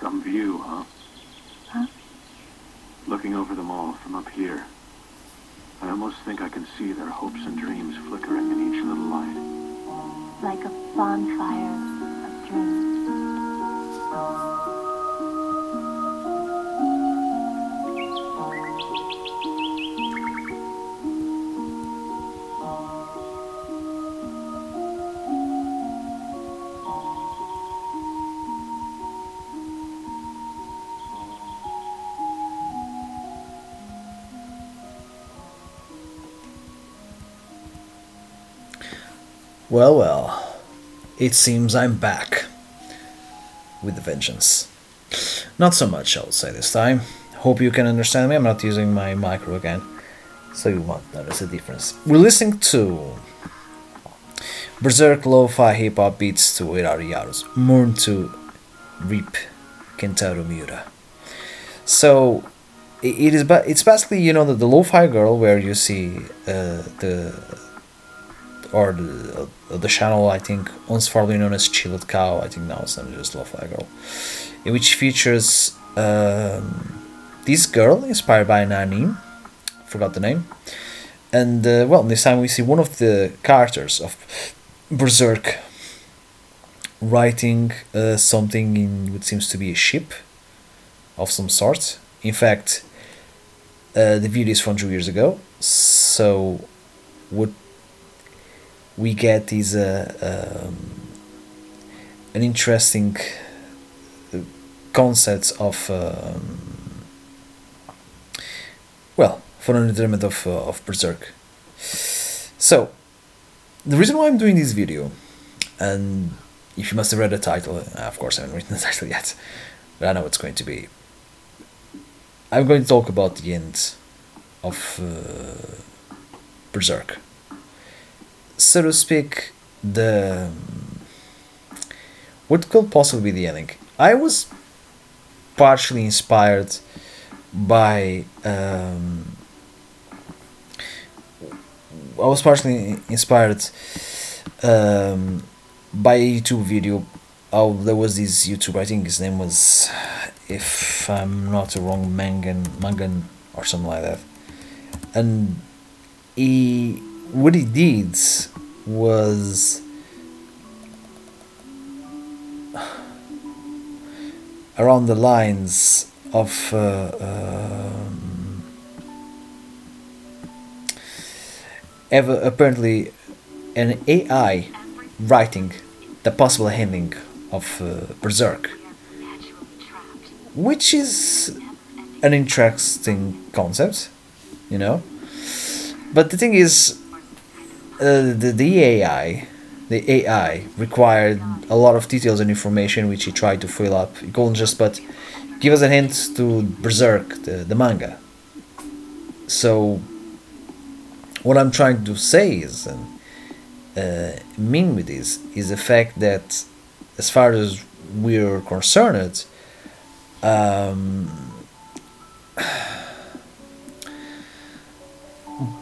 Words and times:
Some 0.00 0.22
view, 0.22 0.58
huh? 0.58 0.84
Huh? 1.68 1.86
Looking 3.06 3.34
over 3.34 3.54
them 3.54 3.70
all 3.70 3.92
from 3.94 4.14
up 4.14 4.28
here. 4.30 4.64
I 5.82 5.90
almost 5.90 6.16
think 6.24 6.40
I 6.40 6.48
can 6.48 6.66
see 6.78 6.92
their 6.92 7.08
hopes 7.08 7.40
and 7.44 7.58
dreams 7.58 7.96
flickering 8.08 8.50
in 8.50 8.74
each 8.74 8.82
little 8.82 9.04
light. 9.04 9.36
Like 10.42 10.64
a 10.64 10.70
bonfire 10.96 11.74
of 12.26 12.48
dreams. 12.48 12.80
Well, 39.70 39.96
well, 39.96 40.56
it 41.18 41.34
seems 41.34 41.74
I'm 41.74 41.96
back 41.96 42.44
with 43.82 43.94
the 43.94 44.00
vengeance. 44.00 44.68
Not 45.58 45.74
so 45.74 45.86
much, 45.86 46.16
I 46.16 46.22
would 46.22 46.34
say, 46.34 46.50
this 46.50 46.72
time. 46.72 47.00
Hope 47.38 47.60
you 47.60 47.70
can 47.70 47.86
understand 47.86 48.28
me. 48.28 48.36
I'm 48.36 48.42
not 48.42 48.62
using 48.64 48.92
my 48.92 49.14
micro 49.14 49.54
again, 49.54 49.80
so 50.54 50.68
you 50.68 50.80
won't 50.80 51.14
notice 51.14 51.38
the 51.38 51.46
difference. 51.46 51.94
We're 52.04 52.18
listening 52.18 52.58
to 52.74 53.14
Berserk 54.82 55.24
lo-fi 55.24 55.74
hip-hop 55.74 56.18
beats 56.18 56.56
to 56.58 56.64
Irari 56.64 57.10
Yaru's 57.10 57.44
Mourn 57.56 57.94
to 57.94 58.32
Reap 59.00 59.36
Kentaro 59.98 60.46
Miura. 60.46 60.84
So 61.84 62.44
it 63.02 63.34
is, 63.34 63.44
ba- 63.44 63.64
it's 63.66 63.82
basically 63.82 64.20
you 64.20 64.32
know 64.32 64.44
the, 64.44 64.54
the 64.54 64.66
lo-fi 64.66 65.06
girl 65.06 65.38
where 65.38 65.58
you 65.58 65.74
see 65.74 66.16
uh, 66.46 66.82
the 67.00 67.34
or 68.72 68.92
the, 68.92 69.48
uh, 69.70 69.76
the 69.76 69.88
channel 69.88 70.28
I 70.28 70.38
think 70.38 70.70
once 70.88 71.08
formerly 71.08 71.38
known 71.38 71.52
as 71.52 71.68
Chilled 71.68 72.06
Cow. 72.08 72.40
I 72.40 72.48
think 72.48 72.66
now 72.66 72.80
it's 72.82 72.96
just 72.96 73.34
Lo-Fi 73.34 73.66
Girl, 73.66 73.86
which 74.64 74.94
features 74.94 75.76
um, 75.96 77.00
this 77.44 77.66
girl 77.66 78.04
inspired 78.04 78.48
by 78.48 78.60
an 78.60 78.72
anime, 78.72 79.18
forgot 79.86 80.14
the 80.14 80.20
name, 80.20 80.46
and 81.32 81.66
uh, 81.66 81.86
well 81.88 82.02
this 82.02 82.24
time 82.24 82.40
we 82.40 82.48
see 82.48 82.62
one 82.62 82.78
of 82.78 82.98
the 82.98 83.32
characters 83.42 84.00
of 84.00 84.16
Berserk 84.90 85.58
writing 87.00 87.72
uh, 87.94 88.16
something 88.16 88.76
in 88.76 89.12
what 89.12 89.24
seems 89.24 89.48
to 89.48 89.56
be 89.56 89.70
a 89.72 89.74
ship 89.74 90.12
of 91.16 91.30
some 91.30 91.48
sort. 91.48 91.98
In 92.22 92.34
fact, 92.34 92.84
uh, 93.96 94.18
the 94.18 94.28
video 94.28 94.52
is 94.52 94.60
from 94.60 94.76
two 94.76 94.90
years 94.90 95.08
ago, 95.08 95.40
so 95.60 96.60
what 97.30 97.50
we 99.00 99.14
get 99.14 99.50
is 99.52 99.74
a 99.74 99.92
um, 100.30 100.76
an 102.34 102.42
interesting 102.42 103.16
uh, 104.34 104.38
concept 104.92 105.52
of 105.58 105.90
um, 105.90 106.58
well 109.16 109.40
for 109.58 109.74
an 109.74 109.84
entertainment 109.88 110.22
of 110.22 110.46
uh, 110.46 110.68
of 110.68 110.84
berserk. 110.84 111.32
So 111.78 112.90
the 113.86 113.96
reason 113.96 114.18
why 114.18 114.26
I'm 114.26 114.36
doing 114.36 114.56
this 114.56 114.72
video, 114.72 115.10
and 115.78 116.32
if 116.76 116.92
you 116.92 116.96
must 116.96 117.10
have 117.12 117.20
read 117.20 117.30
the 117.30 117.38
title, 117.38 117.78
uh, 117.78 118.02
of 118.02 118.18
course 118.18 118.38
I 118.38 118.42
haven't 118.42 118.56
written 118.56 118.76
the 118.76 118.82
title 118.88 119.08
yet, 119.08 119.34
but 119.98 120.08
I 120.08 120.12
know 120.12 120.26
it's 120.26 120.38
going 120.38 120.56
to 120.56 120.64
be. 120.64 120.88
I'm 122.52 122.66
going 122.66 122.82
to 122.82 122.88
talk 122.88 123.08
about 123.08 123.36
the 123.36 123.54
end 123.54 123.94
of 124.62 125.00
uh, 125.00 125.80
Berserk 126.72 127.18
so 128.60 128.82
to 128.82 128.92
speak, 128.92 129.52
the 129.82 130.50
what 132.48 132.68
could 132.68 132.90
possibly 132.90 133.30
be 133.30 133.40
the 133.40 133.46
ending? 133.46 133.70
I 133.98 134.14
was 134.14 134.46
partially 135.56 136.04
inspired 136.04 136.76
by 137.52 138.24
um, 138.44 139.36
I 142.18 142.26
was 142.26 142.42
partially 142.42 142.96
inspired 143.08 143.64
um, 144.62 145.42
by 145.92 146.14
a 146.14 146.40
YouTube 146.40 146.62
video. 146.62 147.06
Oh, 147.52 147.72
there 147.74 147.96
was 147.96 148.16
this 148.16 148.46
YouTuber. 148.46 148.78
I 148.78 148.84
think 148.84 149.04
his 149.04 149.20
name 149.20 149.38
was, 149.38 149.90
if 150.48 151.08
I'm 151.08 151.50
not 151.50 151.74
wrong, 151.76 152.14
Mangan 152.14 152.66
Mangan 152.80 153.24
or 153.54 153.64
something 153.64 153.88
like 153.88 154.02
that, 154.02 154.20
and 155.14 155.60
he 156.36 157.02
what 157.32 157.54
he 157.54 157.64
did 157.64 158.16
was 158.86 159.82
around 164.78 165.06
the 165.06 165.14
lines 165.14 166.10
of 166.32 166.72
uh, 166.72 167.10
um, 167.20 168.62
ever 172.10 172.40
apparently 172.40 173.12
an 173.76 174.02
AI 174.08 174.68
writing 175.20 175.72
the 176.22 176.30
possible 176.30 176.68
ending 176.68 177.14
of 177.52 177.80
uh, 177.80 178.12
Berserk, 178.20 178.70
which 180.54 180.94
is 180.94 181.58
an 182.22 182.32
interesting 182.34 183.44
concept, 183.52 184.08
you 184.68 184.78
know. 184.78 185.02
But 186.12 186.30
the 186.30 186.36
thing 186.36 186.54
is, 186.54 186.99
uh, 188.00 188.32
the, 188.32 188.52
the 188.54 188.82
AI, 188.82 189.46
the 189.88 190.10
AI 190.10 190.64
required 190.78 191.40
a 191.68 191.76
lot 191.76 191.96
of 191.96 192.08
details 192.08 192.40
and 192.40 192.48
information 192.48 193.08
which 193.08 193.24
he 193.24 193.32
tried 193.32 193.60
to 193.60 193.68
fill 193.68 193.94
up. 193.94 194.16
He 194.18 194.30
couldn't 194.30 194.54
just 194.54 194.78
but 194.78 195.00
give 195.60 195.74
us 195.74 195.82
a 195.82 195.88
hint 195.88 196.30
to 196.36 196.62
Berserk, 196.62 197.42
the, 197.42 197.64
the 197.64 197.74
manga. 197.74 198.18
So, 199.46 200.00
what 201.42 201.58
I'm 201.58 201.70
trying 201.70 202.04
to 202.04 202.16
say 202.16 202.58
is, 202.58 202.86
and 202.86 203.06
uh, 203.96 204.32
mean 204.56 204.96
with 204.96 205.06
this, 205.06 205.38
is 205.54 205.68
the 205.68 205.76
fact 205.76 206.18
that 206.20 206.64
as 207.18 207.28
far 207.28 207.52
as 207.52 207.84
we're 208.14 208.60
concerned, 208.60 209.44
um, 210.42 211.30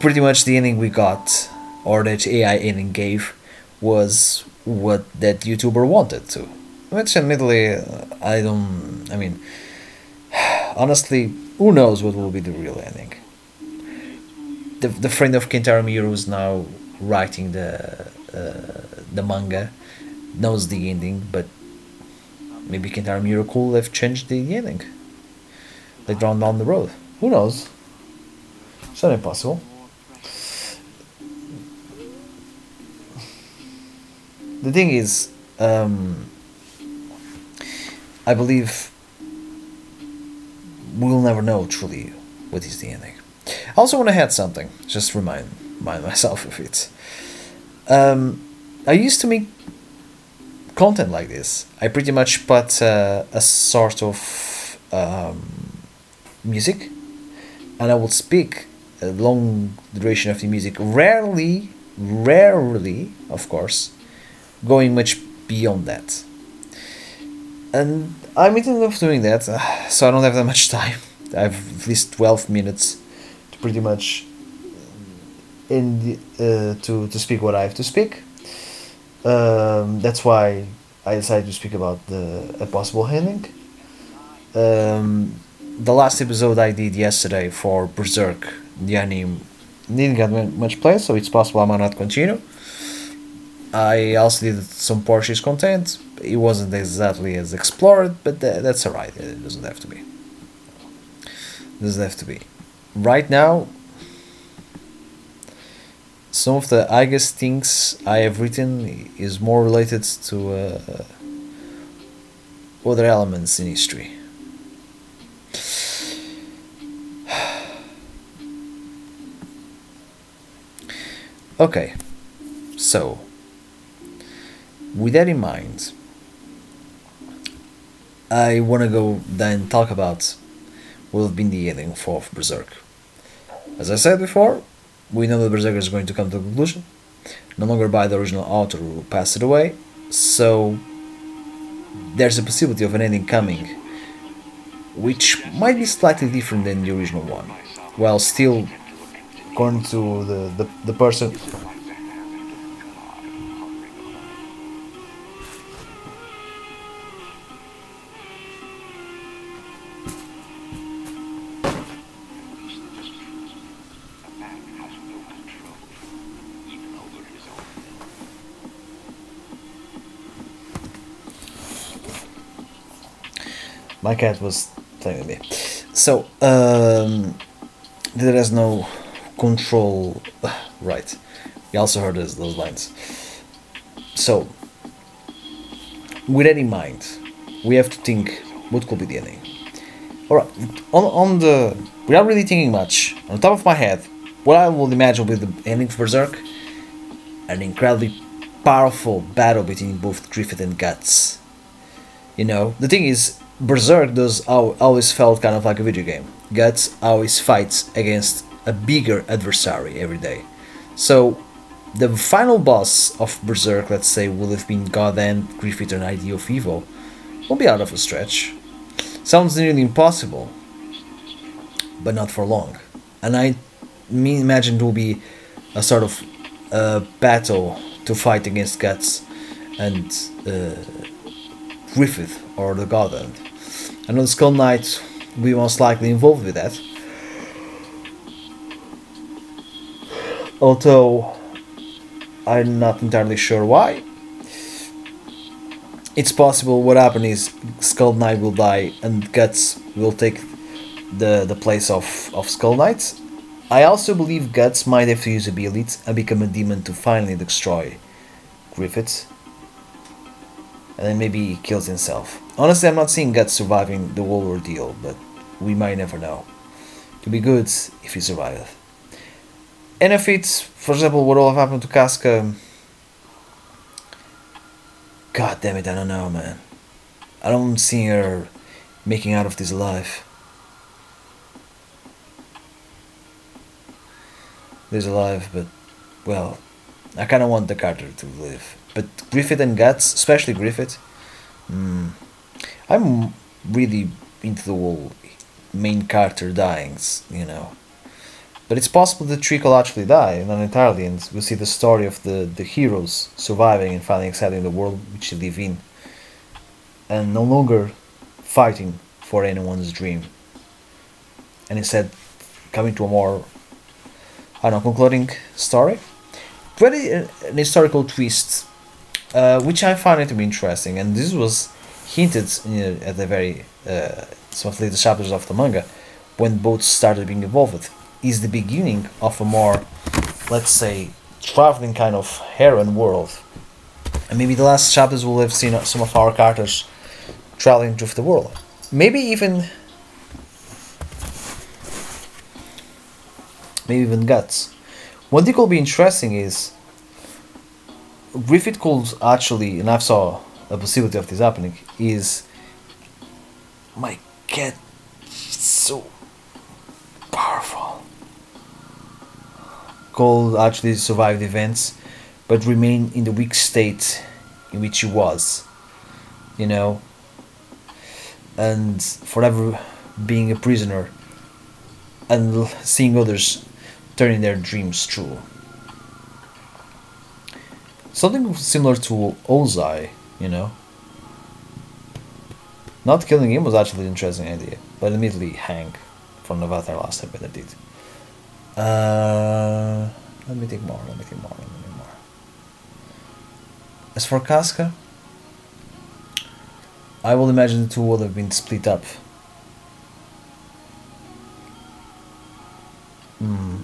pretty 0.01 0.19
much 0.19 0.43
the 0.43 0.57
ending 0.57 0.77
we 0.77 0.89
got 0.89 1.49
or 1.83 2.03
that 2.03 2.27
AI 2.27 2.57
ending 2.57 2.91
gave 2.91 3.33
was 3.81 4.43
what 4.65 5.11
that 5.19 5.41
YouTuber 5.41 5.87
wanted 5.87 6.27
to. 6.29 6.41
Which 6.89 7.15
admittedly, 7.15 7.75
I 8.21 8.41
don't. 8.41 9.07
I 9.11 9.15
mean, 9.15 9.39
honestly, 10.75 11.33
who 11.57 11.71
knows 11.71 12.01
what 12.03 12.15
will 12.15 12.31
be 12.31 12.39
the 12.39 12.51
real 12.51 12.81
ending? 12.83 13.13
The, 14.81 14.87
the 14.87 15.09
friend 15.09 15.35
of 15.35 15.49
Kentaro 15.49 15.83
Miura 15.83 16.09
is 16.11 16.27
now 16.27 16.65
writing 16.99 17.51
the 17.51 18.07
uh, 18.33 18.81
the 19.13 19.23
manga, 19.23 19.71
knows 20.35 20.67
the 20.67 20.89
ending, 20.89 21.27
but 21.31 21.45
maybe 22.67 22.89
Kentaro 22.89 23.21
Miura 23.21 23.43
could 23.43 23.75
have 23.75 23.91
changed 23.91 24.29
the 24.29 24.55
ending 24.55 24.81
later 26.07 26.25
on 26.25 26.39
down 26.39 26.57
the 26.57 26.65
road. 26.65 26.91
Who 27.19 27.29
knows? 27.29 27.69
It's 28.91 29.03
not 29.03 29.11
impossible. 29.11 29.61
The 34.61 34.71
thing 34.71 34.89
is, 34.89 35.31
um, 35.59 36.25
I 38.25 38.33
believe 38.33 38.91
we'll 40.95 41.21
never 41.21 41.41
know 41.41 41.65
truly 41.65 42.13
what 42.49 42.65
is 42.65 42.79
the 42.79 42.89
ending. 42.89 43.15
I 43.47 43.73
also 43.77 43.97
want 43.97 44.09
to 44.09 44.15
add 44.15 44.31
something, 44.31 44.69
just 44.87 45.15
remind, 45.15 45.49
remind 45.79 46.03
myself 46.11 46.45
of 46.45 46.59
it. 46.59 46.89
Um, 47.87 48.41
I 48.85 48.93
used 48.93 49.21
to 49.21 49.27
make 49.27 49.47
content 50.75 51.11
like 51.11 51.27
this. 51.29 51.65
I 51.81 51.87
pretty 51.87 52.11
much 52.11 52.45
put 52.47 52.81
uh, 52.81 53.23
a 53.33 53.41
sort 53.41 54.03
of 54.03 54.77
um, 54.91 55.41
music, 56.43 56.89
and 57.79 57.91
I 57.91 57.95
would 57.95 58.13
speak 58.13 58.65
a 59.01 59.07
long 59.07 59.77
duration 59.93 60.31
of 60.31 60.41
the 60.41 60.47
music. 60.47 60.75
Rarely, 60.79 61.69
rarely, 61.97 63.11
of 63.29 63.47
course, 63.49 63.91
going 64.65 64.95
much 64.95 65.17
beyond 65.47 65.85
that. 65.85 66.23
And 67.73 68.15
I'm 68.35 68.53
thinking 68.53 68.81
of 68.83 68.97
doing 68.97 69.21
that, 69.23 69.47
uh, 69.47 69.59
so 69.89 70.07
I 70.07 70.11
don't 70.11 70.23
have 70.23 70.35
that 70.35 70.45
much 70.45 70.69
time. 70.69 70.99
I 71.35 71.41
have 71.41 71.81
at 71.81 71.87
least 71.87 72.13
12 72.13 72.49
minutes 72.49 72.97
to 73.51 73.57
pretty 73.59 73.79
much 73.79 74.25
in 75.69 75.99
the, 75.99 76.13
uh, 76.39 76.81
to, 76.81 77.07
to 77.07 77.19
speak 77.19 77.41
what 77.41 77.53
I 77.55 77.61
have 77.63 77.75
to 77.75 77.83
speak. 77.83 78.23
Um, 79.23 79.99
that's 79.99 80.25
why 80.25 80.65
I 81.05 81.15
decided 81.15 81.45
to 81.45 81.53
speak 81.53 81.73
about 81.73 82.05
the 82.07 82.55
a 82.59 82.65
possible 82.65 83.05
ending. 83.07 83.45
um, 84.55 85.33
the 85.79 85.93
last 85.93 86.19
episode 86.21 86.57
I 86.59 86.71
did 86.71 86.95
yesterday 86.95 87.49
for 87.49 87.87
Berserk, 87.87 88.53
the 88.81 88.97
anime, 88.97 89.39
didn't 89.87 90.15
get 90.17 90.29
much 90.29 90.81
play, 90.81 90.97
so 90.97 91.15
it's 91.15 91.29
possible 91.29 91.61
I 91.61 91.65
might 91.65 91.79
not 91.79 91.95
continue. 91.95 92.41
I 93.73 94.15
also 94.15 94.45
did 94.47 94.63
some 94.63 95.03
Portuguese 95.03 95.41
content. 95.41 95.99
It 96.21 96.37
wasn't 96.37 96.73
exactly 96.73 97.35
as 97.35 97.53
explored, 97.53 98.15
but 98.23 98.39
tha- 98.39 98.59
that's 98.61 98.85
alright. 98.85 99.15
It 99.15 99.43
doesn't 99.43 99.63
have 99.63 99.79
to 99.81 99.87
be. 99.87 99.97
It 99.97 101.81
doesn't 101.81 102.01
have 102.01 102.15
to 102.17 102.25
be. 102.25 102.39
Right 102.95 103.29
now, 103.29 103.67
some 106.31 106.55
of 106.55 106.69
the 106.69 106.91
I 106.91 107.05
guess 107.05 107.31
things 107.31 107.97
I 108.05 108.19
have 108.19 108.39
written 108.39 109.11
is 109.17 109.39
more 109.39 109.63
related 109.63 110.03
to 110.03 110.53
uh, 110.53 111.03
other 112.85 113.05
elements 113.05 113.59
in 113.59 113.67
history. 113.67 114.11
Okay, 121.59 121.93
so 122.77 123.19
with 124.95 125.13
that 125.13 125.27
in 125.27 125.39
mind, 125.39 125.93
I 128.31 128.59
want 128.59 128.83
to 128.83 128.89
go 128.89 129.21
then 129.27 129.69
talk 129.69 129.89
about 129.89 130.35
what 131.11 131.23
have 131.23 131.35
been 131.35 131.49
the 131.49 131.69
ending 131.69 131.93
for 131.93 132.23
Berserk. 132.33 132.77
As 133.79 133.89
I 133.89 133.95
said 133.95 134.19
before, 134.19 134.61
we 135.11 135.25
know 135.25 135.39
that 135.39 135.49
Berserk 135.49 135.75
is 135.75 135.89
going 135.89 136.05
to 136.05 136.13
come 136.13 136.29
to 136.31 136.37
a 136.37 136.39
conclusion, 136.39 136.83
no 137.57 137.65
longer 137.65 137.87
by 137.87 138.07
the 138.07 138.17
original 138.17 138.43
author 138.43 138.77
who 138.77 139.03
passed 139.09 139.35
it 139.35 139.43
away, 139.43 139.75
so 140.11 140.77
there's 142.15 142.37
a 142.37 142.43
possibility 142.43 142.83
of 142.83 142.93
an 142.93 143.01
ending 143.01 143.25
coming, 143.25 143.65
which 144.95 145.43
might 145.53 145.77
be 145.77 145.85
slightly 145.85 146.29
different 146.29 146.65
than 146.65 146.83
the 146.83 146.91
original 146.91 147.23
one, 147.23 147.45
while 147.95 148.19
still, 148.19 148.67
according 149.51 149.83
to 149.83 150.23
the, 150.25 150.63
the, 150.63 150.69
the 150.85 150.93
person 150.93 151.31
My 174.09 174.15
cat 174.15 174.41
was 174.41 174.71
playing 175.01 175.19
with 175.19 175.27
me. 175.27 175.37
So, 175.93 176.25
um, 176.41 177.35
there 178.15 178.35
is 178.35 178.51
no 178.51 178.87
control. 179.37 180.19
Right. 180.81 181.15
You 181.71 181.81
also 181.81 181.99
heard 181.99 182.15
those, 182.15 182.35
those 182.35 182.57
lines. 182.57 182.91
So, 184.15 184.47
with 186.27 186.47
that 186.47 186.57
in 186.57 186.69
mind, 186.69 187.05
we 187.63 187.75
have 187.75 187.89
to 187.91 187.97
think 187.97 188.41
what 188.71 188.87
could 188.87 188.97
be 188.97 189.05
the 189.05 189.17
ending. 189.19 189.41
Alright, 190.27 190.49
on, 190.91 191.03
on 191.03 191.39
the. 191.39 191.77
Without 192.07 192.25
really 192.25 192.43
thinking 192.43 192.71
much, 192.71 193.13
on 193.29 193.35
the 193.35 193.41
top 193.41 193.59
of 193.59 193.63
my 193.65 193.75
head, 193.75 193.99
what 194.43 194.57
I 194.57 194.69
would 194.69 194.91
imagine 194.91 195.27
be 195.27 195.35
the 195.35 195.51
ending 195.69 195.89
for 195.89 195.97
Berserk 196.05 196.39
an 197.47 197.61
incredibly 197.61 198.19
powerful 198.63 199.21
battle 199.21 199.63
between 199.63 199.97
both 199.97 200.31
Griffith 200.31 200.61
and 200.61 200.79
Guts. 200.79 201.37
You 202.37 202.45
know, 202.45 202.73
the 202.79 202.87
thing 202.87 203.05
is, 203.05 203.39
Berserk 203.61 204.13
does 204.13 204.45
always 204.47 205.11
felt 205.11 205.41
kind 205.41 205.55
of 205.55 205.65
like 205.65 205.79
a 205.79 205.83
video 205.83 206.03
game. 206.03 206.25
Guts 206.53 206.95
always 207.01 207.39
fights 207.39 207.91
against 207.95 208.45
a 208.65 208.73
bigger 208.73 209.25
adversary 209.27 209.99
every 209.99 210.17
day. 210.17 210.45
So, 210.95 211.37
the 211.95 212.09
final 212.15 212.59
boss 212.59 213.19
of 213.19 213.39
Berserk, 213.43 213.89
let's 213.89 214.07
say, 214.07 214.29
will 214.29 214.49
have 214.49 214.67
been 214.67 214.85
God 214.85 215.17
and 215.17 215.47
Griffith 215.57 215.91
and 215.91 216.03
Idea 216.03 216.35
of 216.35 216.49
Evil, 216.49 216.83
Won't 217.49 217.59
be 217.59 217.67
out 217.67 217.81
of 217.81 217.91
a 217.91 217.97
stretch. 217.97 218.53
Sounds 219.23 219.57
nearly 219.57 219.81
impossible, 219.81 220.51
but 222.03 222.13
not 222.13 222.29
for 222.29 222.45
long. 222.45 222.77
And 223.23 223.35
I 223.35 223.55
me 224.07 224.39
imagine 224.39 224.75
it 224.75 224.81
will 224.83 224.91
be 224.91 225.21
a 225.73 225.81
sort 225.81 226.03
of 226.03 226.23
uh, 226.71 226.99
battle 227.19 227.81
to 228.05 228.13
fight 228.13 228.45
against 228.45 228.79
Guts 228.79 229.25
and 229.79 230.05
uh, 230.45 230.75
Griffith 231.95 232.43
or 232.55 232.75
the 232.75 232.85
God 232.85 233.11
Hand. 233.13 233.48
I 234.09 234.11
on 234.11 234.25
Skull 234.25 234.49
Knight 234.49 235.03
we 235.37 235.53
most 235.53 235.79
likely 235.79 236.09
involved 236.09 236.43
with 236.43 236.55
that. 236.55 236.81
Although 240.59 241.37
I'm 242.47 242.79
not 242.79 243.03
entirely 243.03 243.37
sure 243.37 243.63
why. 243.63 244.01
It's 246.15 246.31
possible 246.31 246.81
what 246.81 246.97
happened 246.97 247.25
is 247.25 247.53
Skull 247.81 248.13
Knight 248.13 248.39
will 248.39 248.51
die 248.51 248.93
and 249.03 249.31
Guts 249.31 249.79
will 249.95 250.11
take 250.11 250.41
the, 251.15 251.45
the 251.45 251.55
place 251.55 251.91
of, 251.91 252.31
of 252.33 252.49
Skull 252.49 252.77
Knight. 252.77 253.13
I 253.69 253.83
also 253.83 254.15
believe 254.15 254.51
Guts 254.51 254.87
might 254.87 255.07
have 255.07 255.21
to 255.21 255.29
use 255.29 255.47
ability 255.47 255.99
and 256.07 256.15
become 256.15 256.41
a 256.41 256.47
demon 256.47 256.81
to 256.83 256.93
finally 256.93 257.35
destroy 257.35 257.97
Griffith. 258.73 259.31
And 260.97 261.05
then 261.05 261.19
maybe 261.19 261.45
he 261.45 261.55
kills 261.57 261.85
himself. 261.85 262.41
Honestly, 262.59 262.89
I'm 262.89 262.95
not 262.95 263.09
seeing 263.09 263.31
Guts 263.31 263.53
surviving 263.53 264.13
the 264.15 264.21
whole 264.21 264.45
ordeal, 264.45 264.93
but 265.01 265.15
we 265.61 265.73
might 265.73 265.97
never 265.97 266.17
know. 266.17 266.45
To 267.21 267.29
be 267.29 267.39
good 267.39 267.67
if 267.67 268.13
he 268.13 268.19
survives. 268.19 268.75
And 270.01 270.11
if 270.11 270.27
it's, 270.27 270.59
for 270.59 270.91
example, 270.91 271.23
what 271.23 271.37
all 271.37 271.53
happened 271.53 271.83
to 271.83 271.87
Casca. 271.87 272.53
God 275.31 275.61
damn 275.61 275.77
it, 275.77 275.87
I 275.87 275.95
don't 275.95 276.09
know, 276.09 276.29
man. 276.29 276.59
I 277.41 277.49
don't 277.49 277.77
see 277.77 278.07
her 278.07 278.49
making 279.05 279.31
out 279.31 279.45
of 279.45 279.55
this 279.55 279.71
alive. 279.71 280.25
There's 284.91 285.07
alive, 285.07 285.47
but 285.53 285.67
well, 286.25 286.57
I 287.17 287.23
kind 287.23 287.41
of 287.41 287.47
want 287.47 287.69
the 287.69 287.75
Carter 287.75 288.11
to 288.11 288.25
live. 288.25 288.75
But 288.93 289.05
Griffith 289.31 289.61
and 289.61 289.77
Guts, 289.77 290.13
especially 290.13 290.53
Griffith, 290.53 290.97
mm, 291.71 292.11
I'm 292.89 293.33
really 293.69 294.09
into 294.41 294.63
the 294.63 294.73
whole 294.73 295.11
main 295.73 296.07
character 296.07 296.51
dying, 296.51 296.97
you 297.29 297.45
know. 297.45 297.71
But 298.67 298.77
it's 298.77 298.87
possible 298.87 299.25
that 299.27 299.41
Trick 299.41 299.63
will 299.63 299.75
actually 299.75 300.05
die, 300.05 300.43
not 300.43 300.61
entirely, 300.61 301.05
and 301.05 301.27
we'll 301.33 301.41
see 301.41 301.55
the 301.55 301.65
story 301.65 302.05
of 302.05 302.21
the, 302.23 302.49
the 302.55 302.63
heroes 302.63 303.29
surviving 303.35 303.93
and 303.93 304.03
finally 304.03 304.27
accepting 304.27 304.63
the 304.63 304.69
world 304.69 304.99
which 305.13 305.31
they 305.31 305.37
live 305.37 305.59
in, 305.59 305.77
and 307.09 307.33
no 307.33 307.43
longer 307.43 307.91
fighting 308.43 308.99
for 309.21 309.43
anyone's 309.43 309.91
dream, 309.91 310.23
and 311.69 311.77
instead 311.77 312.09
coming 312.71 312.95
to 312.95 313.05
a 313.05 313.07
more, 313.07 313.43
I 314.63 314.69
don't 314.69 314.83
know, 314.83 314.91
concluding 314.91 315.29
story. 315.55 315.99
Very 316.77 317.13
uh, 317.13 317.27
an 317.45 317.57
historical 317.57 318.03
twist, 318.03 318.65
uh, 319.33 319.61
which 319.61 319.83
I 319.83 319.95
find 319.95 320.21
it 320.21 320.29
to 320.29 320.35
be 320.35 320.43
interesting, 320.43 320.97
and 320.97 321.15
this 321.15 321.33
was 321.33 321.69
hinted 322.15 322.49
in, 322.65 323.01
at 323.03 323.17
the 323.17 323.27
very 323.27 323.65
uh, 323.87 324.25
some 324.51 324.71
of 324.71 324.77
the 324.77 324.85
latest 324.85 325.03
chapters 325.03 325.31
of 325.31 325.47
the 325.47 325.53
manga 325.53 325.85
when 326.37 326.57
boats 326.57 326.85
started 326.85 327.27
being 327.27 327.43
involved 327.43 327.89
is 328.23 328.41
the 328.41 328.47
beginning 328.47 329.09
of 329.21 329.39
a 329.41 329.45
more, 329.45 329.85
let's 330.49 330.71
say, 330.71 331.09
traveling 331.41 331.93
kind 331.93 332.15
of 332.15 332.37
heron 332.57 332.95
world. 332.95 333.39
And 334.29 334.37
maybe 334.37 334.55
the 334.55 334.63
last 334.63 334.93
chapters 334.93 335.25
will 335.25 335.39
have 335.39 335.53
seen 335.53 335.79
some 335.81 336.01
of 336.01 336.15
our 336.15 336.33
characters 336.33 336.85
traveling 337.57 337.95
through 337.95 338.07
the 338.09 338.23
world. 338.23 338.57
Maybe 338.91 339.19
even. 339.19 339.65
Maybe 343.87 344.01
even 344.01 344.25
guts. 344.25 344.73
One 345.29 345.45
thing 345.45 345.55
will 345.55 345.67
be 345.67 345.77
interesting 345.77 346.35
is. 346.35 346.71
Griffith 348.45 348.79
could 348.79 349.11
actually, 349.21 349.79
and 349.79 349.89
I 349.89 349.97
saw 349.97 350.39
a 350.69 350.77
possibility 350.77 351.17
of 351.17 351.27
this 351.27 351.39
happening, 351.39 351.77
is. 351.99 352.43
My 353.95 354.17
cat 354.47 354.77
so 355.25 356.05
powerful 357.31 358.03
could 360.13 360.57
actually 360.57 360.95
survived 360.95 361.41
events, 361.41 361.97
but 362.47 362.65
remain 362.65 363.11
in 363.13 363.23
the 363.23 363.31
weak 363.31 363.53
state 363.53 364.23
in 364.71 364.81
which 364.81 364.99
he 365.01 365.07
was, 365.07 365.65
you 366.57 366.67
know, 366.67 367.01
and 368.57 369.01
forever 369.01 369.79
being 370.25 370.51
a 370.51 370.55
prisoner 370.55 371.09
and 372.29 372.67
seeing 372.83 373.17
others 373.17 373.65
turning 374.15 374.41
their 374.41 374.55
dreams 374.55 375.07
true. 375.07 375.39
Something 378.13 378.53
similar 378.53 378.95
to 378.95 379.35
Ozai, 379.47 380.09
you 380.39 380.49
know. 380.49 380.71
Not 383.09 383.25
killing 383.25 383.51
him 383.51 383.63
was 383.63 383.73
actually 383.73 384.03
an 384.03 384.09
interesting 384.09 384.47
idea, 384.47 384.77
but 384.99 385.13
immediately 385.13 385.53
hang 385.53 385.95
from 386.43 386.61
Avatar 386.61 386.95
last 386.95 387.23
time, 387.23 387.31
I 387.33 387.47
did. 387.47 387.65
Uh, 388.77 390.09
let 390.47 390.55
me 390.55 390.67
think 390.67 390.83
more, 390.83 391.01
let 391.07 391.17
me 391.17 391.23
think 391.23 391.41
more, 391.41 391.55
let 391.57 391.67
me 391.67 391.77
think 391.81 391.95
more. 391.97 392.13
As 394.15 394.27
for 394.27 394.39
Casca, 394.39 394.93
I 397.23 397.33
will 397.33 397.49
imagine 397.49 397.87
the 397.87 397.91
two 397.95 398.03
would 398.03 398.19
have 398.19 398.35
been 398.35 398.51
split 398.51 398.85
up. 398.87 399.03
Hmm. 403.39 403.77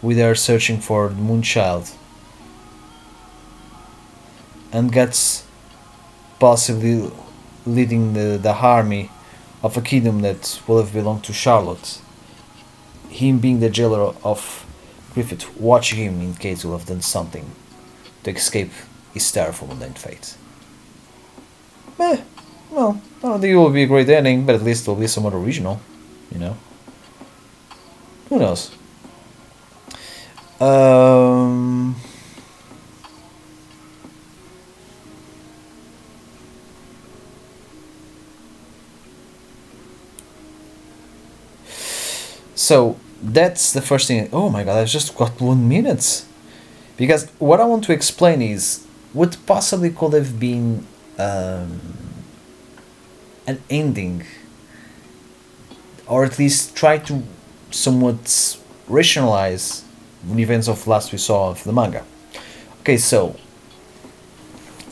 With 0.00 0.18
her 0.18 0.36
searching 0.36 0.78
for 0.78 1.08
the 1.08 1.20
Moonchild 1.20 1.92
and 4.72 4.92
Guts 4.92 5.44
possibly 6.38 7.10
leading 7.66 8.14
the, 8.14 8.38
the 8.40 8.54
army 8.54 9.10
of 9.62 9.76
a 9.76 9.80
kingdom 9.80 10.20
that 10.22 10.60
will 10.66 10.78
have 10.78 10.92
belonged 10.92 11.24
to 11.24 11.32
Charlotte. 11.32 12.00
Him 13.08 13.38
being 13.38 13.60
the 13.60 13.70
jailer 13.70 14.14
of 14.22 14.66
Griffith, 15.14 15.56
watching 15.58 15.98
him 15.98 16.20
in 16.20 16.34
case 16.34 16.62
he 16.62 16.68
will 16.68 16.78
have 16.78 16.86
done 16.86 17.00
something 17.00 17.50
to 18.24 18.30
escape 18.30 18.70
his 19.14 19.30
terrible 19.32 19.66
mundane 19.66 19.94
fate. 19.94 20.36
Eh, 21.98 22.20
well, 22.70 23.00
I 23.18 23.22
don't 23.22 23.40
think 23.40 23.52
it 23.52 23.56
will 23.56 23.70
be 23.70 23.82
a 23.82 23.86
great 23.86 24.08
ending, 24.08 24.46
but 24.46 24.54
at 24.54 24.62
least 24.62 24.86
it 24.86 24.90
will 24.90 25.00
be 25.00 25.06
somewhat 25.06 25.34
original, 25.34 25.80
you 26.30 26.38
know. 26.38 26.56
Who 28.28 28.38
knows? 28.38 28.70
Um. 30.60 31.67
So 42.68 42.98
that's 43.22 43.72
the 43.72 43.80
first 43.80 44.08
thing. 44.08 44.28
Oh 44.30 44.50
my 44.50 44.62
god, 44.62 44.76
I've 44.76 44.88
just 44.88 45.16
got 45.16 45.40
one 45.40 45.66
minute. 45.70 46.26
Because 46.98 47.30
what 47.38 47.60
I 47.60 47.64
want 47.64 47.82
to 47.84 47.94
explain 47.94 48.42
is 48.42 48.84
what 49.14 49.38
possibly 49.46 49.88
could 49.88 50.12
have 50.12 50.38
been 50.38 50.86
um, 51.18 51.80
an 53.46 53.62
ending, 53.70 54.26
or 56.06 56.26
at 56.26 56.38
least 56.38 56.76
try 56.76 56.98
to 57.08 57.22
somewhat 57.70 58.58
rationalize 58.86 59.82
the 60.22 60.42
events 60.42 60.68
of 60.68 60.86
last 60.86 61.10
we 61.10 61.16
saw 61.16 61.48
of 61.48 61.64
the 61.64 61.72
manga. 61.72 62.04
Okay, 62.80 62.98
so 62.98 63.34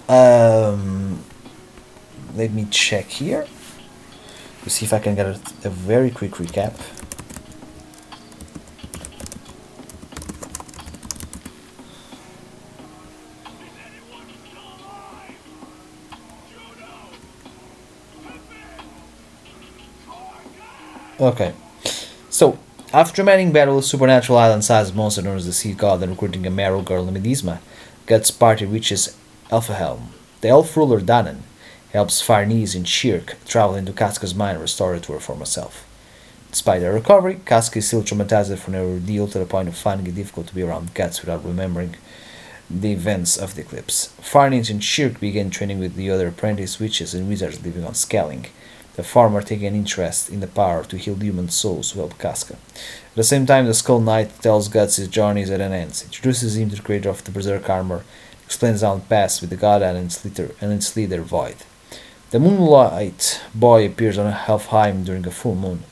um, 0.08 1.22
let 2.34 2.52
me 2.52 2.66
check 2.70 3.06
here 3.20 3.46
to 4.64 4.70
see 4.70 4.86
if 4.86 4.94
I 4.94 4.98
can 4.98 5.14
get 5.14 5.26
a, 5.26 5.38
a 5.64 5.68
very 5.68 6.10
quick 6.10 6.32
recap. 6.42 6.72
Okay. 21.18 21.54
So, 22.28 22.58
after 22.92 23.24
manning 23.24 23.50
battle 23.50 23.80
supernatural 23.80 24.38
island-sized 24.38 24.94
monster 24.94 25.22
known 25.22 25.38
as 25.38 25.46
the 25.46 25.52
Sea 25.54 25.72
God 25.72 26.02
and 26.02 26.12
recruiting 26.12 26.46
a 26.46 26.50
Merrow 26.50 26.82
girl 26.82 27.06
named 27.06 27.24
Isma, 27.24 27.60
Guts' 28.04 28.30
party 28.30 28.66
reaches 28.66 29.16
Elfhelm. 29.50 30.08
The 30.42 30.48
elf 30.48 30.76
ruler 30.76 31.00
Danan 31.00 31.38
helps 31.92 32.20
Farnese 32.20 32.74
and 32.74 32.84
Schierke 32.84 33.34
travel 33.46 33.76
into 33.76 33.94
Casca's 33.94 34.34
mind 34.34 34.56
and 34.56 34.60
restore 34.62 34.92
her 34.92 35.00
to 35.00 35.12
her 35.14 35.20
former 35.20 35.46
self. 35.46 35.86
Despite 36.50 36.82
her 36.82 36.92
recovery, 36.92 37.40
Casca 37.46 37.78
is 37.78 37.86
still 37.86 38.02
traumatized 38.02 38.58
from 38.58 38.74
her 38.74 38.80
ordeal 38.80 39.26
to 39.28 39.38
the 39.38 39.46
point 39.46 39.68
of 39.68 39.76
finding 39.76 40.06
it 40.06 40.14
difficult 40.14 40.48
to 40.48 40.54
be 40.54 40.62
around 40.62 40.92
Guts 40.92 41.22
without 41.22 41.46
remembering 41.46 41.96
the 42.68 42.92
events 42.92 43.38
of 43.38 43.54
the 43.54 43.62
eclipse. 43.62 44.08
Farnese 44.20 44.68
and 44.68 44.82
Schierke 44.82 45.18
begin 45.18 45.48
training 45.48 45.78
with 45.78 45.94
the 45.94 46.10
other 46.10 46.28
apprentice 46.28 46.78
witches 46.78 47.14
and 47.14 47.26
wizards 47.26 47.64
living 47.64 47.84
on 47.84 47.94
Skellig 47.94 48.48
the 48.96 49.02
farmer 49.02 49.42
taking 49.42 49.66
an 49.66 49.74
interest 49.74 50.30
in 50.30 50.40
the 50.40 50.46
power 50.46 50.82
to 50.84 50.96
heal 50.96 51.14
human 51.14 51.50
souls 51.50 51.92
to 51.92 51.98
help 51.98 52.18
Casca. 52.18 52.54
At 52.54 53.14
the 53.14 53.24
same 53.24 53.46
time, 53.46 53.66
the 53.66 53.74
Skull 53.74 54.00
Knight 54.00 54.40
tells 54.40 54.68
Guts 54.68 54.96
his 54.96 55.08
journey 55.08 55.42
is 55.42 55.50
at 55.50 55.60
an 55.60 55.72
end, 55.72 56.02
introduces 56.04 56.56
him 56.56 56.70
to 56.70 56.76
the 56.76 56.82
creator 56.82 57.10
of 57.10 57.22
the 57.22 57.30
Berserk 57.30 57.68
armor, 57.68 58.04
explains 58.44 58.82
it 58.82 59.08
passed 59.08 59.40
with 59.40 59.50
the 59.50 59.56
god 59.56 59.82
and 59.82 59.98
its 59.98 60.24
leader, 60.24 60.50
and 60.60 60.72
its 60.72 60.96
leader 60.96 61.20
Void. 61.20 61.56
The 62.30 62.40
Moonlight 62.40 63.42
Boy 63.54 63.86
appears 63.86 64.18
on 64.18 64.32
Elfhelm 64.32 65.04
during 65.04 65.26
a 65.26 65.30
full 65.30 65.54
moon. 65.54 65.84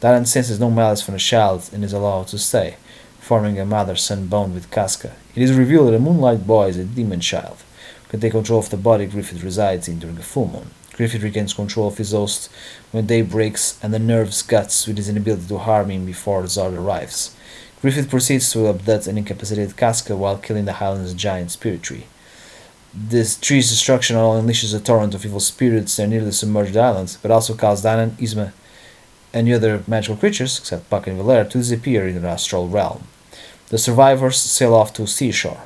Danan 0.00 0.26
senses 0.26 0.60
no 0.60 0.70
malice 0.70 1.02
from 1.02 1.14
the 1.14 1.20
child 1.20 1.70
and 1.72 1.84
is 1.84 1.92
allowed 1.92 2.28
to 2.28 2.38
stay, 2.38 2.76
forming 3.20 3.58
a 3.58 3.64
mother-son 3.64 4.26
bond 4.26 4.54
with 4.54 4.70
Casca. 4.70 5.14
It 5.34 5.42
is 5.42 5.52
revealed 5.52 5.88
that 5.88 5.92
the 5.92 6.00
Moonlight 6.00 6.46
Boy 6.46 6.68
is 6.68 6.76
a 6.76 6.84
demon 6.84 7.20
child, 7.20 7.58
who 8.02 8.08
can 8.10 8.20
take 8.20 8.32
control 8.32 8.58
of 8.58 8.70
the 8.70 8.76
body 8.76 9.06
Griffith 9.06 9.42
resides 9.44 9.86
in 9.86 9.98
during 9.98 10.18
a 10.18 10.22
full 10.22 10.48
moon. 10.48 10.70
Griffith 10.98 11.22
regains 11.22 11.54
control 11.54 11.86
of 11.86 11.96
his 11.96 12.10
host 12.10 12.50
when 12.90 13.06
day 13.06 13.22
breaks 13.22 13.78
and 13.84 13.94
unnerves 13.94 14.42
Guts 14.42 14.84
with 14.84 14.96
his 14.96 15.08
inability 15.08 15.46
to 15.46 15.58
harm 15.58 15.90
him 15.90 16.04
before 16.04 16.42
Zodd 16.42 16.76
arrives. 16.76 17.36
Griffith 17.80 18.10
proceeds 18.10 18.50
to 18.52 18.66
abduct 18.66 19.06
and 19.06 19.16
incapacitate 19.16 19.76
Casca 19.76 20.16
while 20.16 20.38
killing 20.38 20.64
the 20.64 20.72
Highland's 20.72 21.14
giant 21.14 21.52
spirit 21.52 21.84
tree. 21.84 22.06
This 22.92 23.38
tree's 23.38 23.70
destruction 23.70 24.16
not 24.16 24.24
only 24.24 24.52
unleashes 24.52 24.74
a 24.74 24.80
torrent 24.80 25.14
of 25.14 25.24
evil 25.24 25.38
spirits 25.38 25.94
that 25.96 26.08
nearly 26.08 26.32
submerged 26.32 26.72
the 26.72 26.80
island, 26.80 27.16
but 27.22 27.30
also 27.30 27.54
caused 27.54 27.84
Danan, 27.84 28.16
Isma, 28.16 28.50
and 29.32 29.46
the 29.46 29.54
other 29.54 29.84
magical 29.86 30.16
creatures, 30.16 30.58
except 30.58 30.90
Puck 30.90 31.06
and 31.06 31.16
Valera, 31.16 31.48
to 31.48 31.58
disappear 31.58 32.08
in 32.08 32.20
the 32.20 32.28
astral 32.28 32.66
realm. 32.66 33.04
The 33.68 33.78
survivors 33.78 34.38
sail 34.38 34.74
off 34.74 34.92
to 34.94 35.06
seashore. 35.06 35.62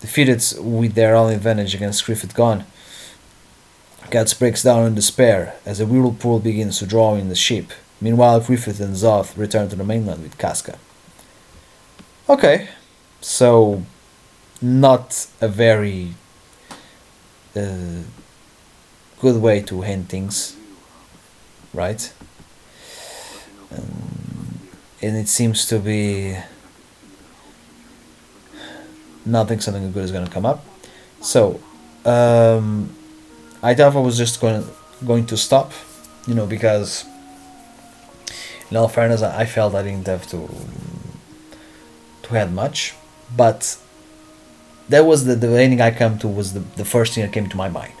Defeated 0.00 0.42
with 0.58 0.94
their 0.94 1.14
only 1.14 1.34
advantage 1.34 1.74
against 1.74 2.06
Griffith 2.06 2.34
gone, 2.34 2.64
Guts 4.10 4.34
breaks 4.34 4.62
down 4.62 4.86
in 4.86 4.94
despair 4.94 5.54
as 5.64 5.80
a 5.80 5.86
whirlpool 5.86 6.40
begins 6.40 6.78
to 6.78 6.86
draw 6.86 7.14
in 7.14 7.28
the 7.28 7.34
ship. 7.34 7.72
Meanwhile, 8.00 8.40
Griffith 8.40 8.80
and 8.80 8.94
Zodd 8.94 9.36
return 9.36 9.68
to 9.68 9.76
the 9.76 9.84
mainland 9.84 10.22
with 10.22 10.38
Casca. 10.38 10.78
Okay, 12.28 12.68
so 13.20 13.82
not 14.62 15.26
a 15.40 15.48
very 15.48 16.14
uh, 17.54 18.02
good 19.20 19.40
way 19.40 19.60
to 19.62 19.82
end 19.82 20.08
things, 20.08 20.56
right? 21.74 22.12
Um, 23.72 24.60
and 25.02 25.16
it 25.16 25.28
seems 25.28 25.66
to 25.66 25.78
be 25.78 26.36
nothing 29.24 29.60
something 29.60 29.92
good 29.92 30.04
is 30.04 30.12
going 30.12 30.26
to 30.26 30.32
come 30.32 30.46
up. 30.46 30.64
So, 31.20 31.60
um, 32.04 32.96
I 33.62 33.74
thought 33.74 33.94
I 33.94 34.00
was 34.00 34.16
just 34.16 34.40
going 34.40 34.64
going 35.06 35.26
to 35.26 35.36
stop, 35.36 35.72
you 36.26 36.34
know, 36.34 36.46
because 36.46 37.04
in 38.70 38.76
all 38.76 38.88
fairness, 38.88 39.22
I 39.22 39.44
felt 39.46 39.74
I 39.74 39.82
didn't 39.82 40.06
have 40.06 40.26
to 40.28 40.48
to 42.22 42.36
add 42.36 42.52
much, 42.52 42.94
but 43.36 43.76
that 44.88 45.04
was 45.04 45.24
the, 45.24 45.34
the 45.34 45.48
ending 45.60 45.80
I 45.80 45.90
come 45.90 46.18
to 46.18 46.28
was 46.28 46.52
the, 46.52 46.60
the 46.76 46.84
first 46.84 47.14
thing 47.14 47.24
that 47.24 47.32
came 47.32 47.48
to 47.48 47.56
my 47.56 47.68
mind. 47.68 47.92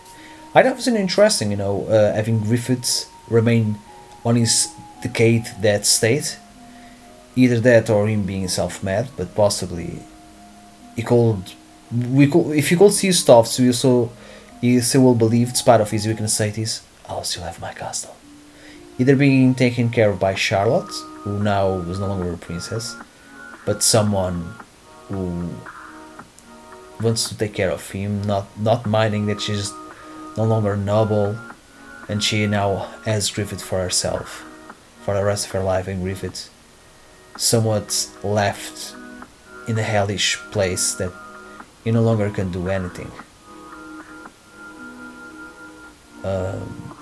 I 0.54 0.62
thought 0.62 0.72
it 0.72 0.76
was 0.76 0.88
interesting, 0.88 1.50
you 1.50 1.56
know, 1.56 1.86
uh, 1.86 2.12
having 2.14 2.40
Griffiths 2.40 3.06
remain 3.28 3.78
on 4.24 4.36
his 4.36 4.68
decayed 5.02 5.46
dead 5.60 5.86
state, 5.86 6.38
either 7.36 7.60
that 7.60 7.88
or 7.88 8.08
him 8.08 8.24
being 8.24 8.48
self-made, 8.48 9.08
but 9.16 9.34
possibly 9.34 10.00
he 10.96 11.02
could 11.02 11.42
we 12.10 12.26
could 12.26 12.56
if 12.56 12.70
you 12.70 12.76
could 12.76 12.92
see 12.92 13.12
stuff, 13.12 13.46
so 13.46 13.62
you 13.62 13.72
saw 13.72 14.08
he 14.60 14.80
still 14.80 15.02
will 15.02 15.14
believe, 15.14 15.50
despite 15.50 15.80
of 15.80 15.90
his 15.90 16.06
weaknesses, 16.06 16.82
I'll 17.08 17.24
still 17.24 17.44
have 17.44 17.60
my 17.60 17.72
castle. 17.72 18.16
Either 18.98 19.16
being 19.16 19.54
taken 19.54 19.90
care 19.90 20.10
of 20.10 20.20
by 20.20 20.34
Charlotte, 20.34 20.92
who 21.22 21.42
now 21.42 21.70
was 21.70 21.98
no 21.98 22.08
longer 22.08 22.32
a 22.32 22.36
princess, 22.36 22.96
but 23.64 23.82
someone 23.82 24.54
who 25.08 25.50
wants 27.00 27.28
to 27.28 27.36
take 27.36 27.54
care 27.54 27.70
of 27.70 27.90
him, 27.90 28.22
not 28.22 28.46
not 28.58 28.86
minding 28.86 29.26
that 29.26 29.40
she's 29.40 29.72
no 30.36 30.44
longer 30.44 30.76
noble, 30.76 31.38
and 32.08 32.22
she 32.22 32.46
now 32.46 32.88
has 33.04 33.30
Griffith 33.30 33.62
for 33.62 33.78
herself, 33.80 34.44
for 35.02 35.14
the 35.14 35.24
rest 35.24 35.46
of 35.46 35.52
her 35.52 35.62
life, 35.62 35.88
and 35.88 36.02
Griffith 36.02 36.50
somewhat 37.36 38.08
left 38.22 38.94
in 39.66 39.78
a 39.78 39.82
hellish 39.82 40.36
place 40.52 40.94
that 40.94 41.12
he 41.84 41.90
no 41.90 42.02
longer 42.02 42.28
can 42.30 42.52
do 42.52 42.68
anything. 42.68 43.10
Um, 46.22 46.96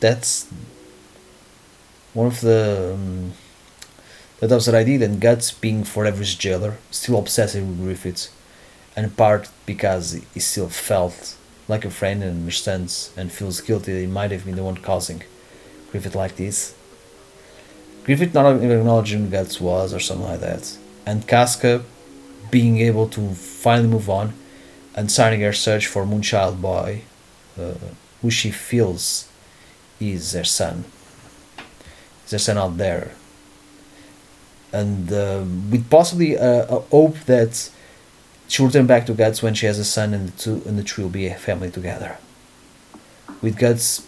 that's 0.00 0.48
one 2.12 2.26
of 2.26 2.40
the 2.40 2.92
um, 2.94 3.32
that 4.40 4.74
idea, 4.74 4.98
then 4.98 5.18
Guts, 5.18 5.50
being 5.50 5.84
Forever's 5.84 6.34
jailer, 6.34 6.76
still 6.90 7.18
obsessive 7.18 7.66
with 7.66 7.80
Griffith, 7.80 8.28
and 8.94 9.16
part 9.16 9.50
because 9.66 10.12
he 10.34 10.40
still 10.40 10.68
felt 10.68 11.36
like 11.66 11.84
a 11.84 11.90
friend 11.90 12.22
and 12.22 12.40
understands 12.40 13.12
and 13.16 13.32
feels 13.32 13.60
guilty 13.60 13.94
that 13.94 14.00
he 14.00 14.06
might 14.06 14.30
have 14.30 14.44
been 14.44 14.56
the 14.56 14.62
one 14.62 14.76
causing 14.76 15.22
Griffith 15.90 16.14
like 16.14 16.36
this. 16.36 16.74
Griffith 18.04 18.34
not 18.34 18.56
acknowledging 18.56 19.30
Guts 19.30 19.60
was 19.60 19.94
or 19.94 20.00
something 20.00 20.26
like 20.26 20.40
that. 20.40 20.76
And 21.06 21.26
Casca 21.26 21.84
being 22.54 22.78
able 22.78 23.08
to 23.08 23.34
finally 23.34 23.88
move 23.88 24.08
on 24.08 24.32
and 24.94 25.10
starting 25.10 25.40
her 25.40 25.52
search 25.52 25.88
for 25.88 26.04
Moonchild 26.04 26.60
Boy, 26.60 27.02
uh, 27.58 27.74
who 28.22 28.30
she 28.30 28.52
feels 28.52 29.28
is 29.98 30.30
their 30.30 30.44
son. 30.44 30.84
Is 32.24 32.30
their 32.30 32.38
son 32.38 32.56
out 32.56 32.76
there. 32.76 33.10
And 34.72 35.12
uh, 35.12 35.42
with 35.72 35.90
possibly 35.90 36.36
a, 36.36 36.64
a 36.68 36.78
hope 36.94 37.18
that 37.26 37.70
she 38.46 38.62
will 38.62 38.70
turn 38.70 38.86
back 38.86 39.04
to 39.06 39.14
Guts 39.14 39.42
when 39.42 39.54
she 39.54 39.66
has 39.66 39.80
a 39.80 39.84
son 39.84 40.14
and 40.14 40.28
the 40.28 40.36
two 40.42 40.62
and 40.64 40.78
the 40.78 40.84
three 40.84 41.02
will 41.02 41.10
be 41.10 41.26
a 41.26 41.34
family 41.34 41.72
together. 41.72 42.18
With 43.42 43.58
Guts 43.58 44.06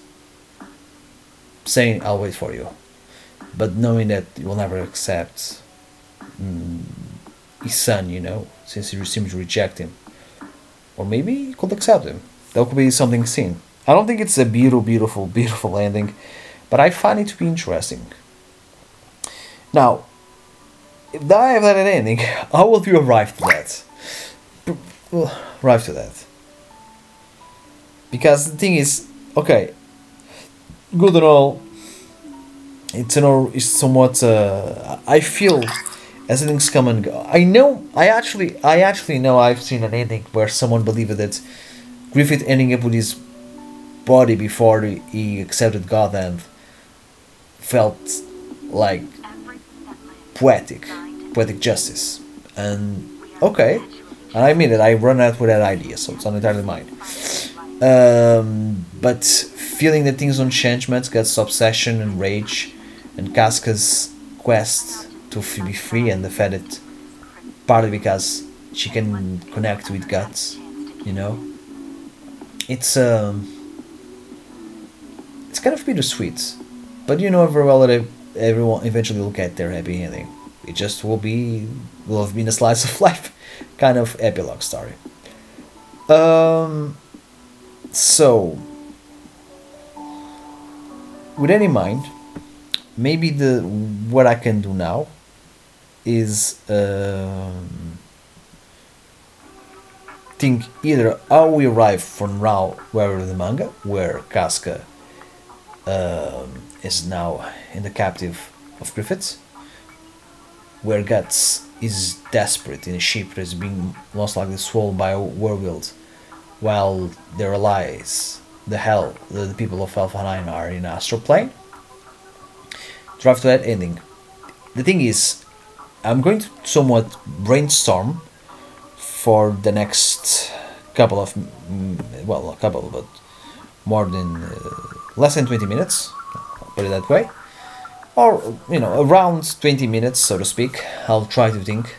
saying, 1.65 2.05
I'll 2.05 2.21
wait 2.21 2.37
for 2.37 2.55
you. 2.55 2.69
But 3.59 3.75
knowing 3.75 4.07
that 4.07 4.26
will 4.38 4.55
never 4.55 4.79
accept 4.79 5.62
mm, 6.41 6.83
his 7.66 7.76
son, 7.76 8.11
you 8.11 8.20
know, 8.20 8.46
since 8.64 8.90
he 8.90 9.04
seems 9.04 9.32
to 9.32 9.38
reject 9.38 9.78
him. 9.78 9.92
Or 10.96 11.04
maybe 11.04 11.35
he 11.46 11.54
could 11.54 11.73
accept 11.73 12.04
him. 12.04 12.20
That 12.52 12.66
could 12.66 12.76
be 12.76 12.90
something 12.90 13.26
seen. 13.26 13.61
I 13.87 13.92
don't 13.92 14.06
think 14.06 14.20
it's 14.20 14.38
a 14.38 14.44
beautiful, 14.44 14.80
beautiful, 14.80 15.26
beautiful 15.40 15.76
ending, 15.78 16.14
but 16.70 16.80
I 16.80 16.90
find 16.90 17.20
it 17.20 17.28
to 17.28 17.37
be 17.37 17.46
interesting. 17.46 18.06
Now, 19.73 20.04
if 21.12 21.30
I 21.30 21.52
have 21.52 21.62
that 21.62 21.76
ending, 21.76 22.18
how 22.52 22.68
will 22.68 22.85
you 22.87 22.99
arrive 22.99 23.37
to 23.37 23.44
that? 23.44 23.85
Arrive 25.62 25.85
to 25.85 25.92
that. 25.92 26.25
Because 28.11 28.50
the 28.50 28.56
thing 28.56 28.76
is, 28.76 29.06
okay, 29.37 29.75
good 30.96 31.14
and 31.14 31.25
all, 31.25 31.62
it's 32.94 33.16
an 33.16 33.25
all, 33.25 33.50
it's 33.52 33.66
somewhat, 33.66 34.23
uh, 34.23 34.99
I 35.06 35.20
feel 35.20 35.62
as 36.28 36.45
things 36.45 36.71
come 36.71 36.88
and 36.88 37.04
go. 37.04 37.26
I 37.28 37.45
know, 37.45 37.85
I 37.95 38.09
actually, 38.09 38.62
I 38.62 38.80
actually 38.80 39.18
know 39.18 39.38
I've 39.38 39.62
seen 39.62 39.85
an 39.85 39.95
ending 39.95 40.25
where 40.33 40.49
someone 40.49 40.83
believed 40.83 41.12
that 41.12 41.40
Griffith 42.12 42.42
ending 42.47 42.73
up 42.75 42.83
with 42.83 42.95
his 42.95 43.14
body 44.04 44.35
before 44.35 44.83
he 44.83 45.40
accepted 45.40 45.88
God 45.88 46.14
and 46.14 46.40
felt 47.59 47.99
like 48.71 49.02
poetic, 50.35 50.87
poetic 51.35 51.61
justice. 51.61 52.21
And 52.56 53.09
okay, 53.42 53.76
and 54.35 54.45
I 54.45 54.54
mean 54.54 54.71
it, 54.71 54.80
I 54.80 54.95
run 54.95 55.21
out 55.21 55.38
with 55.38 55.50
that 55.50 55.62
idea, 55.62 55.97
so 55.97 56.14
it's 56.14 56.25
not 56.25 56.35
entirely 56.35 56.62
mine. 56.62 56.88
Um, 57.83 58.87
but 59.00 59.25
feeling 59.25 60.04
that 60.04 60.16
things 60.16 60.38
don't 60.38 60.50
change 60.50 60.88
much, 60.88 61.11
Guts' 61.11 61.37
obsession 61.37 62.00
and 62.00 62.18
rage, 62.18 62.73
and 63.16 63.35
Casca's 63.35 64.11
quest 64.38 65.06
to 65.43 65.64
be 65.64 65.73
free, 65.73 66.11
and 66.11 66.25
the 66.25 66.31
fact 66.31 66.52
that 66.52 66.81
partly 67.66 67.90
because 67.90 68.45
she 68.73 68.90
can 68.90 69.38
connect 69.52 69.90
with 69.90 70.09
Guts, 70.09 70.57
you 71.05 71.12
know. 71.12 71.38
It's 72.69 72.97
um, 72.97 73.47
it's 75.49 75.61
kind 75.61 75.75
of 75.75 75.85
bittersweet, 75.87 76.57
but 77.07 77.21
you 77.21 77.31
know 77.31 77.47
very 77.47 77.64
well 77.64 77.81
that 77.87 78.05
everyone 78.37 78.85
eventually 78.87 79.21
will 79.21 79.31
get 79.31 79.57
their 79.57 79.71
happy 79.71 80.02
ending. 80.02 80.28
It 80.66 80.75
just 80.75 81.05
will 81.05 81.16
be 81.16 81.69
will 82.07 82.25
have 82.25 82.35
been 82.35 82.49
a 82.49 82.52
slice 82.52 82.85
of 82.85 83.00
life 83.07 83.33
kind 83.78 83.99
of 83.99 84.16
epilogue 84.21 84.62
story. 84.62 84.94
Um, 86.09 86.96
so, 87.92 88.59
with 91.38 91.51
any 91.51 91.68
mind, 91.68 92.05
maybe 92.96 93.31
the 93.31 93.62
what 93.62 94.27
I 94.27 94.35
can 94.35 94.61
do 94.61 94.75
now 94.75 95.07
is 96.07 96.61
um, 96.71 97.99
think 100.38 100.64
either 100.83 101.19
how 101.29 101.51
we 101.51 101.66
arrive 101.66 102.03
from 102.03 102.40
now 102.40 102.77
where 102.92 103.25
the 103.25 103.35
manga, 103.35 103.66
where 103.83 104.21
Casca 104.31 104.85
um, 105.87 106.62
is 106.83 107.07
now 107.07 107.51
in 107.73 107.83
the 107.83 107.90
captive 107.90 108.53
of 108.81 108.95
Griffiths, 108.95 109.38
where 110.83 111.03
Guts 111.03 111.66
is 111.81 112.19
desperate 112.31 112.87
in 112.87 112.95
a 112.95 113.01
ship 113.01 113.31
that 113.31 113.42
is 113.42 113.55
being 113.55 113.95
most 114.14 114.37
likely 114.37 114.57
swallowed 114.57 114.99
by 114.99 115.11
a 115.11 115.21
whirlwind, 115.21 115.92
while 116.61 117.11
their 117.37 117.55
allies, 117.55 118.40
the 118.66 118.79
Hell, 118.79 119.14
the, 119.31 119.47
the 119.47 119.55
people 119.55 119.83
of 119.83 119.97
Alpha 119.97 120.23
9 120.23 120.49
are 120.49 120.69
in 120.69 120.85
astral 120.85 121.21
plane. 121.21 121.51
Drive 123.19 123.40
to 123.40 123.47
that 123.49 123.64
ending. 123.64 124.01
The 124.75 124.83
thing 124.83 125.01
is, 125.01 125.45
I'm 126.07 126.21
going 126.21 126.38
to 126.38 126.49
somewhat 126.62 127.16
brainstorm 127.27 128.21
for 128.95 129.51
the 129.51 129.73
next 129.73 130.53
couple 130.95 131.21
of, 131.21 131.35
well, 132.27 132.51
a 132.51 132.57
couple, 132.57 132.88
but 132.92 133.07
more 133.85 134.07
than 134.07 134.37
uh, 134.37 134.51
less 135.16 135.35
than 135.35 135.47
20 135.47 135.66
minutes, 135.66 136.12
put 136.77 136.85
it 136.85 136.90
that 136.90 137.09
way. 137.09 137.29
Or 138.14 138.57
you 138.71 138.81
know 138.81 139.03
around 139.03 139.61
20 139.61 139.87
minutes 139.87 140.19
so 140.21 140.38
to 140.38 140.45
speak 140.45 140.83
i'll 141.07 141.27
try 141.27 141.51
to 141.51 141.61
think. 141.61 141.97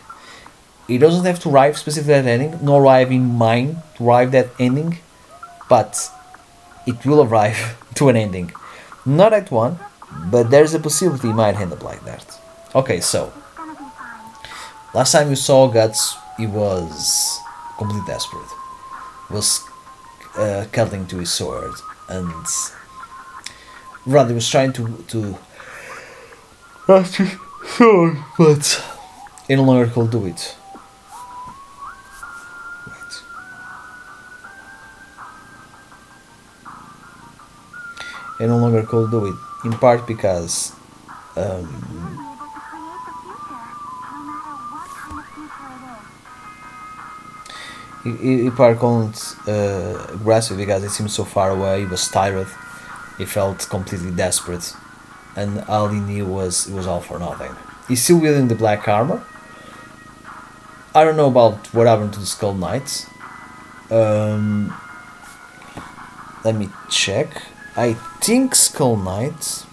It 0.88 0.98
doesn't 0.98 1.24
have 1.26 1.38
to 1.40 1.50
arrive 1.50 1.78
specifically 1.78 2.14
at 2.14 2.26
ending 2.26 2.58
nor 2.60 2.82
arrive 2.82 3.12
in 3.12 3.26
mind 3.26 3.76
to 3.96 4.08
arrive 4.08 4.32
that 4.32 4.48
ending 4.58 4.98
but 5.68 6.10
it 6.86 7.06
will 7.06 7.22
arrive 7.22 7.76
to 7.94 8.08
an 8.08 8.16
ending. 8.16 8.50
Not 9.06 9.32
at 9.32 9.52
one 9.52 9.78
but 10.32 10.50
there's 10.50 10.74
a 10.74 10.80
possibility 10.80 11.28
it 11.28 11.34
might 11.34 11.54
end 11.54 11.72
up 11.72 11.84
like 11.84 12.04
that. 12.04 12.40
Okay 12.74 12.98
so 13.00 13.32
last 14.94 15.12
time 15.12 15.28
you 15.30 15.36
saw 15.36 15.68
guts 15.68 16.16
he 16.36 16.46
was 16.46 17.38
completely 17.76 18.06
desperate 18.06 18.48
he 19.28 19.34
was 19.34 19.64
uh, 20.36 20.66
cuddling 20.72 21.06
to 21.06 21.16
his 21.18 21.30
sword 21.30 21.74
and 22.08 22.32
rather 24.06 24.34
was 24.34 24.48
trying 24.48 24.72
to 24.72 25.04
to 25.08 25.38
sorry, 26.88 28.16
but 28.38 28.84
it 29.48 29.56
no 29.56 29.62
longer 29.62 29.86
could 29.90 30.10
do 30.10 30.24
it. 30.24 30.56
Wait. 32.86 33.22
It 38.40 38.46
no 38.46 38.56
longer 38.56 38.82
could 38.84 39.10
do 39.10 39.26
it, 39.26 39.36
in 39.66 39.72
part 39.72 40.06
because 40.06 40.72
um, 41.36 42.27
he, 48.16 48.50
part 48.50 48.78
couldn't 48.78 49.34
uh, 49.46 50.16
because 50.56 50.84
it 50.84 50.90
seemed 50.90 51.10
so 51.10 51.24
far 51.24 51.50
away. 51.50 51.80
He 51.80 51.86
was 51.86 52.08
tired. 52.08 52.48
He 53.16 53.24
felt 53.24 53.68
completely 53.68 54.10
desperate 54.12 54.74
and 55.38 55.60
all 55.68 55.88
he 55.88 56.00
knew 56.00 56.26
was 56.26 56.68
it 56.68 56.74
was 56.74 56.86
all 56.86 57.00
for 57.00 57.18
nothing. 57.18 57.54
He's 57.86 58.02
still 58.02 58.18
wielding 58.18 58.48
the 58.48 58.56
black 58.56 58.88
armor. 58.88 59.22
I 60.94 61.04
don't 61.04 61.16
know 61.16 61.28
about 61.28 61.72
what 61.72 61.86
happened 61.86 62.12
to 62.14 62.20
the 62.20 62.26
Skull 62.26 62.54
Knights. 62.54 63.06
Um, 63.90 64.74
let 66.44 66.56
me 66.56 66.68
check. 66.90 67.28
I 67.76 67.94
think 68.20 68.54
Skull 68.54 68.96
Knights. 68.96 69.64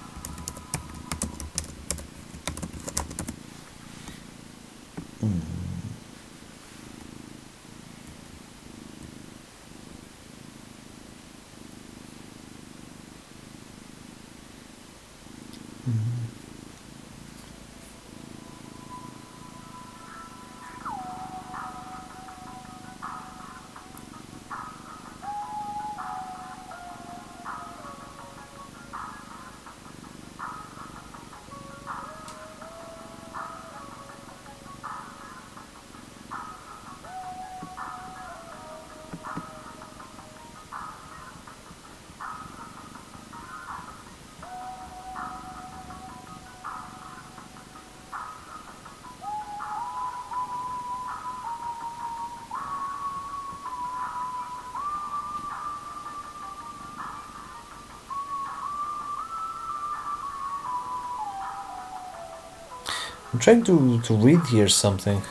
I'm 63.36 63.42
trying 63.42 63.66
to, 63.66 64.00
to 64.04 64.14
read 64.14 64.40
here 64.46 64.70
something. 64.70 65.22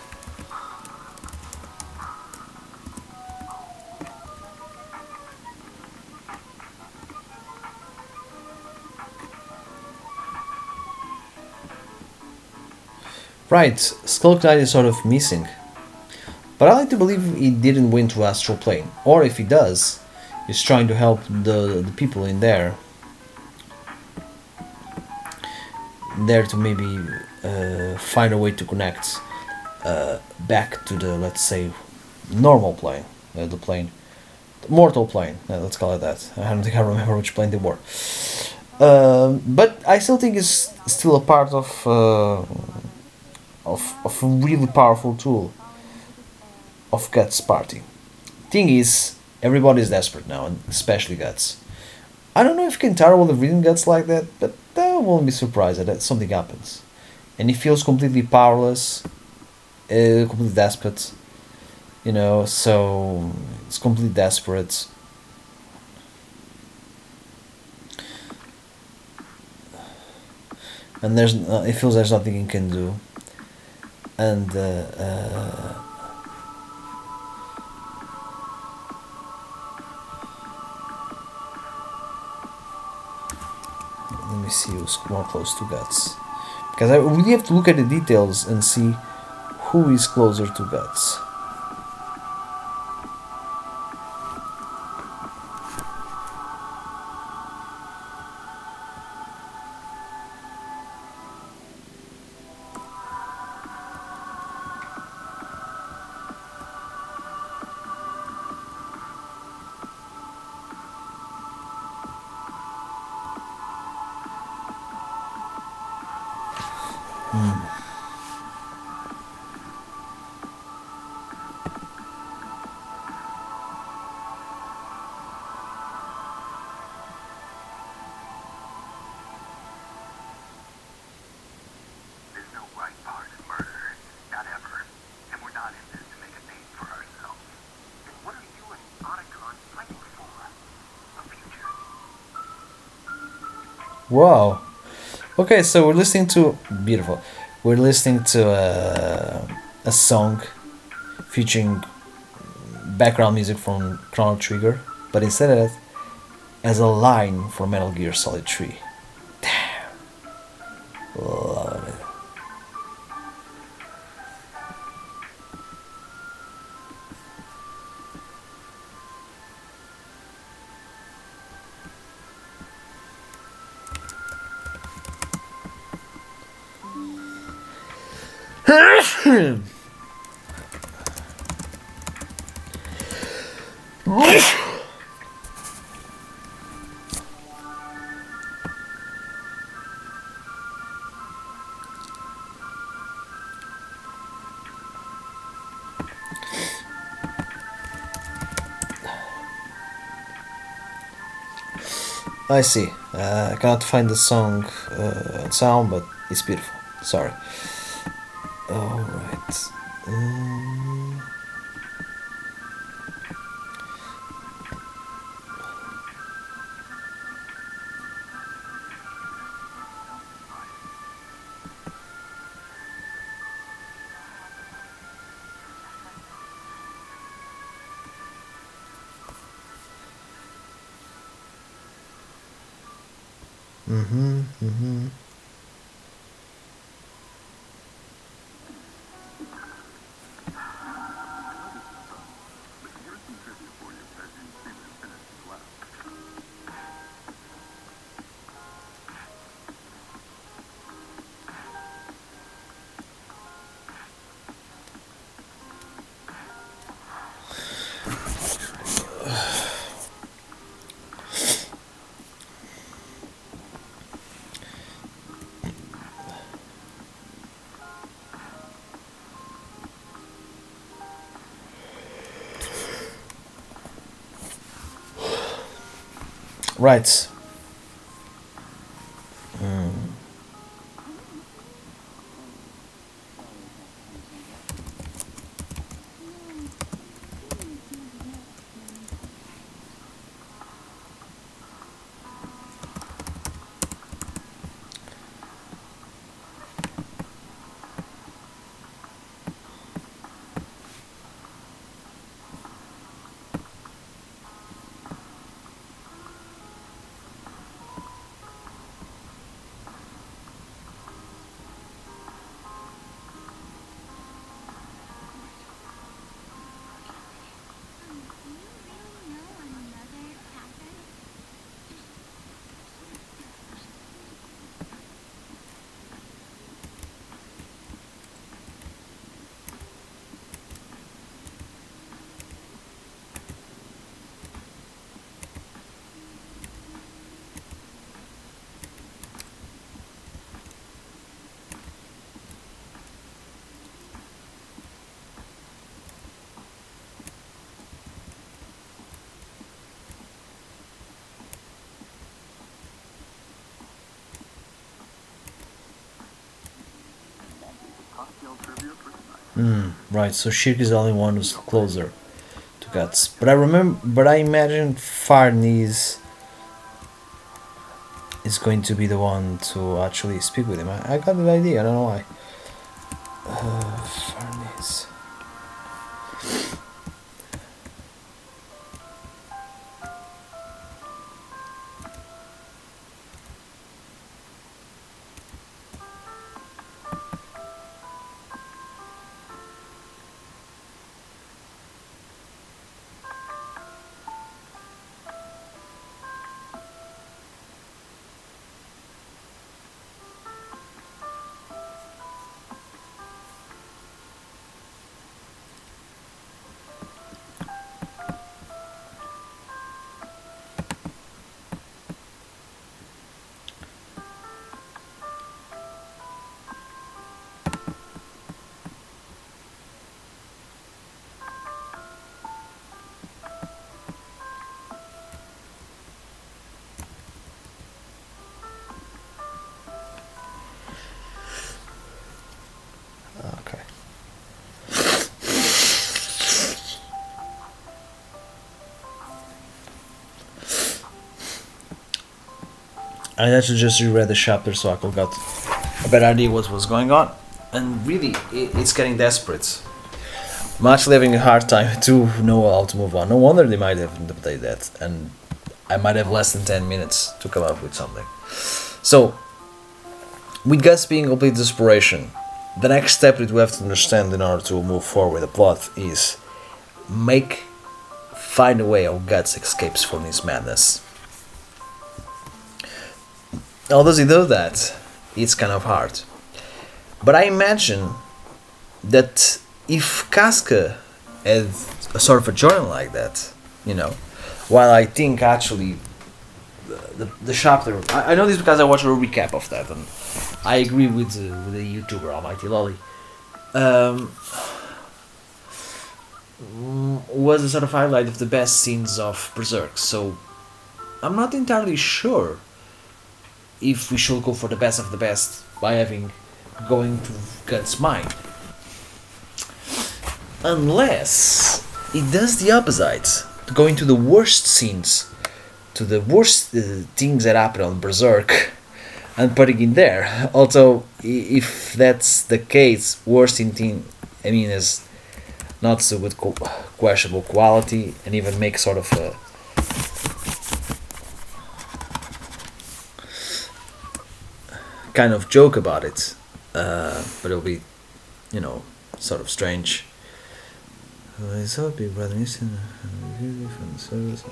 Right, 13.48 13.80
Skull 13.80 14.38
Knight 14.40 14.58
is 14.58 14.72
sort 14.72 14.84
of 14.84 15.02
missing. 15.06 15.48
But 16.58 16.68
I 16.68 16.74
like 16.74 16.90
to 16.90 16.98
believe 16.98 17.38
he 17.38 17.48
didn't 17.48 17.90
win 17.90 18.08
to 18.08 18.24
Astral 18.24 18.58
Plane. 18.58 18.90
Or 19.06 19.24
if 19.24 19.38
he 19.38 19.44
does, 19.44 19.98
he's 20.46 20.62
trying 20.62 20.88
to 20.88 20.94
help 20.94 21.22
the, 21.30 21.80
the 21.82 21.92
people 21.96 22.26
in 22.26 22.40
there. 22.40 22.74
There 26.26 26.42
to 26.42 26.56
maybe 26.58 26.98
uh, 27.42 27.73
find 27.98 28.32
a 28.32 28.38
way 28.38 28.50
to 28.52 28.64
connect 28.64 29.20
uh, 29.84 30.18
back 30.40 30.84
to 30.86 30.94
the, 30.94 31.16
let's 31.16 31.40
say, 31.40 31.70
normal 32.30 32.74
plane. 32.74 33.04
Uh, 33.36 33.46
the 33.46 33.56
plane. 33.56 33.90
The 34.62 34.68
mortal 34.70 35.06
plane, 35.06 35.36
uh, 35.50 35.60
let's 35.60 35.76
call 35.76 35.92
it 35.94 35.98
that. 35.98 36.30
I 36.36 36.50
don't 36.50 36.62
think 36.62 36.76
I 36.76 36.80
remember 36.80 37.16
which 37.16 37.34
plane 37.34 37.50
they 37.50 37.58
were. 37.58 37.78
Um, 38.80 39.42
but 39.46 39.82
I 39.86 39.98
still 39.98 40.16
think 40.16 40.36
it's 40.36 40.72
still 40.86 41.16
a 41.16 41.20
part 41.20 41.52
of, 41.52 41.86
uh, 41.86 42.40
of, 43.64 43.94
of 44.04 44.22
a 44.22 44.26
really 44.26 44.66
powerful 44.66 45.14
tool 45.16 45.52
of 46.92 47.10
Guts' 47.10 47.40
party. 47.40 47.82
Thing 48.50 48.68
is, 48.68 49.16
everybody's 49.42 49.90
desperate 49.90 50.26
now, 50.26 50.46
and 50.46 50.58
especially 50.68 51.16
Guts. 51.16 51.60
I 52.34 52.42
don't 52.42 52.56
know 52.56 52.66
if 52.66 52.78
Kentaro 52.78 53.16
will 53.16 53.26
have 53.26 53.40
written 53.40 53.62
Guts 53.62 53.86
like 53.86 54.06
that, 54.06 54.24
but 54.40 54.54
I 54.76 54.96
won't 54.96 55.26
be 55.26 55.32
surprised 55.32 55.80
that 55.80 56.02
something 56.02 56.28
happens. 56.28 56.82
And 57.38 57.50
he 57.50 57.54
feels 57.54 57.82
completely 57.82 58.22
powerless, 58.22 59.02
uh, 59.90 60.26
completely 60.28 60.54
desperate, 60.54 61.12
you 62.04 62.12
know, 62.12 62.44
so 62.46 63.32
it's 63.66 63.78
completely 63.78 64.14
desperate. 64.14 64.86
And 71.02 71.18
there's, 71.18 71.34
uh, 71.34 71.64
it 71.66 71.72
feels 71.74 71.94
there's 71.94 72.12
nothing 72.12 72.34
he 72.40 72.46
can 72.46 72.70
do. 72.70 72.94
And, 74.16 74.54
uh, 74.56 74.86
uh, 74.96 75.74
let 84.30 84.38
me 84.42 84.48
see 84.48 84.72
who's 84.72 84.98
more 85.10 85.24
close 85.24 85.54
to 85.58 85.66
guts 85.68 86.16
because 86.74 86.90
I 86.90 86.96
really 86.96 87.30
have 87.30 87.44
to 87.44 87.54
look 87.54 87.68
at 87.68 87.76
the 87.76 87.84
details 87.84 88.48
and 88.48 88.62
see 88.64 88.96
who 89.70 89.90
is 89.90 90.06
closer 90.06 90.46
to 90.46 90.66
guts. 90.66 91.18
Wow. 144.14 144.60
Okay, 145.36 145.64
so 145.64 145.88
we're 145.88 145.94
listening 145.94 146.28
to 146.28 146.56
beautiful. 146.84 147.20
We're 147.64 147.74
listening 147.74 148.22
to 148.30 148.46
a, 148.48 149.48
a 149.84 149.90
song 149.90 150.40
featuring 151.30 151.82
background 152.96 153.34
music 153.34 153.58
from 153.58 153.98
Chrono 154.12 154.38
Trigger, 154.38 154.78
but 155.12 155.24
instead 155.24 155.50
of 155.50 155.58
that, 155.58 155.78
as 156.62 156.78
a 156.78 156.86
line 156.86 157.48
from 157.48 157.70
Metal 157.70 157.90
Gear 157.90 158.12
Solid 158.12 158.46
3. 158.46 158.78
I 202.54 202.60
see. 202.60 202.88
Uh, 203.12 203.50
I 203.52 203.56
cannot 203.56 203.82
find 203.82 204.08
the 204.08 204.14
song 204.14 204.64
uh, 204.92 205.50
sound, 205.50 205.90
but 205.90 206.04
it's 206.30 206.42
beautiful. 206.42 206.72
Sorry. 207.02 207.32
Alright. 208.70 209.56
Um, 210.06 210.53
mm-hmm, 233.86 234.40
mm-hmm. 234.62 235.23
Right. 276.84 277.28
Hmm. 359.54 359.90
Right. 360.10 360.34
So 360.34 360.50
Schierke 360.50 360.80
is 360.80 360.90
the 360.90 360.96
only 360.96 361.12
one 361.12 361.36
who's 361.36 361.52
closer 361.52 362.12
to 362.80 362.88
Guts. 362.90 363.28
But 363.28 363.48
I 363.48 363.52
remember. 363.52 364.00
But 364.04 364.26
I 364.26 364.36
imagine 364.36 364.94
Farnese 364.94 366.18
is 368.44 368.58
going 368.58 368.82
to 368.82 368.94
be 368.94 369.06
the 369.06 369.18
one 369.18 369.58
to 369.58 369.98
actually 369.98 370.40
speak 370.40 370.66
with 370.66 370.78
him. 370.78 370.88
I, 370.88 371.14
I 371.14 371.18
got 371.18 371.34
the 371.34 371.50
idea. 371.50 371.80
I 371.80 371.84
don't 371.84 371.94
know 371.94 372.02
why. 372.02 372.24
I 443.44 443.50
actually 443.50 443.76
just 443.78 444.00
reread 444.00 444.28
the 444.28 444.34
chapter 444.34 444.72
so 444.72 444.88
I 444.90 444.96
could 444.96 445.14
got 445.14 445.30
a 446.06 446.08
better 446.08 446.24
idea 446.24 446.50
what 446.50 446.70
was 446.70 446.86
going 446.86 447.10
on. 447.10 447.30
And 447.74 448.06
really, 448.06 448.34
it's 448.52 448.94
getting 448.94 449.18
desperate. 449.18 449.82
I'm 450.80 450.98
having 450.98 451.34
a 451.34 451.38
hard 451.38 451.68
time 451.68 452.00
to 452.02 452.26
know 452.42 452.62
how 452.70 452.86
to 452.86 452.96
move 452.96 453.14
on. 453.14 453.28
No 453.28 453.36
wonder 453.36 453.66
they 453.66 453.76
might 453.76 453.98
have 453.98 454.12
updated 454.12 454.60
that. 454.60 454.90
And 454.98 455.30
I 455.90 455.98
might 455.98 456.16
have 456.16 456.30
less 456.30 456.54
than 456.54 456.64
10 456.64 456.88
minutes 456.88 457.32
to 457.40 457.50
come 457.50 457.64
up 457.64 457.82
with 457.82 457.92
something. 457.92 458.24
So, 459.02 459.34
with 460.64 460.82
Guts 460.82 461.04
being 461.04 461.26
complete 461.26 461.54
desperation, 461.54 462.30
the 462.80 462.88
next 462.88 463.18
step 463.18 463.36
that 463.36 463.50
we 463.50 463.60
have 463.60 463.72
to 463.72 463.82
understand 463.82 464.32
in 464.32 464.40
order 464.40 464.62
to 464.64 464.82
move 464.82 465.04
forward 465.04 465.34
with 465.34 465.42
the 465.42 465.54
plot 465.54 465.90
is 465.98 466.38
make 467.10 467.62
find 468.34 468.80
a 468.80 468.86
way 468.86 469.04
how 469.04 469.18
Guts 469.18 469.54
escapes 469.58 470.02
from 470.02 470.24
his 470.24 470.42
madness. 470.44 471.02
How 473.88 474.02
does 474.02 474.16
he 474.16 474.24
do 474.24 474.46
that? 474.46 474.94
It's 475.36 475.54
kind 475.54 475.72
of 475.72 475.84
hard. 475.84 476.20
But 477.22 477.34
I 477.34 477.44
imagine 477.44 478.10
that 479.02 479.60
if 479.88 480.30
Casca 480.30 480.96
had 481.44 481.66
a 482.14 482.20
sort 482.20 482.40
of 482.40 482.48
a 482.48 482.52
journal 482.52 482.88
like 482.88 483.12
that, 483.12 483.52
you 483.84 483.94
know, 483.94 484.10
while 484.68 484.90
I 484.90 485.04
think 485.04 485.42
actually 485.42 485.96
the, 487.18 487.26
the, 487.42 487.52
chapter, 487.52 488.00
I, 488.10 488.32
I 488.32 488.34
know 488.34 488.46
this 488.46 488.56
because 488.56 488.80
I 488.80 488.84
watched 488.84 489.04
a 489.04 489.08
recap 489.08 489.52
of 489.52 489.68
that, 489.68 489.90
and 489.90 490.06
I 490.64 490.76
agree 490.76 491.06
with 491.06 491.32
the, 491.32 491.50
with 491.50 491.74
the 491.74 492.00
YouTuber 492.00 492.32
Almighty 492.32 492.68
Lolly. 492.68 492.96
Um, 493.74 494.32
was 497.28 497.62
a 497.64 497.68
sort 497.68 497.82
of 497.82 497.90
highlight 497.90 498.28
of 498.28 498.38
the 498.38 498.46
best 498.46 498.80
scenes 498.80 499.18
of 499.18 499.52
Berserk, 499.54 499.98
so 499.98 500.38
I'm 501.22 501.36
not 501.36 501.52
entirely 501.52 501.96
sure 501.96 502.58
if 503.84 504.10
we 504.10 504.16
should 504.16 504.42
go 504.42 504.54
for 504.54 504.68
the 504.68 504.76
best 504.76 504.98
of 504.98 505.10
the 505.10 505.16
best 505.16 505.62
by 505.80 505.94
having 505.94 506.32
going 506.88 507.20
to 507.20 507.32
God's 507.66 508.00
mind. 508.00 508.34
Unless 510.64 511.84
it 512.14 512.32
does 512.32 512.58
the 512.58 512.72
opposite, 512.72 513.44
going 513.74 513.96
to 513.96 514.04
the 514.04 514.14
worst 514.14 514.66
scenes, 514.66 515.30
to 515.92 516.04
the 516.04 516.20
worst 516.20 516.74
uh, 516.74 517.04
things 517.16 517.44
that 517.44 517.54
happen 517.54 517.82
on 517.82 518.00
Berserk, 518.00 518.70
and 519.36 519.54
putting 519.54 519.80
in 519.80 519.94
there. 519.94 520.50
Although, 520.54 521.04
if 521.22 521.92
that's 521.94 522.42
the 522.42 522.58
case, 522.58 523.20
worst 523.26 523.60
in 523.60 523.72
thing, 523.72 524.04
I 524.44 524.50
mean, 524.50 524.70
is 524.70 525.06
not 525.82 526.00
so 526.00 526.18
good, 526.18 526.36
co- 526.36 526.52
questionable 526.96 527.42
quality, 527.42 528.14
and 528.24 528.34
even 528.34 528.58
make 528.58 528.78
sort 528.78 528.98
of 528.98 529.12
a 529.12 529.36
kind 535.14 535.32
of 535.32 535.48
joke 535.48 535.76
about 535.76 536.04
it, 536.04 536.34
uh, 536.74 537.24
but 537.40 537.50
it'll 537.50 537.62
be, 537.62 537.80
you 538.52 538.60
know, 538.60 538.82
sort 539.18 539.40
of 539.40 539.48
strange. 539.48 540.04
All 541.40 541.48
big 541.90 542.14
brother 542.14 542.34
really 543.40 543.66
from 543.66 543.96
the. 543.98 544.44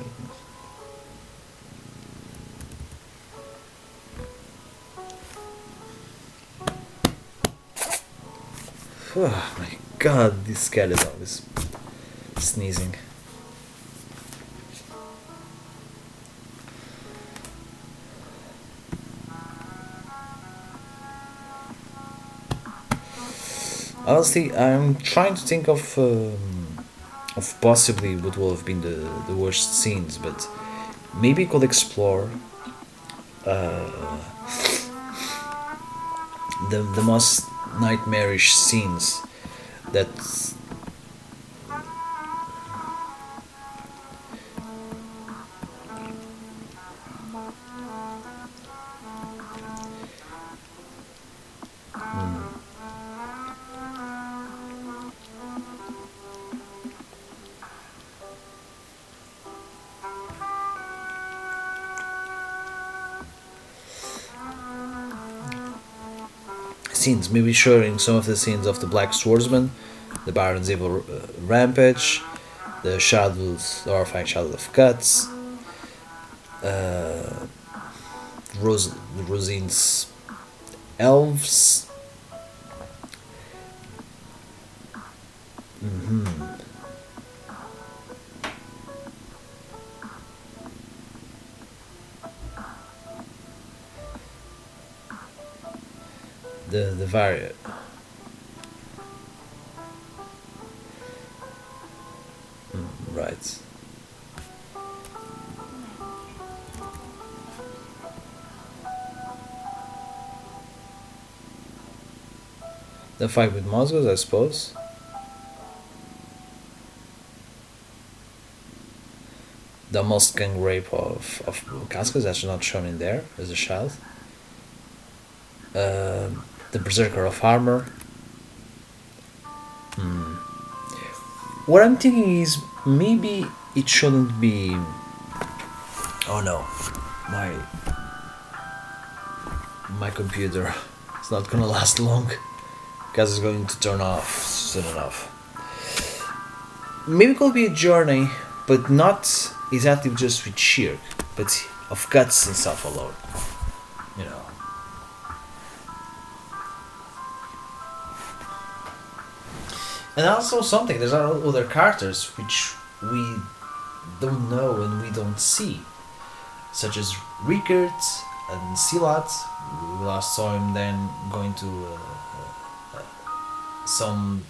Oh 9.14 9.54
my 9.58 9.76
god, 9.98 10.46
this 10.46 10.68
cat 10.68 10.90
is 10.90 11.42
sneezing. 12.38 12.94
Honestly, 24.06 24.52
I'm 24.54 24.96
trying 24.96 25.34
to 25.34 25.42
think 25.42 25.68
of 25.68 25.96
um, 25.96 26.36
of 27.36 27.54
possibly 27.60 28.16
what 28.16 28.36
will 28.36 28.50
have 28.50 28.64
been 28.64 28.80
the, 28.80 29.08
the 29.28 29.34
worst 29.34 29.74
scenes, 29.80 30.18
but 30.18 30.48
maybe 31.20 31.46
could 31.46 31.62
explore 31.62 32.28
uh, 33.46 34.18
the 36.70 36.82
the 36.96 37.02
most 37.02 37.46
nightmarish 37.80 38.54
scenes 38.54 39.22
that 39.92 40.08
scenes, 67.02 67.30
maybe 67.30 67.52
showing 67.52 67.98
some 67.98 68.16
of 68.16 68.26
the 68.26 68.36
scenes 68.36 68.66
of 68.66 68.80
the 68.80 68.86
Black 68.86 69.12
Swordsman, 69.12 69.72
the 70.24 70.32
Baron's 70.32 70.70
evil 70.70 70.98
uh, 71.00 71.26
rampage, 71.40 72.22
the 72.82 72.98
shadows, 73.00 73.82
the 73.84 73.90
horrifying 73.90 74.26
Shadows 74.26 74.54
of 74.54 74.72
Guts, 74.72 75.28
uh, 76.62 77.46
Rose, 78.60 78.94
Rosine's 79.28 80.06
elves. 80.98 81.90
Mm, 102.72 102.86
right. 103.14 103.58
The 113.18 113.28
fight 113.28 113.52
with 113.52 113.66
Mozgus, 113.66 114.10
I 114.10 114.14
suppose. 114.14 114.72
The 119.90 120.02
gang 120.38 120.62
rape 120.62 120.90
of, 120.94 121.42
of 121.46 121.86
Casca 121.90 122.16
is 122.16 122.24
actually 122.24 122.52
not 122.52 122.64
shown 122.64 122.86
in 122.86 122.98
there 122.98 123.24
as 123.36 123.50
a 123.50 123.54
child. 123.54 123.92
Um 125.74 126.44
the 126.72 126.78
Berserker 126.78 127.24
of 127.24 127.42
Armor. 127.44 127.86
Hmm. 129.94 130.34
What 131.70 131.82
I'm 131.82 131.96
thinking 131.96 132.40
is 132.40 132.58
maybe 132.84 133.46
it 133.76 133.88
shouldn't 133.88 134.40
be. 134.40 134.70
Oh 136.28 136.40
no, 136.44 136.64
my 137.30 137.54
my 139.98 140.10
computer 140.10 140.74
is 141.20 141.30
not 141.30 141.48
gonna 141.48 141.66
last 141.66 142.00
long 142.00 142.30
because 143.10 143.32
it's 143.32 143.42
going 143.42 143.66
to 143.66 143.80
turn 143.80 144.00
off 144.00 144.42
soon 144.42 144.86
enough. 144.86 145.28
Maybe 147.06 147.32
it 147.32 147.36
could 147.38 147.52
be 147.52 147.66
a 147.66 147.70
journey, 147.70 148.28
but 148.66 148.90
not 148.90 149.52
exactly 149.70 150.10
just 150.14 150.46
with 150.46 150.56
Schierke, 150.56 150.98
but 151.36 151.68
of 151.90 152.06
guts 152.10 152.46
and 152.46 152.56
stuff 152.56 152.86
alone. 152.86 153.12
And 160.16 160.26
also 160.26 160.60
something, 160.60 160.98
there's 160.98 161.12
other 161.14 161.64
characters 161.64 162.26
which 162.36 162.72
we 163.02 163.36
don't 164.20 164.50
know 164.50 164.82
and 164.82 165.00
we 165.00 165.10
don't 165.10 165.38
see. 165.40 165.80
Such 166.72 166.96
as 166.96 167.14
Rickert 167.44 168.02
and 168.50 168.76
Silat. 168.76 169.30
We 170.00 170.06
last 170.06 170.36
saw 170.36 170.54
him 170.54 170.74
then 170.74 171.08
going 171.30 171.54
to 171.54 171.66
uh, 171.66 172.98
uh, 172.98 173.02
some 173.86 174.44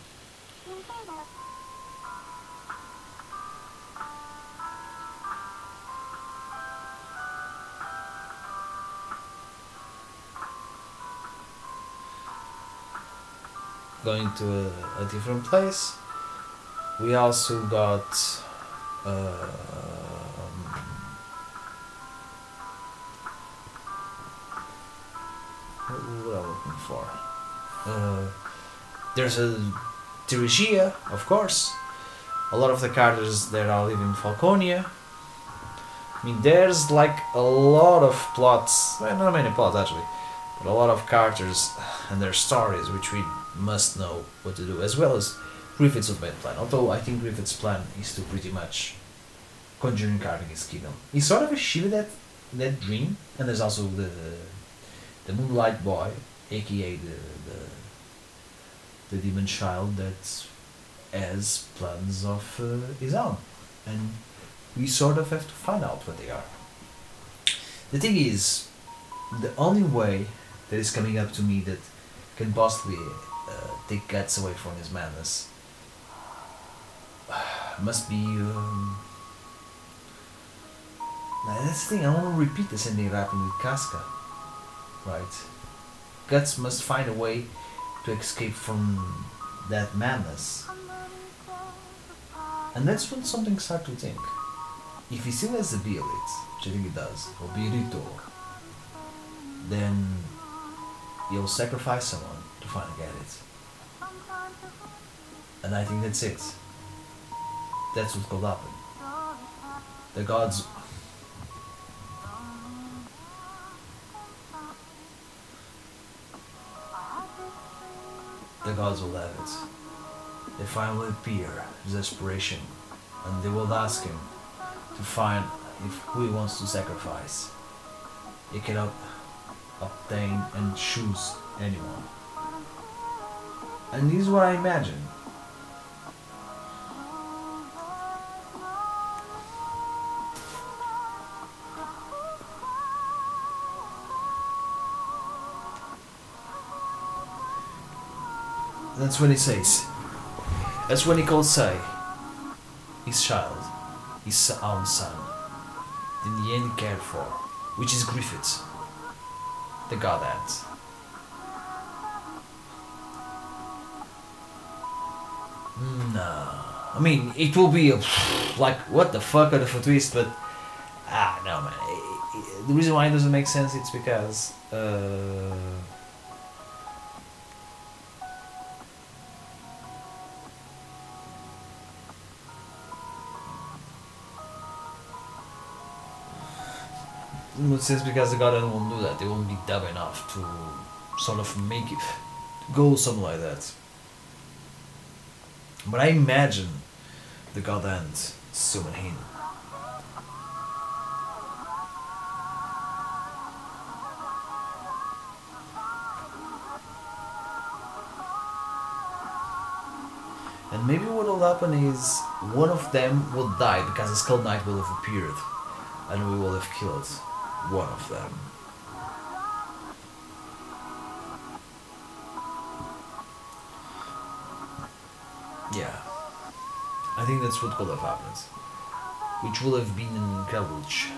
going 14.04 14.30
to 14.32 14.44
a, 14.44 15.02
a 15.02 15.08
different 15.10 15.44
place. 15.44 15.96
We 17.00 17.14
also 17.14 17.64
got 17.66 18.06
uh, 19.04 19.46
what 25.88 26.36
am 26.36 26.48
looking 26.48 26.72
for? 26.86 27.04
Uh, 27.86 28.26
there's 29.16 29.38
a 29.38 29.60
Dirigia, 30.28 30.94
of 31.10 31.26
course. 31.26 31.72
A 32.52 32.56
lot 32.56 32.70
of 32.70 32.80
the 32.80 32.88
characters 32.88 33.50
that 33.50 33.68
are 33.68 33.86
living 33.86 34.06
in 34.06 34.14
Falconia. 34.14 34.86
I 36.22 36.26
mean, 36.26 36.40
there's 36.42 36.90
like 36.90 37.18
a 37.34 37.40
lot 37.40 38.02
of 38.02 38.14
plots, 38.34 38.96
well, 39.00 39.16
not 39.16 39.32
many 39.32 39.50
plots 39.50 39.76
actually, 39.76 40.04
but 40.58 40.70
a 40.70 40.72
lot 40.72 40.90
of 40.90 41.06
characters 41.08 41.72
and 42.10 42.22
their 42.22 42.32
stories 42.32 42.90
which 42.90 43.12
we 43.12 43.24
must 43.56 43.98
know 43.98 44.24
what 44.42 44.56
to 44.56 44.64
do, 44.64 44.82
as 44.82 44.96
well 44.96 45.16
as 45.16 45.36
Griffith's 45.76 46.10
ultimate 46.10 46.38
plan. 46.40 46.56
Although 46.58 46.90
I 46.90 46.98
think 47.00 47.20
Griffith's 47.20 47.52
plan 47.52 47.82
is 48.00 48.14
to 48.14 48.22
pretty 48.22 48.50
much 48.50 48.94
conjuring 49.80 50.20
his 50.48 50.66
kingdom. 50.66 50.92
He's 51.12 51.26
sort 51.26 51.42
of 51.42 51.52
a 51.52 51.56
Shiva 51.56 51.88
that 51.88 52.08
that 52.54 52.80
dream, 52.80 53.16
and 53.38 53.48
there's 53.48 53.60
also 53.60 53.82
the 53.82 54.10
the 55.26 55.32
Moonlight 55.32 55.82
Boy, 55.84 56.10
aka 56.50 56.96
the 56.96 57.18
the, 57.48 57.60
the 59.10 59.16
demon 59.22 59.46
child 59.46 59.96
that 59.96 60.46
has 61.12 61.68
plans 61.76 62.24
of 62.24 62.60
uh, 62.60 62.94
his 63.00 63.14
own, 63.14 63.36
and 63.86 64.12
we 64.76 64.86
sort 64.86 65.18
of 65.18 65.30
have 65.30 65.46
to 65.46 65.52
find 65.52 65.84
out 65.84 66.06
what 66.06 66.16
they 66.18 66.30
are. 66.30 66.44
The 67.90 67.98
thing 67.98 68.16
is, 68.16 68.68
the 69.40 69.54
only 69.56 69.82
way 69.82 70.26
that 70.70 70.76
is 70.76 70.90
coming 70.90 71.18
up 71.18 71.32
to 71.32 71.42
me 71.42 71.60
that 71.60 71.78
can 72.36 72.52
possibly 72.52 72.96
take 73.88 74.06
guts 74.08 74.38
away 74.38 74.54
from 74.54 74.74
his 74.76 74.90
madness 74.92 75.48
must 77.82 78.08
be. 78.08 78.24
Um, 78.24 78.98
that's 81.46 81.88
the 81.88 81.96
thing. 81.96 82.06
I 82.06 82.14
want 82.14 82.34
to 82.34 82.40
repeat 82.40 82.70
the 82.70 82.78
same 82.78 82.94
thing 82.94 83.10
that 83.10 83.16
happened 83.16 83.44
with 83.44 83.60
Casca, 83.60 84.02
right? 85.06 85.34
Guts 86.28 86.58
must 86.58 86.82
find 86.82 87.08
a 87.08 87.12
way 87.12 87.44
to 88.04 88.12
escape 88.12 88.52
from 88.52 89.24
that 89.70 89.94
madness, 89.96 90.66
and 92.74 92.86
that's 92.86 93.10
when 93.10 93.24
something 93.24 93.58
starts 93.58 93.86
to 93.86 93.92
think. 93.92 94.18
If 95.10 95.24
he 95.24 95.30
still 95.30 95.50
has 95.50 95.72
the 95.72 95.76
ability, 95.76 96.00
which 96.00 96.68
I 96.68 96.70
think 96.70 96.84
he 96.84 96.90
does, 96.90 97.28
or 97.40 97.48
Behelit, 97.48 97.92
then 99.68 100.06
he'll 101.30 101.48
sacrifice 101.48 102.04
someone 102.04 102.42
finally 102.72 102.96
get 102.96 103.08
it. 103.08 103.32
And 105.64 105.74
I 105.74 105.84
think 105.84 106.02
that's 106.02 106.22
it. 106.22 106.40
That's 107.94 108.16
what 108.16 108.28
could 108.30 108.42
happen. 108.42 108.72
The 110.14 110.22
gods. 110.22 110.66
The 118.64 118.72
gods 118.72 119.02
will 119.02 119.12
have 119.12 119.30
it. 119.30 120.58
They 120.58 120.64
finally 120.64 121.08
appear, 121.08 121.64
desperation, 121.90 122.60
and 123.26 123.42
they 123.42 123.48
will 123.48 123.72
ask 123.72 124.04
him 124.04 124.18
to 124.96 125.02
find 125.02 125.44
if 125.84 125.94
who 126.12 126.26
he 126.26 126.32
wants 126.32 126.58
to 126.60 126.66
sacrifice. 126.66 127.50
He 128.52 128.60
cannot 128.60 128.92
obtain 129.80 130.40
and 130.54 130.76
choose 130.76 131.34
anyone. 131.60 132.04
And 133.92 134.10
this 134.10 134.20
is 134.20 134.28
what 134.28 134.44
I 134.44 134.54
imagine. 134.54 134.94
That's 148.98 149.20
when 149.20 149.30
he 149.30 149.36
says. 149.36 149.84
That's 150.88 151.06
when 151.06 151.18
he 151.18 151.24
calls 151.24 151.50
Say, 151.50 151.76
his 153.04 153.22
child, 153.22 153.58
his 154.24 154.58
own 154.62 154.86
son, 154.86 155.14
the 156.24 156.54
end 156.54 156.76
cared 156.78 156.98
for, 156.98 157.24
which 157.76 157.92
is 157.92 158.04
Griffith, 158.04 158.62
the 159.90 159.96
God 159.96 160.22
Hand. 160.22 160.71
No. 166.12 166.48
I 166.94 166.98
mean, 167.00 167.32
it 167.36 167.56
will 167.56 167.68
be 167.68 167.90
a, 167.90 167.96
like, 168.58 168.78
what 168.90 169.12
the 169.12 169.20
fuck 169.20 169.52
of 169.52 169.74
a 169.74 169.80
twist, 169.80 170.14
but. 170.14 170.26
Ah, 171.08 171.40
no, 171.44 171.60
man. 171.62 171.72
I- 171.72 172.08
I- 172.34 172.66
The 172.66 172.74
reason 172.74 172.94
why 172.94 173.06
it 173.06 173.10
doesn't 173.10 173.30
make 173.32 173.46
sense 173.46 173.74
it's 173.74 173.90
because. 173.90 174.52
Uh, 174.72 175.54
it 187.58 187.80
sense 187.82 188.02
because 188.02 188.30
the 188.32 188.36
Guardian 188.38 188.70
won't 188.70 188.90
do 188.90 189.02
that. 189.02 189.18
They 189.18 189.26
won't 189.26 189.48
be 189.48 189.56
dumb 189.66 189.86
enough 189.86 190.32
to 190.34 190.44
sort 191.22 191.38
of 191.38 191.56
make 191.68 191.90
it 191.92 191.98
go 192.74 192.96
something 192.96 193.22
like 193.22 193.40
that. 193.40 193.72
But 195.86 196.00
I 196.00 196.08
imagine 196.08 196.68
the 197.54 197.60
God 197.60 197.84
Hand 197.84 198.32
summon 198.52 198.92
him. 198.94 199.16
And 210.72 210.86
maybe 210.86 211.04
what 211.04 211.26
will 211.26 211.40
happen 211.40 211.74
is 211.74 212.20
one 212.54 212.70
of 212.70 212.90
them 212.92 213.34
will 213.34 213.50
die 213.58 213.84
because 213.86 214.08
the 214.08 214.16
Skull 214.16 214.38
Knight 214.38 214.64
will 214.64 214.82
have 214.82 214.98
appeared 214.98 215.34
and 216.08 216.30
we 216.30 216.38
will 216.38 216.54
have 216.54 216.68
killed 216.78 217.06
one 217.70 217.88
of 217.88 218.08
them. 218.08 218.32
Yeah. 225.74 225.96
I 227.16 227.24
think 227.26 227.42
that's 227.42 227.62
what 227.62 227.76
could 227.76 227.88
have 227.88 228.00
happened. 228.00 228.36
Which 229.42 229.62
would 229.62 229.78
have 229.80 229.96
been 229.96 230.14
an 230.16 230.46
garbage. 230.50 231.08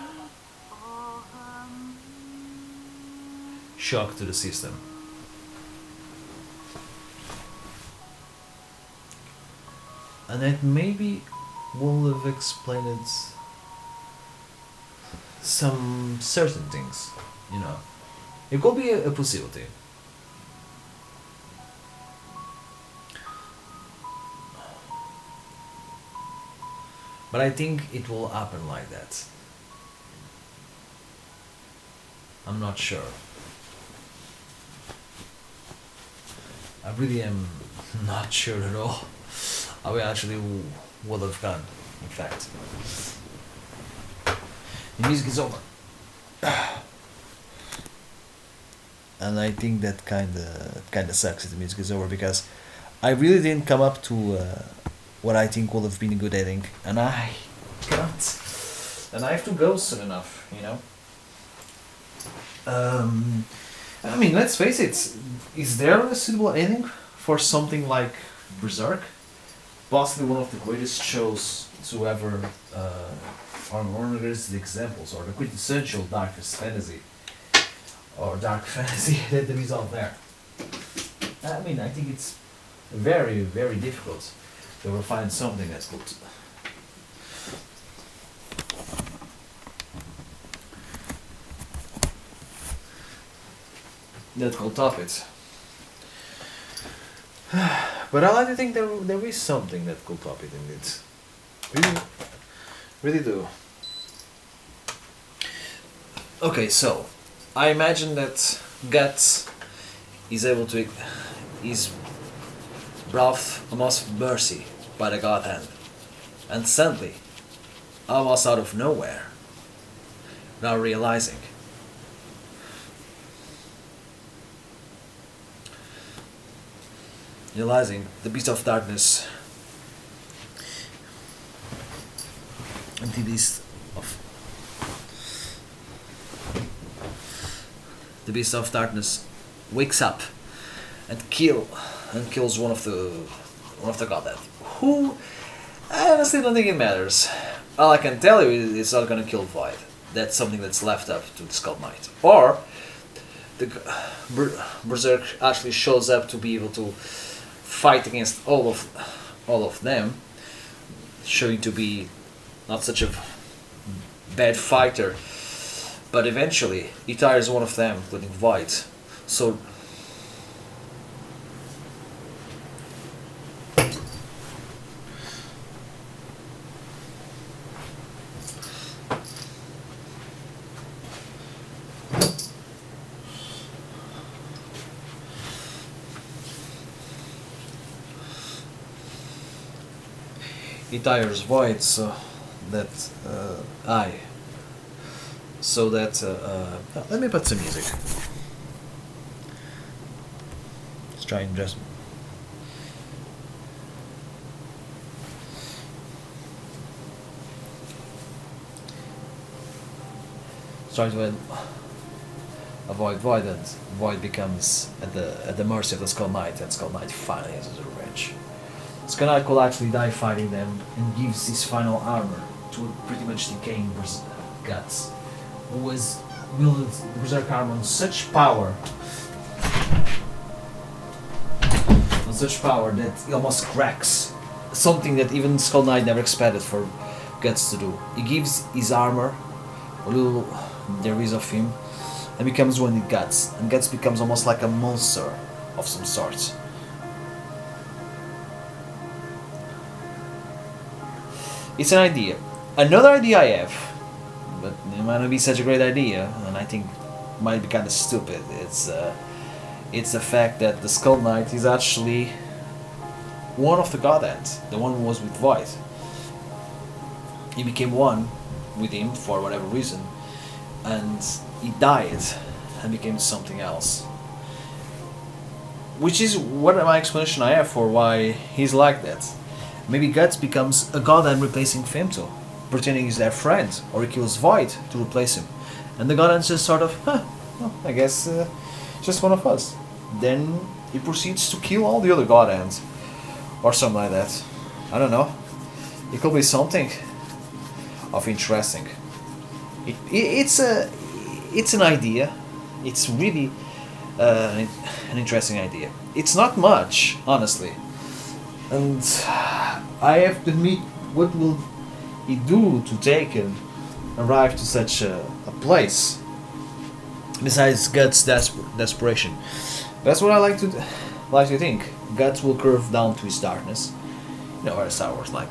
Shock 3.77 4.15
to 4.17 4.25
the 4.25 4.33
system. 4.33 4.73
And 10.27 10.41
that 10.41 10.63
maybe 10.63 11.21
will 11.79 12.13
have 12.13 12.33
explained 12.33 13.07
some 15.41 16.17
certain 16.21 16.63
things, 16.69 17.09
you 17.53 17.59
know. 17.59 17.75
It 18.49 18.61
could 18.61 18.75
be 18.75 18.89
a, 18.89 19.07
a 19.07 19.11
possibility. 19.11 19.65
But 27.35 27.41
I 27.41 27.49
think 27.49 27.93
it 27.93 28.07
will 28.07 28.29
happen 28.29 28.65
like 28.65 28.89
that. 28.91 29.25
I'm 32.47 32.61
not 32.61 32.77
sure. 32.77 33.09
I 36.85 36.91
really 36.95 37.21
am 37.23 37.45
not 38.07 38.31
sure 38.31 38.63
at 38.63 38.73
all 38.73 39.03
how 39.83 39.95
we 39.95 39.99
actually 39.99 40.41
would 41.03 41.19
have 41.19 41.37
gone, 41.41 41.61
in 42.03 42.07
fact. 42.07 42.47
The 44.97 45.09
music 45.09 45.27
is 45.27 45.37
over. 45.37 45.59
And 49.19 49.39
I 49.39 49.51
think 49.51 49.81
that 49.81 50.05
kinda 50.05 50.81
kinda 50.89 51.13
sucks 51.13 51.43
if 51.43 51.51
the 51.51 51.57
music 51.57 51.79
is 51.79 51.91
over 51.91 52.07
because 52.07 52.47
I 53.03 53.09
really 53.09 53.41
didn't 53.41 53.67
come 53.67 53.81
up 53.81 54.01
to 54.03 54.37
uh, 54.37 54.61
what 55.25 55.35
I 55.35 55.47
think 55.47 55.73
would 55.73 55.83
have 55.83 55.99
been 55.99 56.13
a 56.13 56.21
good 56.23 56.35
ending, 56.35 56.63
and 56.85 56.99
I 56.99 57.31
can't. 57.81 58.23
And 59.11 59.25
I 59.25 59.31
have 59.31 59.43
to 59.45 59.51
go 59.51 59.75
soon 59.75 60.01
enough, 60.03 60.47
you 60.55 60.61
know. 60.61 60.77
Um, 62.67 63.45
I 64.03 64.15
mean, 64.17 64.33
let's 64.33 64.55
face 64.55 64.79
it. 64.79 64.95
Is 65.57 65.77
there 65.79 65.99
a 65.99 66.13
suitable 66.13 66.51
ending 66.51 66.83
for 67.25 67.39
something 67.39 67.87
like 67.87 68.13
Berserk? 68.61 69.01
Possibly 69.89 70.27
one 70.29 70.41
of 70.43 70.51
the 70.51 70.57
greatest 70.57 71.01
shows 71.01 71.69
to 71.89 72.07
ever, 72.07 72.33
uh, 72.75 73.09
the 73.71 74.17
greatest 74.19 74.53
examples, 74.53 75.15
or 75.15 75.23
the 75.23 75.31
quintessential 75.31 76.03
darkest 76.03 76.57
fantasy, 76.57 76.99
or 78.19 78.37
dark 78.37 78.63
fantasy 78.75 79.17
that 79.31 79.47
there 79.47 79.57
is 79.57 79.71
out 79.71 79.91
there. 79.91 80.13
I 81.43 81.61
mean, 81.63 81.79
I 81.79 81.89
think 81.89 82.09
it's 82.09 82.37
very, 82.91 83.39
very 83.41 83.77
difficult 83.77 84.31
to 84.85 84.91
ever 84.91 85.01
find 85.01 85.31
something 85.31 85.67
that's 85.71 85.87
good. 85.89 86.01
That 94.35 94.59
will 94.59 94.69
top 94.69 94.99
it. 94.99 95.25
But 98.11 98.23
I 98.23 98.31
like 98.31 98.47
to 98.47 98.55
think 98.55 98.75
there 98.75 98.87
there 99.01 99.25
is 99.25 99.37
something 99.37 99.85
that 99.85 100.05
could 100.05 100.21
top 100.21 100.43
it 100.43 100.51
indeed. 100.53 100.85
Really, 101.73 101.99
really 103.01 103.23
do. 103.23 103.47
Okay, 106.41 106.69
so 106.69 107.07
I 107.55 107.69
imagine 107.69 108.13
that 108.15 108.61
Guts 108.89 109.49
is 110.29 110.45
able 110.45 110.67
to 110.67 110.87
is 111.63 111.89
brought 113.09 113.61
almost 113.71 114.11
mercy 114.19 114.65
by 114.97 115.09
the 115.09 115.17
God 115.17 115.43
hand, 115.43 115.67
and 116.49 116.67
suddenly, 116.67 117.13
I 118.07 118.21
was 118.21 118.45
out 118.47 118.59
of 118.59 118.75
nowhere, 118.75 119.27
now 120.61 120.77
realizing. 120.77 121.37
Realizing 127.55 128.05
the 128.23 128.29
beast 128.29 128.49
of 128.49 128.63
darkness 128.65 129.27
and 133.01 133.11
the 133.11 133.21
beast 133.21 133.61
of 133.95 134.17
the 138.25 138.31
beast 138.33 138.53
of 138.53 138.71
darkness 138.71 139.25
wakes 139.71 140.01
up 140.01 140.21
and 141.07 141.29
kill 141.29 141.67
and 142.13 142.29
kills 142.29 142.59
one 142.59 142.71
of 142.71 142.83
the 142.83 143.09
one 143.79 143.89
of 143.89 143.99
the 143.99 144.05
God 144.05 144.23
Hand 144.23 144.54
who 144.79 145.17
I 145.91 146.11
honestly 146.11 146.41
don't 146.41 146.53
think 146.53 146.67
it 146.67 146.77
matters 146.77 147.29
all 147.77 147.91
I 147.91 147.97
can 147.97 148.19
tell 148.19 148.41
you 148.43 148.49
is 148.49 148.73
it's 148.75 148.93
not 148.93 149.07
gonna 149.07 149.23
kill 149.23 149.43
Void 149.43 149.77
that's 150.13 150.35
something 150.35 150.61
that's 150.61 150.81
left 150.81 151.09
up 151.09 151.23
to 151.35 151.43
the 151.43 151.53
Skull 151.53 151.77
Knight 151.79 152.09
or 152.21 152.59
the 153.57 153.67
Berserk 154.83 155.23
actually 155.41 155.71
shows 155.71 156.09
up 156.09 156.27
to 156.29 156.37
be 156.37 156.55
able 156.55 156.69
to 156.69 156.91
fight 156.91 158.07
against 158.07 158.45
all 158.47 158.67
of 158.67 158.87
all 159.47 159.63
of 159.63 159.79
them, 159.81 160.15
showing 161.23 161.61
to 161.61 161.71
be 161.71 162.07
not 162.67 162.83
such 162.83 163.01
a 163.01 163.09
bad 164.35 164.57
fighter. 164.57 165.15
But 166.11 166.27
eventually, 166.27 166.91
he 167.05 167.15
tires 167.15 167.49
one 167.49 167.63
of 167.63 167.75
them, 167.75 167.97
including 167.97 168.29
Void. 168.29 168.71
So 169.27 169.57
tires 191.05 191.41
Void 191.41 191.83
so 191.83 192.11
that 192.71 193.11
uh, 193.27 193.57
I 193.87 194.15
so 195.61 195.87
that 195.91 196.23
uh, 196.23 196.29
uh, 196.97 197.03
let 197.11 197.21
me 197.21 197.29
put 197.29 197.45
some 197.45 197.59
music. 197.59 197.85
Let's 201.11 201.25
try 201.25 201.41
and 201.41 201.55
just 201.55 201.77
try 210.95 211.09
to 211.09 211.33
avoid 212.89 213.17
Void 213.17 213.45
and 213.45 213.67
Void 213.99 214.23
becomes 214.23 214.89
at 215.03 215.13
the 215.13 215.37
at 215.45 215.55
the 215.55 215.63
mercy 215.63 215.93
of 215.93 216.01
the 216.01 216.07
Skull 216.07 216.29
Knight 216.29 216.59
and 216.61 216.73
Skull 216.73 216.89
Knight 216.89 217.11
finally 217.11 217.53
has 217.53 217.67
his 217.67 217.77
revenge. 217.77 218.33
Skull 219.07 219.59
actually 219.61 219.91
die 219.91 220.09
fighting 220.09 220.49
them 220.49 220.79
and 220.97 221.15
gives 221.15 221.47
his 221.47 221.63
final 221.63 221.97
armor 221.97 222.41
to 222.71 222.85
a 222.85 223.07
pretty 223.07 223.23
much 223.23 223.49
decaying 223.49 223.89
Bers- 223.93 224.21
uh, 224.21 224.67
Guts, 224.67 225.11
who 225.71 225.79
was 225.79 226.19
wielded 226.57 226.89
Berserk 227.21 227.49
armor 227.51 227.73
on 227.73 227.83
such 227.83 228.31
power, 228.33 228.73
on 232.27 232.33
such 232.33 232.61
power 232.61 232.91
that 232.91 233.13
he 233.27 233.33
almost 233.33 233.65
cracks. 233.65 234.33
Something 234.73 235.15
that 235.17 235.31
even 235.31 235.57
Skull 235.59 235.83
Knight 235.83 236.05
never 236.05 236.19
expected 236.19 236.61
for 236.61 236.87
Guts 237.41 237.71
to 237.71 237.77
do. 237.77 237.97
He 238.15 238.23
gives 238.23 238.65
his 238.73 238.91
armor, 238.91 239.35
a 240.05 240.09
little 240.09 240.47
there 241.01 241.21
is 241.21 241.31
of 241.31 241.49
him, 241.49 241.71
and 242.37 242.45
becomes 242.45 242.81
one 242.81 242.99
with 242.99 243.09
Guts, 243.09 243.53
and 243.59 243.69
Guts 243.69 243.87
becomes 243.87 244.19
almost 244.19 244.45
like 244.45 244.63
a 244.63 244.67
monster 244.67 245.37
of 245.77 245.87
some 245.87 246.05
sort. 246.05 246.53
It's 251.77 251.91
an 251.91 251.99
idea. 251.99 252.37
Another 252.77 253.09
idea 253.09 253.39
I 253.39 253.45
have, 253.57 253.73
but 254.61 254.73
it 254.97 255.03
might 255.03 255.19
not 255.19 255.29
be 255.29 255.37
such 255.37 255.59
a 255.59 255.63
great 255.63 255.81
idea, 255.81 256.33
and 256.47 256.55
I 256.55 256.63
think 256.63 256.85
might 257.41 257.61
be 257.61 257.67
kind 257.67 257.85
of 257.85 257.91
stupid. 257.91 258.41
It's 258.61 258.87
uh, 258.89 259.13
it's 259.91 260.13
the 260.13 260.19
fact 260.19 260.59
that 260.59 260.81
the 260.81 260.89
Skull 260.89 261.21
Knight 261.21 261.53
is 261.53 261.65
actually 261.65 262.31
one 263.57 263.79
of 263.79 263.91
the 263.91 263.97
Godheads, 263.97 264.59
the 264.69 264.77
one 264.77 264.93
who 264.93 265.03
was 265.03 265.21
with 265.21 265.35
Void. 265.37 265.67
He 267.55 267.63
became 267.63 267.91
one 267.91 268.29
with 268.77 268.91
him 268.91 269.13
for 269.13 269.41
whatever 269.41 269.65
reason, 269.65 270.01
and 270.83 271.23
he 271.61 271.71
died 271.79 272.23
and 272.83 272.91
became 272.91 273.19
something 273.19 273.59
else. 273.61 274.03
Which 275.99 276.19
is 276.19 276.37
what 276.37 276.75
my 276.75 276.97
explanation 276.97 277.43
I 277.43 277.51
have 277.51 277.69
for 277.69 277.87
why 277.87 278.31
he's 278.31 278.73
like 278.73 279.01
that. 279.03 279.25
Maybe 279.87 280.07
Guts 280.07 280.35
becomes 280.35 280.93
a 280.95 280.99
god 280.99 281.27
and 281.27 281.41
replacing 281.41 281.83
Femto, 281.83 282.27
pretending 282.71 283.05
he's 283.05 283.17
their 283.17 283.31
friend, 283.31 283.69
or 283.93 284.03
he 284.03 284.11
kills 284.11 284.37
Void 284.37 284.69
to 284.89 284.97
replace 284.97 285.35
him. 285.35 285.45
And 285.99 286.09
the 286.09 286.15
God 286.15 286.31
Hands 286.31 286.47
just 286.47 286.65
sort 286.65 286.81
of, 286.81 286.93
huh, 287.03 287.23
well, 287.59 287.73
I 287.83 287.91
guess 287.91 288.27
uh, 288.27 288.47
just 289.01 289.21
one 289.21 289.31
of 289.31 289.45
us. 289.45 289.75
Then 290.19 290.59
he 290.91 290.99
proceeds 290.99 291.49
to 291.51 291.57
kill 291.57 291.85
all 291.85 292.01
the 292.01 292.11
other 292.11 292.25
God 292.25 292.49
Hands, 292.49 292.81
or 293.61 293.73
something 293.73 293.95
like 293.95 294.11
that. 294.11 294.43
I 294.91 294.97
don't 294.97 295.11
know. 295.11 295.33
It 296.11 296.19
could 296.19 296.33
be 296.33 296.41
something 296.41 296.89
of 298.11 298.27
interesting. 298.27 298.87
It, 299.85 299.95
it, 300.11 300.15
it's 300.15 300.59
a, 300.59 300.89
it's 301.53 301.75
an 301.75 301.83
idea. 301.83 302.33
It's 302.83 303.07
really 303.07 303.51
uh, 304.19 304.65
an 305.11 305.17
interesting 305.17 305.59
idea. 305.59 305.91
It's 306.15 306.35
not 306.35 306.57
much, 306.57 307.17
honestly 307.27 307.73
and 308.71 309.03
I 310.01 310.19
have 310.25 310.43
to 310.45 310.51
admit, 310.51 310.79
what 311.13 311.35
will 311.35 311.57
he 312.27 312.35
do 312.35 312.81
to 312.83 312.97
take 312.97 313.35
and 313.35 313.55
arrive 314.17 314.51
to 314.57 314.65
such 314.65 315.01
a, 315.01 315.25
a 315.47 315.51
place? 315.51 316.21
Besides 317.43 317.87
Guts' 317.89 318.23
desper- 318.25 318.77
desperation, 318.77 319.35
that's 320.03 320.21
what 320.21 320.31
I 320.31 320.37
like 320.37 320.57
to 320.59 320.71
like 321.31 321.49
to 321.49 321.57
think. 321.57 321.91
Guts 322.15 322.41
will 322.41 322.55
curve 322.55 322.91
down 322.91 323.15
to 323.15 323.25
his 323.25 323.39
darkness, 323.39 323.91
you 324.59 324.69
know, 324.69 324.77
what 324.77 324.91
Star 324.91 325.13
Wars 325.13 325.33
like, 325.33 325.49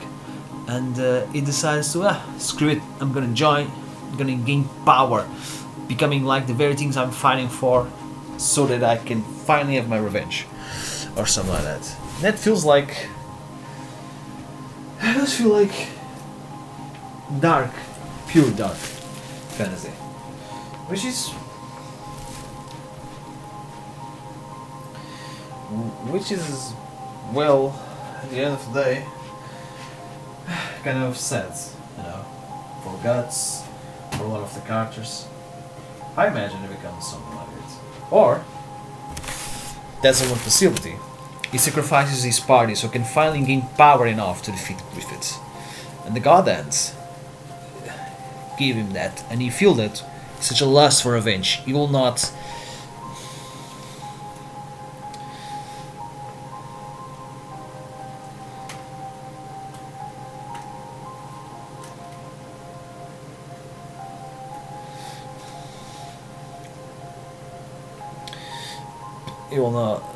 and 0.67 0.99
uh, 0.99 1.27
he 1.27 1.43
decides 1.43 1.93
to 1.93 2.05
ah 2.05 2.25
screw 2.39 2.71
it. 2.71 2.83
I'm 3.01 3.12
gonna 3.12 3.35
join. 3.35 3.71
I'm 4.11 4.17
gonna 4.17 4.37
gain 4.37 4.65
power, 4.87 5.29
becoming 5.89 6.25
like 6.25 6.47
the 6.47 6.55
very 6.55 6.75
things 6.75 6.97
I'm 6.97 7.11
fighting 7.11 7.49
for, 7.51 7.87
so 8.39 8.67
that 8.67 8.83
I 8.83 8.97
can 8.97 9.23
finally 9.45 9.77
have 9.77 9.89
my 9.89 9.99
revenge, 9.99 10.47
or 11.19 11.27
something 11.27 11.53
like 11.53 11.65
that. 11.65 11.85
That 12.21 12.39
feels 12.39 12.65
like. 12.65 13.09
It 15.03 15.19
does 15.19 15.37
feel 15.37 15.51
like 15.51 15.89
dark, 17.41 17.71
pure 18.29 18.51
dark 18.53 18.77
fantasy, 19.57 19.91
which 20.89 21.05
is 21.05 21.29
which 26.11 26.31
is 26.33 26.73
well 27.33 27.75
at 28.23 28.31
the 28.31 28.39
end 28.39 28.55
of 28.55 28.73
the 28.73 28.83
day 28.83 29.07
kind 30.85 30.99
of 31.03 31.17
sad 31.17 31.53
you 31.97 32.03
know. 32.03 32.25
For 32.83 32.99
guts 33.03 33.62
for 34.12 34.25
a 34.25 34.29
lot 34.29 34.43
of 34.43 34.55
the 34.55 34.61
characters. 34.61 35.27
I 36.17 36.29
imagine 36.29 36.62
it 36.65 36.69
becomes 36.69 37.07
something 37.07 37.35
like 37.35 37.49
it. 37.49 38.12
Or 38.12 38.45
that's 40.03 40.21
one 40.29 40.39
possibility 40.39 40.97
he 41.55 41.59
sacrifices 41.59 42.25
his 42.25 42.41
party 42.41 42.75
so 42.75 42.89
can 42.89 43.05
finally 43.05 43.41
gain 43.47 43.63
power 43.79 44.09
enough 44.09 44.43
to 44.43 44.51
defeat 44.51 44.79
griffith 44.93 45.39
and 46.05 46.17
the 46.17 46.19
God 46.19 46.49
Hands 46.49 46.93
give 48.59 48.75
him 48.75 48.93
that 48.95 49.25
and 49.31 49.41
he 49.41 49.51
feel 49.51 49.73
that 49.75 50.03
such 50.41 50.61
a 50.61 50.67
lust 50.67 51.05
for 51.05 51.13
revenge. 51.13 51.63
He 51.65 51.73
will 51.73 51.87
not 51.87 52.33
he 69.51 69.61
will 69.61 69.71
not 69.71 70.14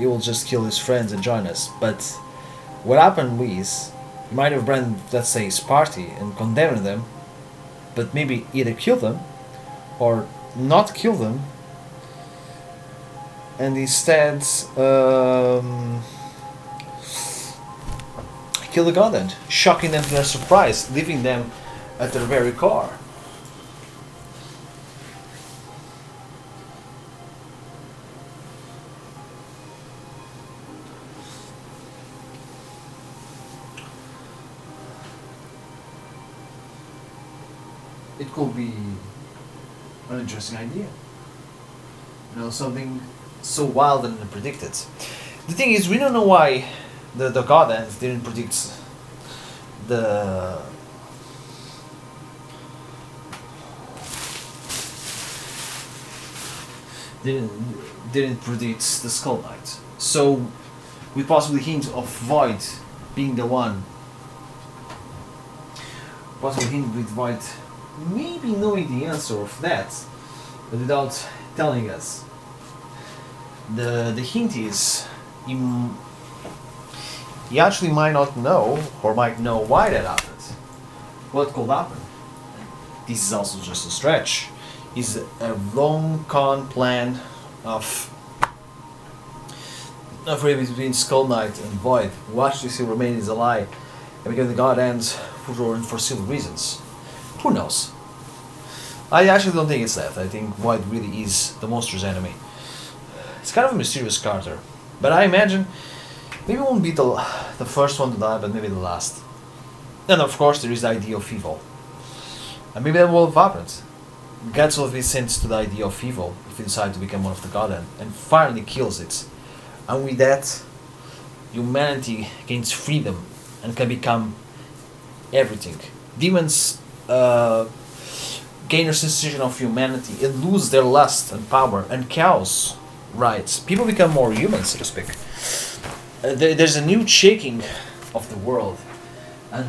he 0.00 0.06
will 0.06 0.18
just 0.18 0.46
kill 0.46 0.64
his 0.64 0.78
friends 0.78 1.12
and 1.12 1.22
join 1.22 1.46
us. 1.46 1.68
But 1.78 2.02
what 2.82 2.98
happened 2.98 3.40
is 3.42 3.92
he 4.28 4.34
might 4.34 4.52
have 4.52 4.64
branded 4.64 5.00
let's 5.12 5.28
say 5.28 5.44
his 5.44 5.60
party 5.60 6.06
and 6.18 6.36
condemned 6.36 6.84
them 6.84 7.04
but 7.94 8.14
maybe 8.14 8.46
either 8.54 8.72
kill 8.72 8.96
them 8.96 9.18
or 9.98 10.26
not 10.56 10.94
kill 10.94 11.14
them. 11.14 11.42
And 13.58 13.76
instead 13.76 14.42
um, 14.78 16.02
kill 18.72 18.84
the 18.84 18.92
god 18.92 19.34
shocking 19.48 19.90
them 19.90 20.02
to 20.02 20.10
their 20.10 20.24
surprise 20.24 20.90
leaving 20.94 21.22
them 21.22 21.50
at 21.98 22.12
their 22.12 22.24
very 22.24 22.52
core 22.52 22.90
could 38.40 38.56
be 38.56 38.72
an 40.08 40.20
interesting 40.20 40.56
idea. 40.56 40.86
You 42.32 42.40
know, 42.40 42.48
something 42.48 43.02
so 43.42 43.66
wild 43.66 44.06
and 44.06 44.18
unpredicted. 44.18 44.86
The 45.46 45.52
thing 45.52 45.72
is, 45.72 45.90
we 45.90 45.98
don't 45.98 46.14
know 46.14 46.24
why 46.24 46.64
the 47.14 47.28
the 47.28 47.42
didn't 48.00 48.22
predict 48.22 48.72
the 49.88 50.62
didn't 57.22 57.52
didn't 58.10 58.40
predict 58.40 59.02
the 59.02 59.10
Skull 59.10 59.42
Knight. 59.42 59.78
So, 59.98 60.46
we 61.14 61.24
possibly 61.24 61.60
hint 61.60 61.92
of 61.92 62.08
Void 62.20 62.62
being 63.14 63.36
the 63.36 63.44
one. 63.44 63.82
Possibly 66.40 66.70
hint 66.70 66.96
with 66.96 67.08
Void 67.08 67.42
maybe 68.08 68.52
knowing 68.52 68.98
the 68.98 69.06
answer 69.06 69.38
of 69.40 69.60
that, 69.60 69.94
but 70.70 70.80
without 70.80 71.26
telling 71.56 71.90
us. 71.90 72.24
The 73.74 74.12
the 74.14 74.22
hint 74.22 74.56
is 74.56 75.06
he, 75.46 75.54
he 77.50 77.60
actually 77.60 77.92
might 77.92 78.12
not 78.12 78.36
know 78.36 78.82
or 79.02 79.14
might 79.14 79.38
know 79.38 79.58
why 79.58 79.90
that 79.90 80.04
happened. 80.04 80.42
What 81.32 81.52
could 81.52 81.68
happen? 81.68 81.98
This 83.06 83.26
is 83.26 83.32
also 83.32 83.60
just 83.60 83.86
a 83.86 83.90
stretch. 83.90 84.48
Is 84.96 85.22
a 85.40 85.54
long 85.74 86.24
con 86.26 86.66
plan 86.68 87.20
of 87.64 88.10
of 90.26 90.42
really 90.44 90.66
between 90.66 90.92
Skull 90.92 91.26
Knight 91.28 91.60
and 91.60 91.72
Void, 91.80 92.10
who 92.32 92.42
actually 92.42 92.70
still 92.70 92.86
remain 92.86 93.14
is 93.14 93.28
a 93.28 93.34
lie, 93.34 93.66
and 94.24 94.28
because 94.30 94.48
the 94.48 94.54
God 94.54 94.78
Hands 94.78 95.12
for 95.44 95.74
unforeseeable 95.74 96.24
reasons. 96.24 96.82
Who 97.42 97.52
knows? 97.52 97.92
I 99.12 99.26
actually 99.28 99.52
don't 99.52 99.66
think 99.66 99.82
it's 99.82 99.96
that. 99.96 100.16
I 100.16 100.28
think 100.28 100.54
White 100.56 100.84
really 100.88 101.22
is 101.22 101.54
the 101.56 101.66
monster's 101.66 102.04
enemy. 102.04 102.32
It's 103.40 103.52
kind 103.52 103.66
of 103.66 103.72
a 103.72 103.76
mysterious 103.76 104.18
character. 104.18 104.58
But 105.00 105.12
I 105.12 105.24
imagine 105.24 105.66
maybe 106.46 106.60
it 106.60 106.62
won't 106.62 106.82
be 106.82 106.92
the, 106.92 107.14
the 107.58 107.64
first 107.64 107.98
one 107.98 108.12
to 108.12 108.18
die, 108.18 108.38
but 108.38 108.54
maybe 108.54 108.68
the 108.68 108.78
last. 108.78 109.22
And 110.08 110.20
of 110.20 110.36
course, 110.36 110.62
there 110.62 110.70
is 110.70 110.82
the 110.82 110.88
idea 110.88 111.16
of 111.16 111.32
evil. 111.32 111.60
And 112.74 112.84
maybe 112.84 112.98
that 112.98 113.10
will 113.10 113.30
happened. 113.30 113.72
Guts 114.52 114.78
will 114.78 114.90
be 114.90 115.02
sent 115.02 115.30
to 115.30 115.48
the 115.48 115.56
idea 115.56 115.84
of 115.84 116.02
evil 116.02 116.34
if 116.50 116.56
he 116.56 116.62
decides 116.62 116.94
to 116.94 117.00
become 117.00 117.24
one 117.24 117.32
of 117.32 117.42
the 117.42 117.48
god 117.48 117.84
and 117.98 118.14
finally 118.14 118.62
kills 118.62 119.00
it. 119.00 119.26
And 119.88 120.04
with 120.04 120.18
that, 120.18 120.62
humanity 121.52 122.28
gains 122.46 122.72
freedom 122.72 123.24
and 123.62 123.76
can 123.76 123.88
become 123.88 124.34
everything. 125.32 125.78
Demons 126.18 126.79
uh, 127.10 127.66
gain 128.68 128.88
a 128.88 128.94
sensation 128.94 129.40
of 129.40 129.58
humanity 129.58 130.24
and 130.24 130.44
lose 130.44 130.70
their 130.70 130.84
lust 130.84 131.32
and 131.32 131.48
power, 131.50 131.84
and 131.90 132.08
chaos 132.08 132.76
rights. 133.14 133.58
People 133.58 133.84
become 133.84 134.12
more 134.12 134.32
human, 134.32 134.62
so 134.64 134.78
to 134.78 134.84
speak. 134.84 135.08
Uh, 136.22 136.34
there, 136.36 136.54
there's 136.54 136.76
a 136.76 136.84
new 136.84 137.06
shaking 137.06 137.62
of 138.14 138.28
the 138.30 138.38
world, 138.38 138.78
and 139.52 139.66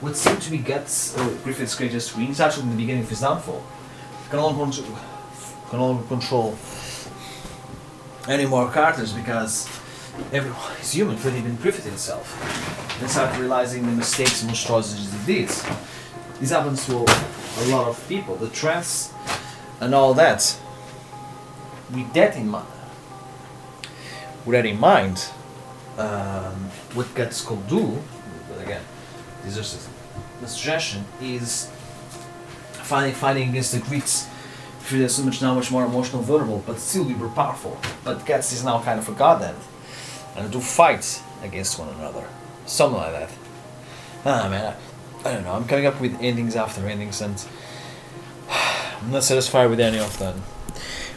what 0.00 0.16
seemed 0.16 0.40
to 0.42 0.50
be 0.50 0.58
Guts, 0.58 1.16
uh, 1.16 1.28
Griffith's 1.44 1.74
greatest 1.74 2.16
win 2.16 2.30
actually 2.40 2.64
in 2.64 2.70
the 2.70 2.76
beginning 2.76 3.02
of 3.02 3.10
his 3.10 3.20
downfall. 3.20 3.62
Can 4.30 4.38
no 4.40 4.52
control, 4.54 6.02
control 6.08 6.58
any 8.28 8.46
more 8.46 8.70
characters 8.72 9.12
because 9.12 9.68
everyone 10.32 10.72
is 10.80 10.92
human, 10.92 11.16
including 11.16 11.40
even 11.40 11.56
Griffith 11.56 11.84
himself. 11.84 12.26
And 13.00 13.10
start 13.10 13.38
realizing 13.38 13.84
the 13.84 13.92
mistakes 13.92 14.42
and 14.42 14.48
monstrosities 14.48 15.12
he 15.12 15.44
did. 15.44 15.50
This 16.40 16.50
happens 16.50 16.84
to 16.86 16.96
a 16.96 17.64
lot 17.68 17.88
of 17.88 18.04
people, 18.08 18.36
the 18.36 18.48
trance 18.48 19.12
and 19.80 19.94
all 19.94 20.14
that. 20.14 20.58
With 21.92 22.12
that 22.14 22.36
in 22.36 22.48
mind, 22.48 22.66
with 24.44 24.54
that 24.54 24.66
in 24.66 24.78
mind, 24.78 25.24
um, 25.96 26.70
what 26.94 27.14
Guts 27.14 27.44
could 27.44 27.66
do, 27.68 28.02
but 28.48 28.60
again, 28.62 28.82
this 29.44 29.56
is 29.56 29.88
a 30.42 30.48
suggestion, 30.48 31.04
is 31.22 31.70
fighting, 32.72 33.14
fighting 33.14 33.48
against 33.50 33.72
the 33.72 33.78
Greeks 33.78 34.28
through 34.80 35.00
they're 35.00 35.08
so 35.08 35.24
much 35.24 35.42
now 35.42 35.54
much 35.54 35.70
more 35.72 35.84
emotional 35.84 36.22
vulnerable, 36.22 36.62
but 36.64 36.78
still 36.78 37.04
be 37.04 37.14
more 37.14 37.28
powerful. 37.28 37.76
But 38.04 38.24
Guts 38.24 38.52
is 38.52 38.64
now 38.64 38.80
kind 38.82 39.00
of 39.00 39.08
a 39.08 39.12
god 39.12 39.42
then. 39.42 39.54
And 40.36 40.52
to 40.52 40.60
fight 40.60 41.22
against 41.42 41.78
one 41.78 41.88
another. 41.88 42.24
Something 42.66 42.98
like 42.98 43.12
that. 43.12 43.30
Ah 44.24 44.48
man, 44.48 44.76
I, 45.24 45.34
don't 45.34 45.44
know, 45.44 45.52
I'm 45.52 45.66
coming 45.66 45.86
up 45.86 46.00
with 46.00 46.16
endings 46.20 46.56
after 46.56 46.86
endings 46.86 47.20
and 47.20 47.44
I'm 48.50 49.10
not 49.10 49.24
satisfied 49.24 49.70
with 49.70 49.80
any 49.80 49.98
of 49.98 50.18
them. 50.18 50.42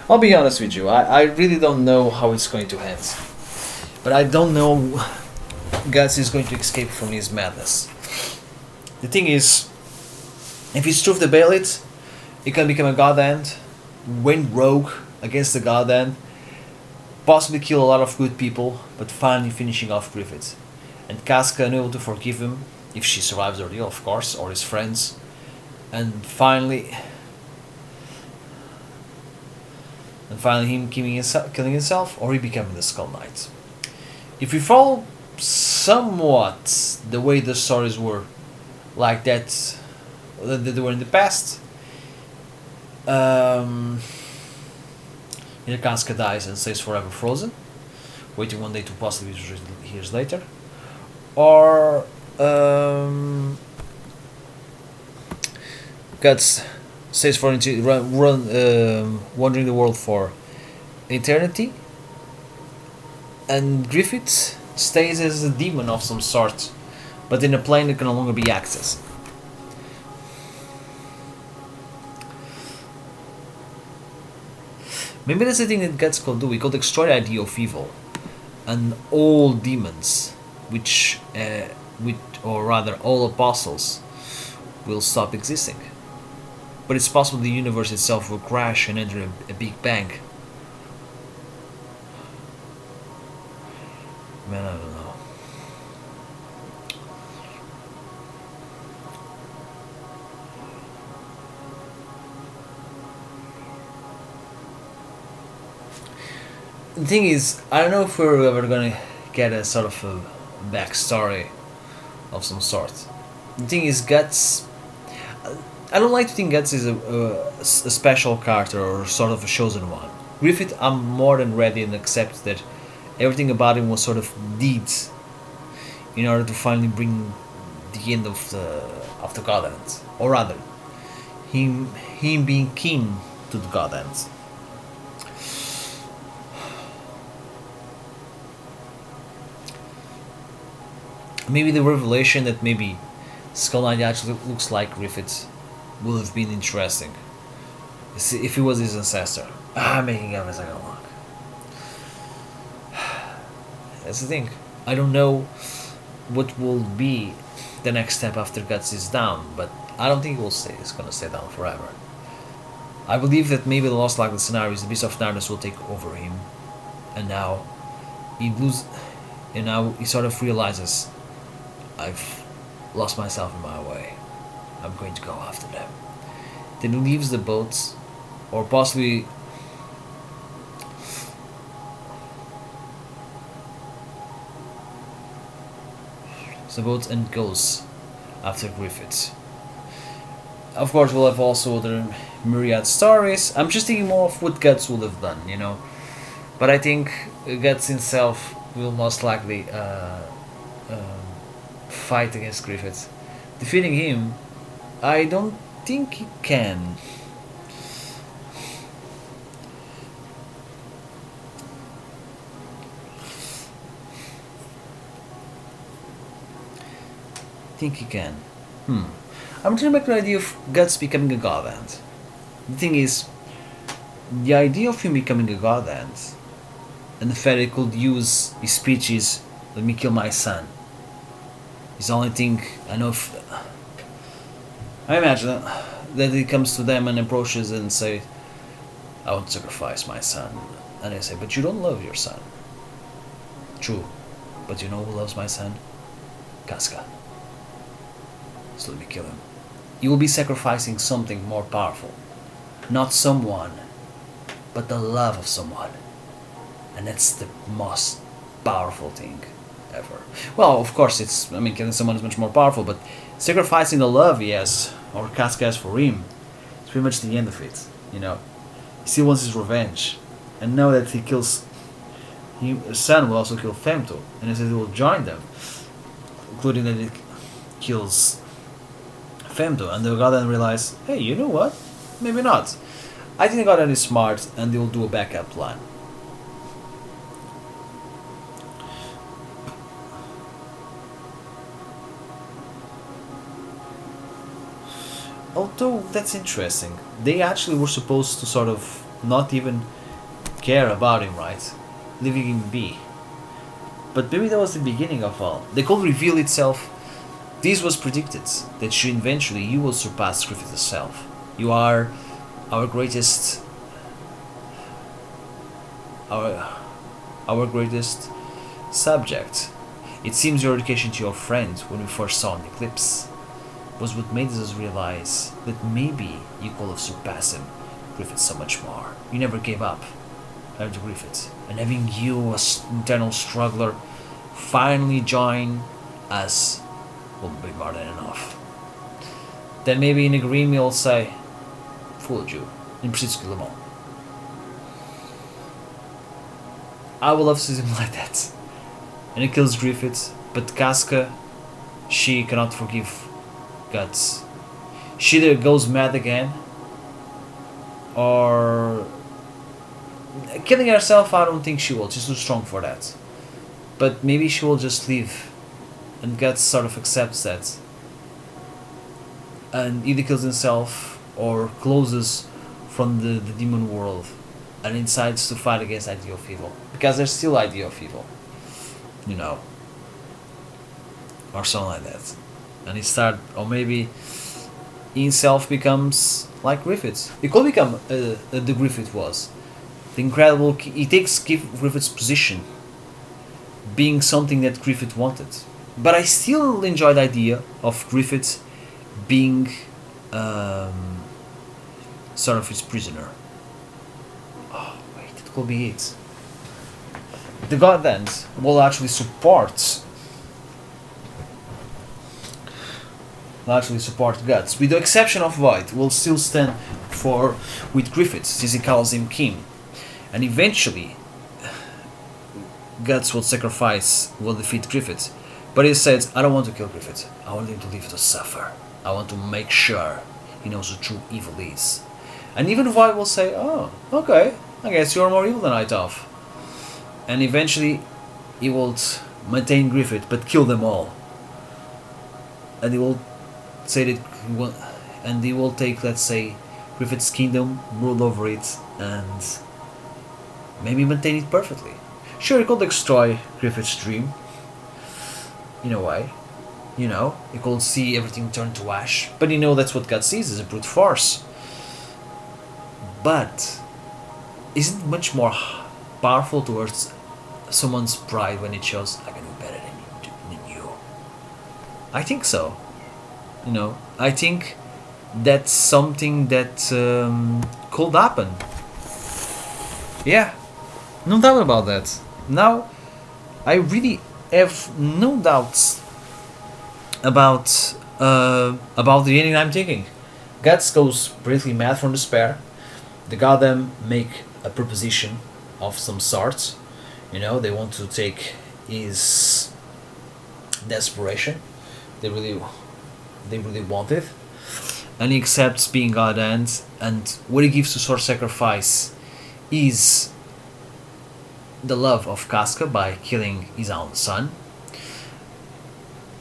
I'll 0.10 0.18
be 0.18 0.34
honest 0.34 0.60
with 0.62 0.76
you, 0.76 0.88
I, 0.88 1.04
I 1.04 1.22
really 1.24 1.60
don't 1.60 1.86
know 1.86 2.10
how 2.10 2.32
it's 2.32 2.48
going 2.48 2.68
to 2.70 2.80
end. 2.80 3.16
But 4.04 4.14
I 4.14 4.24
don't 4.24 4.54
know 4.54 5.00
Guts 5.92 6.18
is 6.18 6.30
going 6.30 6.46
to 6.46 6.56
escape 6.56 6.90
from 6.90 7.10
his 7.10 7.32
madness. 7.32 7.88
The 9.02 9.08
thing 9.08 9.28
is, 9.28 9.70
if 10.74 10.84
he's 10.86 11.02
true 11.02 11.14
the 11.14 11.28
ballot, 11.28 11.82
he 12.44 12.52
can 12.52 12.68
become 12.68 12.86
a 12.86 12.94
God 12.94 13.18
Hand, 13.18 13.56
win 14.08 14.54
rogue 14.54 14.92
against 15.22 15.54
the 15.54 15.60
God 15.60 15.90
Hand, 15.90 16.16
possibly 17.26 17.60
kill 17.60 17.84
a 17.84 17.86
lot 17.86 18.02
of 18.02 18.18
good 18.18 18.38
people, 18.38 18.82
but 18.98 19.12
finally 19.12 19.50
finishing 19.50 19.92
off 19.92 20.12
Griffith. 20.14 20.56
and 21.08 21.24
Casca 21.26 21.66
unable 21.66 21.90
to 21.92 22.00
forgive 22.00 22.40
him 22.40 22.60
if 22.96 23.06
she 23.06 23.22
survives 23.22 23.58
the 23.58 23.64
ordeal, 23.66 23.88
of 23.88 24.04
course, 24.04 24.36
or 24.36 24.50
his 24.50 24.64
friends, 24.64 25.18
and 25.92 26.26
finally, 26.26 26.96
and 30.30 30.40
finally 30.40 30.68
him 30.68 30.90
killing 30.90 31.14
himself, 31.14 31.54
killing 31.54 31.74
himself, 31.74 32.20
or 32.22 32.34
he 32.34 32.40
becoming 32.40 32.74
the 32.74 32.82
Skull 32.82 33.08
Knight. 33.08 33.50
If 34.40 34.54
we 34.54 34.60
follow 34.60 35.04
somewhat 35.38 37.00
the 37.10 37.22
way 37.22 37.40
the 37.40 37.56
stories 37.56 37.98
were, 37.98 38.24
like 38.96 39.24
that, 39.24 39.78
that 40.42 40.58
they 40.58 40.82
were 40.82 40.92
in 40.92 41.00
the 41.00 41.06
past. 41.06 41.60
Um, 43.08 44.00
Casca 45.82 46.14
dies 46.14 46.48
and 46.48 46.58
stays 46.58 46.80
forever 46.80 47.10
frozen, 47.10 47.52
waiting 48.36 48.60
one 48.60 48.74
day 48.74 48.82
to 48.82 48.92
possibly 48.94 49.34
be 49.34 49.90
years 49.90 50.14
later, 50.14 50.42
or 51.36 52.06
um, 52.40 53.58
Guts 56.22 56.64
stays 57.12 57.38
for 57.38 57.52
run, 57.52 58.18
run 58.18 58.56
um, 58.56 59.22
wandering 59.36 59.66
the 59.66 59.74
world 59.74 59.98
for 59.98 60.32
eternity, 61.10 61.74
and 63.48 63.90
Griffith 63.90 64.58
stays 64.76 65.20
as 65.20 65.44
a 65.44 65.50
demon 65.50 65.90
of 65.90 66.04
some 66.04 66.22
sort, 66.22 66.72
but 67.30 67.44
in 67.44 67.54
a 67.54 67.58
plane 67.58 67.88
that 67.88 67.98
can 67.98 68.08
no 68.08 68.14
longer 68.14 68.34
be 68.34 68.44
accessed. 68.44 69.00
Maybe 75.26 75.46
that's 75.46 75.60
the 75.60 75.68
thing 75.68 75.82
that 75.82 75.98
Guts 75.98 76.20
could 76.20 76.40
do. 76.40 76.48
We 76.48 76.58
could 76.58 76.72
destroy 76.72 77.06
the 77.08 77.14
idea 77.14 77.42
of 77.42 77.58
evil, 77.60 77.92
and 78.66 78.96
all 79.12 79.54
demons, 79.54 80.32
which, 80.70 81.20
uh, 81.36 81.68
which, 82.00 82.16
or 82.44 82.66
rather, 82.66 82.96
all 82.98 83.26
apostles, 83.26 84.02
will 84.86 85.02
stop 85.02 85.34
existing. 85.34 85.78
But 86.88 86.96
it's 86.96 87.08
possible 87.08 87.42
the 87.42 87.52
universe 87.52 87.92
itself 87.92 88.30
will 88.30 88.40
crash 88.40 88.90
and 88.90 88.98
enter 88.98 89.20
a, 89.20 89.52
a 89.52 89.54
big 89.54 89.80
bang. 89.82 90.12
Man, 94.50 94.66
I 94.66 94.72
don't 94.72 94.94
know. 94.94 95.14
The 106.96 107.06
thing 107.06 107.28
is, 107.28 107.62
I 107.72 107.82
don't 107.82 107.92
know 107.92 108.02
if 108.02 108.18
we're 108.18 108.44
ever 108.48 108.68
gonna 108.68 109.00
get 109.32 109.54
a 109.54 109.64
sort 109.64 109.86
of 109.86 110.04
a 110.04 110.22
backstory 110.76 111.50
of 112.32 112.44
some 112.44 112.62
sort. 112.62 112.94
The 113.58 113.66
thing 113.66 113.86
is, 113.86 114.02
Guts. 114.02 114.66
I 115.92 115.98
don't 116.00 116.12
like 116.12 116.28
to 116.28 116.34
think 116.34 116.52
Guts 116.52 116.72
is 116.72 116.86
a, 116.86 116.94
a, 116.94 117.50
a 117.60 117.64
special 117.64 118.38
character 118.38 118.80
or 118.80 119.06
sort 119.06 119.32
of 119.32 119.44
a 119.44 119.48
chosen 119.48 119.90
one. 119.90 120.10
Griffith, 120.40 120.78
I'm 120.80 121.04
more 121.04 121.38
than 121.38 121.56
ready 121.56 121.82
and 121.84 121.94
accept 121.94 122.46
that 122.46 122.64
everything 123.20 123.50
about 123.50 123.78
him 123.78 123.90
was 123.90 124.02
sort 124.02 124.18
of 124.18 124.34
deeds 124.60 125.12
in 126.16 126.26
order 126.26 126.46
to 126.46 126.54
finally 126.54 126.88
bring 126.88 127.34
the 127.94 128.14
end 128.14 128.26
of 128.26 128.50
the 128.52 128.84
of 129.22 129.34
the 129.34 129.42
God 129.42 129.66
Hand. 129.66 130.00
Or 130.20 130.32
rather, 130.32 130.56
him 131.52 131.94
him 131.94 132.46
being 132.46 132.72
king 132.76 133.20
to 133.52 133.58
the 133.58 133.68
God 133.68 133.92
Maybe 141.50 141.72
the 141.72 141.82
revelation 141.82 142.44
that 142.46 142.62
maybe 142.62 142.98
Skull 143.54 143.82
Knight 143.82 144.02
actually 144.02 144.38
looks 144.48 144.72
like 144.72 144.94
Griffith 144.96 145.48
would 146.04 146.20
have 146.20 146.34
been 146.36 146.52
interesting. 146.52 147.14
See, 148.18 148.46
If 148.46 148.56
he 148.56 148.62
was 148.62 148.80
his 148.80 148.96
ancestor. 148.96 149.48
Ah, 149.76 150.02
making 150.06 150.36
up 150.36 150.48
as 150.48 150.60
I 150.60 150.66
go 150.66 150.78
along. 150.78 150.98
That's 154.04 154.22
the 154.22 154.28
thing. 154.28 154.50
I 154.86 154.96
don't 154.96 155.12
know 155.12 155.42
what 156.30 156.58
will 156.60 156.80
be 156.80 157.34
the 157.84 157.92
next 157.92 158.18
step 158.18 158.38
after 158.38 158.62
Guts 158.62 158.94
is 158.94 159.08
down, 159.10 159.54
but 159.56 159.70
I 159.98 160.08
don't 160.08 160.22
think 160.22 160.38
it 160.38 160.42
will 160.42 160.52
stay. 160.52 160.76
It's 160.80 160.92
gonna 160.92 161.12
stay 161.12 161.30
down 161.30 161.50
forever. 161.50 161.90
I 163.08 163.18
believe 163.18 163.50
that 163.50 163.66
maybe 163.66 163.88
the 163.88 163.96
Lost 163.96 164.20
Likely 164.20 164.38
scenario 164.38 164.72
is 164.74 164.84
the 164.84 164.88
Beast 164.88 165.04
of 165.04 165.18
Darkness 165.18 165.50
will 165.50 165.58
take 165.58 165.80
over 165.90 166.16
him, 166.16 166.34
and 167.16 167.28
now 167.28 167.66
he 168.40 168.52
lose, 168.52 168.86
and 169.56 169.66
now 169.66 169.92
he 169.94 170.06
sort 170.06 170.26
of 170.26 170.40
realizes, 170.42 171.10
I've 172.00 172.44
lost 172.96 173.18
myself 173.18 173.54
in 173.54 173.62
my 173.62 173.80
way. 173.82 174.14
I'm 174.82 174.96
going 174.96 175.14
to 175.14 175.22
go 175.22 175.34
after 175.34 175.68
them. 175.68 175.90
Then 176.82 177.04
leaves 177.04 177.30
the 177.30 177.38
boats, 177.38 177.96
or 178.52 178.64
possibly 178.64 179.26
the 186.80 186.86
boat 186.86 187.10
and 187.10 187.30
goes 187.32 187.84
after 188.44 188.70
Griffiths. 188.70 189.32
Of 190.76 190.92
course, 190.92 191.12
we'll 191.12 191.26
have 191.26 191.40
also 191.40 191.78
other 191.78 192.06
myriad 192.46 192.88
stories. 192.88 193.54
I'm 193.58 193.70
just 193.70 193.88
thinking 193.88 194.08
more 194.08 194.26
of 194.26 194.42
what 194.42 194.62
Guts 194.62 194.90
would 194.90 195.02
have 195.02 195.20
done, 195.20 195.42
you 195.50 195.58
know. 195.58 195.78
But 196.58 196.70
I 196.70 196.78
think 196.78 197.12
Guts 197.46 197.88
himself 197.88 198.56
will 198.78 198.92
most 198.92 199.24
likely 199.24 199.66
uh, 199.70 200.22
fight 201.90 202.36
against 202.36 202.64
Griffiths. 202.64 203.10
Defeating 203.60 203.94
him, 203.96 204.34
I 205.02 205.26
don't 205.26 205.56
think 205.86 206.14
he 206.16 206.28
can. 206.42 206.96
think 217.80 217.96
he 217.96 218.06
can. 218.06 218.34
Hmm. 218.88 219.06
I'm 219.64 219.78
trying 219.78 219.94
to 219.94 220.00
make 220.00 220.08
an 220.08 220.14
idea 220.14 220.36
of 220.36 220.56
Guts 220.74 220.98
becoming 220.98 221.32
a 221.32 221.38
god 221.38 221.66
hand. 221.72 221.98
The 222.68 222.76
thing 222.76 222.96
is, 222.96 223.26
the 224.44 224.54
idea 224.54 224.90
of 224.90 225.02
him 225.02 225.14
becoming 225.14 225.50
a 225.50 225.56
god 225.56 225.88
hand, 225.88 226.12
and 227.22 227.32
the 227.32 227.36
fact 227.36 227.74
could 227.74 227.96
use 227.96 228.54
his 228.62 228.74
speeches, 228.74 229.42
let 229.76 229.86
me 229.86 229.94
kill 229.94 230.12
my 230.12 230.30
son, 230.30 230.68
is 232.00 232.08
the 232.08 232.14
only 232.14 232.30
thing 232.30 232.62
I 232.90 232.98
know 232.98 233.10
if... 233.10 233.36
I 235.08 235.18
imagine 235.18 235.62
that 236.16 236.32
he 236.32 236.44
comes 236.44 236.76
to 236.76 236.84
them 236.84 237.08
and 237.08 237.20
approaches 237.20 237.72
and 237.72 237.92
say, 237.92 238.22
I 239.26 239.34
won't 239.34 239.52
sacrifice 239.52 240.08
my 240.08 240.20
son. 240.20 240.58
And 241.04 241.14
they 241.14 241.20
say, 241.20 241.36
but 241.40 241.56
you 241.56 241.62
don't 241.62 241.82
love 241.82 242.04
your 242.04 242.16
son. 242.16 242.40
True. 243.80 244.06
But 244.68 244.82
you 244.82 244.90
know 244.90 245.04
who 245.04 245.16
loves 245.16 245.36
my 245.36 245.48
son? 245.48 245.76
Casca 246.68 247.04
so 248.80 248.92
let 248.92 249.02
me 249.02 249.06
kill 249.08 249.26
him. 249.26 249.38
You 250.02 250.10
will 250.10 250.18
be 250.18 250.28
sacrificing 250.28 250.98
something 250.98 251.48
more 251.48 251.64
powerful. 251.64 252.14
Not 252.90 253.14
someone, 253.14 253.72
but 254.74 254.88
the 254.88 254.98
love 254.98 255.38
of 255.38 255.48
someone. 255.48 255.92
And 256.96 257.06
that's 257.08 257.34
the 257.34 257.48
most 257.68 258.20
powerful 258.64 259.10
thing 259.10 259.42
ever. 259.94 260.22
Well, 260.56 260.80
of 260.80 260.94
course, 260.94 261.20
it's, 261.20 261.52
I 261.52 261.60
mean, 261.60 261.76
killing 261.76 261.92
someone 261.92 262.16
is 262.16 262.24
much 262.24 262.38
more 262.38 262.50
powerful, 262.50 262.84
but 262.84 262.98
sacrificing 263.38 264.00
the 264.00 264.08
love 264.08 264.42
has, 264.42 264.94
or 265.14 265.30
Casca 265.30 265.66
has 265.66 265.78
for 265.78 265.98
him, 266.00 266.24
is 266.84 266.90
pretty 266.90 267.04
much 267.04 267.22
the 267.22 267.38
end 267.38 267.48
of 267.48 267.62
it, 267.62 267.86
you 268.14 268.20
know. 268.20 268.40
He 269.04 269.10
still 269.10 269.26
wants 269.26 269.44
his 269.44 269.56
revenge. 269.56 270.18
And 270.62 270.76
now 270.76 270.92
that 270.92 271.10
he 271.10 271.22
kills 271.22 271.66
his 272.60 273.00
son 273.00 273.30
will 273.30 273.38
also 273.38 273.56
kill 273.56 273.74
Femto, 273.74 274.20
and 274.42 274.50
he 274.50 274.56
says 274.56 274.68
he 274.68 274.74
will 274.74 274.88
join 274.88 275.26
them, 275.26 275.42
including 276.52 276.84
that 276.84 276.96
he 276.96 277.10
kills 277.80 278.42
Femto, 279.40 279.94
and 279.94 280.04
the 280.04 280.16
God 280.16 280.34
Hand 280.34 280.50
realize, 280.50 280.96
hey, 281.08 281.20
you 281.20 281.36
know 281.36 281.48
what? 281.48 281.76
Maybe 282.20 282.42
not. 282.42 282.76
I 283.38 283.48
think 283.48 283.60
the 283.60 283.64
God 283.64 283.80
Hand 283.80 283.92
is 283.92 284.02
smart, 284.02 284.50
and 284.58 284.74
they'll 284.74 284.88
do 284.88 285.06
a 285.06 285.08
backup 285.08 285.50
plan. 285.52 285.80
Although 295.82 296.00
that's 296.12 296.36
interesting, 296.36 297.00
they 297.24 297.42
actually 297.42 297.78
were 297.78 297.88
supposed 297.88 298.40
to 298.40 298.46
sort 298.46 298.68
of 298.68 299.06
not 299.24 299.54
even 299.54 299.84
care 300.62 300.90
about 300.90 301.24
him, 301.24 301.38
right? 301.38 301.74
Leaving 302.20 302.48
him 302.48 302.70
be. 302.70 302.98
But 304.14 304.30
maybe 304.30 304.50
that 304.50 304.60
was 304.60 304.74
the 304.74 304.82
beginning 304.82 305.24
of 305.24 305.42
all. 305.42 305.66
The 305.76 305.84
could 305.84 306.04
reveal 306.04 306.38
itself 306.38 306.90
this 307.62 307.82
was 307.82 307.96
predicted 307.96 308.44
that 308.80 309.04
you 309.04 309.14
eventually 309.14 309.64
you 309.64 309.80
will 309.80 309.94
surpass 309.94 310.44
Griffith 310.44 310.74
itself. 310.74 311.26
You 311.58 311.72
are 311.72 312.12
our 312.72 312.86
greatest 312.86 313.62
our 316.30 316.78
our 317.48 317.66
greatest 317.66 318.30
subject. 318.92 319.70
It 320.26 320.36
seems 320.36 320.62
your 320.62 320.76
education 320.76 321.12
to 321.12 321.24
your 321.24 321.34
friend 321.34 321.80
when 321.88 322.02
we 322.02 322.08
first 322.08 322.38
saw 322.40 322.58
an 322.58 322.66
eclipse 322.66 323.29
was 324.00 324.16
what 324.16 324.34
made 324.34 324.48
us 324.48 324.74
realize 324.76 325.52
that 325.66 325.84
maybe 325.84 326.40
you 326.62 326.72
could 326.72 326.90
have 326.90 327.00
surpassed 327.00 327.56
him, 327.56 327.66
Griffith, 328.16 328.40
so 328.40 328.58
much 328.58 328.82
more. 328.84 329.16
You 329.32 329.40
never 329.40 329.58
gave 329.58 329.82
up 329.82 330.04
after 330.80 331.00
Griffith, 331.00 331.54
and 331.70 331.80
having 331.80 332.08
you, 332.08 332.54
as 332.54 332.86
internal 332.90 333.32
struggler, 333.32 333.94
finally 334.54 335.20
join 335.20 335.82
us 336.30 336.82
will 337.42 337.50
be 337.50 337.72
more 337.74 337.92
than 337.92 338.08
enough. 338.08 338.56
Then 339.86 340.00
maybe 340.00 340.26
in 340.26 340.34
agreement 340.34 340.74
we'll 340.82 340.92
say, 340.92 341.34
fooled 342.20 342.52
you, 342.52 342.68
to 343.02 343.10
kill 343.10 343.56
them. 343.56 343.68
I 347.22 347.34
would 347.34 347.44
love 347.44 347.58
to 347.58 347.64
see 347.64 347.82
him 347.82 347.92
like 347.96 348.14
that. 348.14 348.52
And 349.36 349.44
he 349.44 349.50
kills 349.50 349.76
Griffith, 349.76 350.34
but 350.54 350.76
Casca, 350.76 351.32
she 352.10 352.44
cannot 352.44 352.74
forgive 352.74 353.29
Guts. 353.92 354.44
She 355.18 355.38
either 355.38 355.56
goes 355.62 355.88
mad 355.88 356.16
again, 356.16 356.52
or 358.16 359.06
killing 360.66 360.88
herself. 360.88 361.34
I 361.34 361.46
don't 361.46 361.64
think 361.64 361.80
she 361.80 361.94
will. 361.94 362.10
She's 362.10 362.28
too 362.28 362.36
strong 362.36 362.64
for 362.64 362.82
that. 362.82 363.16
But 363.98 364.24
maybe 364.24 364.48
she 364.48 364.66
will 364.66 364.78
just 364.78 365.10
leave, 365.10 365.52
and 366.22 366.38
Guts 366.38 366.62
sort 366.62 366.86
of 366.86 366.98
accepts 366.98 367.44
that, 367.44 367.78
and 369.74 370.06
either 370.06 370.24
kills 370.24 370.44
himself 370.44 371.20
or 371.36 371.68
closes 371.80 372.48
from 372.90 373.22
the, 373.22 373.40
the 373.40 373.54
demon 373.54 373.92
world 373.92 374.26
and 374.84 375.06
decides 375.06 375.48
to 375.50 375.56
fight 375.56 375.82
against 375.82 376.08
idea 376.08 376.34
of 376.34 376.50
evil 376.50 376.72
because 376.92 377.18
there's 377.18 377.32
still 377.32 377.58
idea 377.58 377.86
of 377.86 378.02
evil 378.02 378.26
you 379.28 379.36
know 379.36 379.60
or 381.54 381.64
something 381.64 381.90
like 381.90 382.04
that 382.04 382.36
and 382.86 382.98
he 382.98 383.04
start 383.04 383.36
or 383.56 383.66
maybe 383.66 384.10
himself 385.14 385.68
becomes 385.70 386.48
like 386.64 386.84
Griffiths. 386.84 387.32
he 387.42 387.48
could 387.48 387.66
become 387.66 387.96
uh, 387.96 388.14
uh, 388.14 388.36
the 388.52 388.74
griffith 388.74 389.14
was 389.14 389.50
the 390.16 390.22
incredible 390.22 390.74
he 390.74 391.06
takes 391.06 391.40
griffith's 391.40 392.10
position 392.10 392.62
being 393.96 394.22
something 394.22 394.62
that 394.62 394.82
griffith 394.82 395.16
wanted 395.18 395.48
but 395.98 396.14
i 396.16 396.22
still 396.24 396.84
enjoy 396.84 397.14
the 397.14 397.22
idea 397.22 397.62
of 397.82 398.06
griffith 398.10 398.64
being 399.28 399.68
um, 400.32 401.18
sort 402.36 402.58
of 402.58 402.68
his 402.68 402.82
prisoner 402.82 403.30
Oh, 404.72 404.96
wait, 405.18 405.30
it 405.36 405.52
could 405.54 405.68
be 405.68 405.90
it. 405.90 406.14
The 407.70 407.78
God 407.78 408.06
Hands 408.06 408.46
will 408.62 408.80
actually 408.82 409.08
support 409.08 410.04
actually 413.72 414.00
support 414.00 414.42
Guts, 414.46 414.80
with 414.80 414.90
the 414.90 414.98
exception 414.98 415.42
of 415.42 415.56
Void, 415.56 415.92
will 415.92 416.10
still 416.10 416.38
stand 416.38 416.76
for 417.10 417.56
with 417.94 418.12
Griffiths, 418.12 418.50
since 418.50 418.74
he 418.74 418.80
calls 418.80 419.14
him 419.14 419.28
king. 419.28 419.64
And 420.32 420.44
eventually 420.44 421.16
Guts 423.04 423.34
will 423.34 423.42
sacrifice 423.42 424.32
will 424.40 424.54
defeat 424.54 424.90
Griffiths. 424.90 425.32
But 425.74 425.86
he 425.86 425.94
says, 425.94 426.32
I 426.36 426.42
don't 426.42 426.54
want 426.54 426.66
to 426.66 426.72
kill 426.72 426.88
Griffiths. 426.88 427.28
I 427.46 427.54
want 427.54 427.70
him 427.70 427.80
to 427.80 427.88
live 427.88 428.08
to 428.10 428.18
suffer. 428.18 428.72
I 429.06 429.12
want 429.12 429.30
to 429.30 429.38
make 429.38 429.70
sure 429.72 430.22
he 430.64 430.70
knows 430.70 430.92
what 430.92 431.02
true 431.02 431.22
evil 431.32 431.58
is. 431.60 432.02
And 432.56 432.70
even 432.70 432.90
Void 432.90 433.16
will 433.16 433.26
say, 433.26 433.54
Oh, 433.56 433.92
okay, 434.12 434.54
I 434.84 434.90
guess 434.90 435.16
you're 435.16 435.30
more 435.30 435.48
evil 435.48 435.62
than 435.62 435.74
I 435.74 435.86
thought. 435.86 436.14
And 437.28 437.42
eventually, 437.42 438.02
he 438.60 438.70
will 438.70 438.96
maintain 439.50 439.90
Griffith, 439.90 440.26
but 440.30 440.48
kill 440.48 440.66
them 440.66 440.84
all. 440.84 441.14
And 442.82 442.92
he 442.92 443.00
will 443.00 443.20
say 443.90 444.14
that, 444.14 444.74
and 445.24 445.44
he 445.44 445.54
will 445.54 445.72
take, 445.74 446.04
let's 446.04 446.22
say, 446.22 446.56
Griffith's 446.98 447.30
kingdom, 447.30 447.80
rule 447.94 448.22
over 448.24 448.48
it, 448.48 448.78
and 449.00 449.60
maybe 450.84 451.06
maintain 451.06 451.38
it 451.38 451.50
perfectly. 451.50 451.94
Sure, 452.40 452.60
he 452.60 452.66
could 452.66 452.80
destroy 452.80 453.40
Griffith's 453.60 454.02
dream, 454.02 454.34
in 455.84 455.94
a 455.94 456.02
way. 456.02 456.30
You 456.98 457.08
know, 457.08 457.38
he 457.54 457.60
could 457.60 457.82
see 457.82 458.18
everything 458.18 458.52
turn 458.52 458.74
to 458.74 458.92
ash, 458.92 459.30
but 459.40 459.50
you 459.50 459.58
know 459.58 459.76
that's 459.76 459.96
what 459.96 460.08
God 460.08 460.24
sees 460.24 460.52
is 460.52 460.60
a 460.60 460.64
brute 460.64 460.86
force. 460.86 461.44
But 463.24 463.80
isn't 464.76 465.06
much 465.08 465.34
more 465.34 465.54
powerful 466.22 466.62
towards 466.62 467.14
someone's 467.70 468.16
pride 468.16 468.62
when 468.62 468.74
it 468.74 468.84
shows 468.84 469.18
I 469.26 469.32
can 469.32 469.44
do 469.44 469.52
better 469.60 469.80
than 470.50 470.60
you. 470.70 470.90
I 472.14 472.24
think 472.24 472.44
so. 472.44 472.76
You 473.66 473.72
know, 473.74 473.98
I 474.18 474.32
think 474.32 474.76
that's 475.36 475.72
something 475.72 476.48
that 476.48 476.92
um, 476.92 477.64
could 477.92 478.14
happen. 478.14 478.50
Yeah, 480.26 480.54
no 481.26 481.40
doubt 481.40 481.62
about 481.62 481.86
that. 481.86 482.20
Now, 482.48 482.90
I 483.66 483.76
really 483.76 484.20
have 484.52 484.98
no 484.98 485.38
doubts 485.38 486.02
about 487.24 487.96
uh, 488.20 488.78
about 488.98 489.26
the 489.26 489.40
ending 489.40 489.56
I'm 489.56 489.72
taking. 489.72 490.06
Guts 490.62 490.92
goes 490.92 491.30
briefly 491.44 491.74
mad 491.74 492.00
from 492.00 492.12
despair. 492.12 492.58
The 493.30 493.36
God 493.36 493.62
Hand 493.62 493.92
make 494.06 494.44
a 494.64 494.70
proposition 494.70 495.38
of 495.80 495.98
some 495.98 496.20
sort. 496.20 496.76
You 497.32 497.40
know, 497.40 497.60
they 497.60 497.72
want 497.72 497.94
to 497.94 498.08
take 498.08 498.56
his 498.88 499.72
desperation. 500.88 501.62
They 502.22 502.30
really, 502.30 502.60
they 503.50 503.60
really 503.60 503.82
wanted. 503.82 504.24
and 505.20 505.32
he 505.32 505.38
accepts 505.38 505.88
being 505.88 506.12
God 506.12 506.38
and 506.40 506.82
and 507.02 507.28
what 507.48 507.64
he 507.64 507.70
gives 507.70 507.94
to 507.94 508.00
sort 508.00 508.22
sacrifice 508.22 509.14
is 509.70 510.32
the 511.84 511.96
love 511.96 512.28
of 512.28 512.48
Casca 512.50 512.88
by 512.88 513.16
killing 513.24 513.68
his 513.76 513.90
own 513.90 514.14
son. 514.14 514.52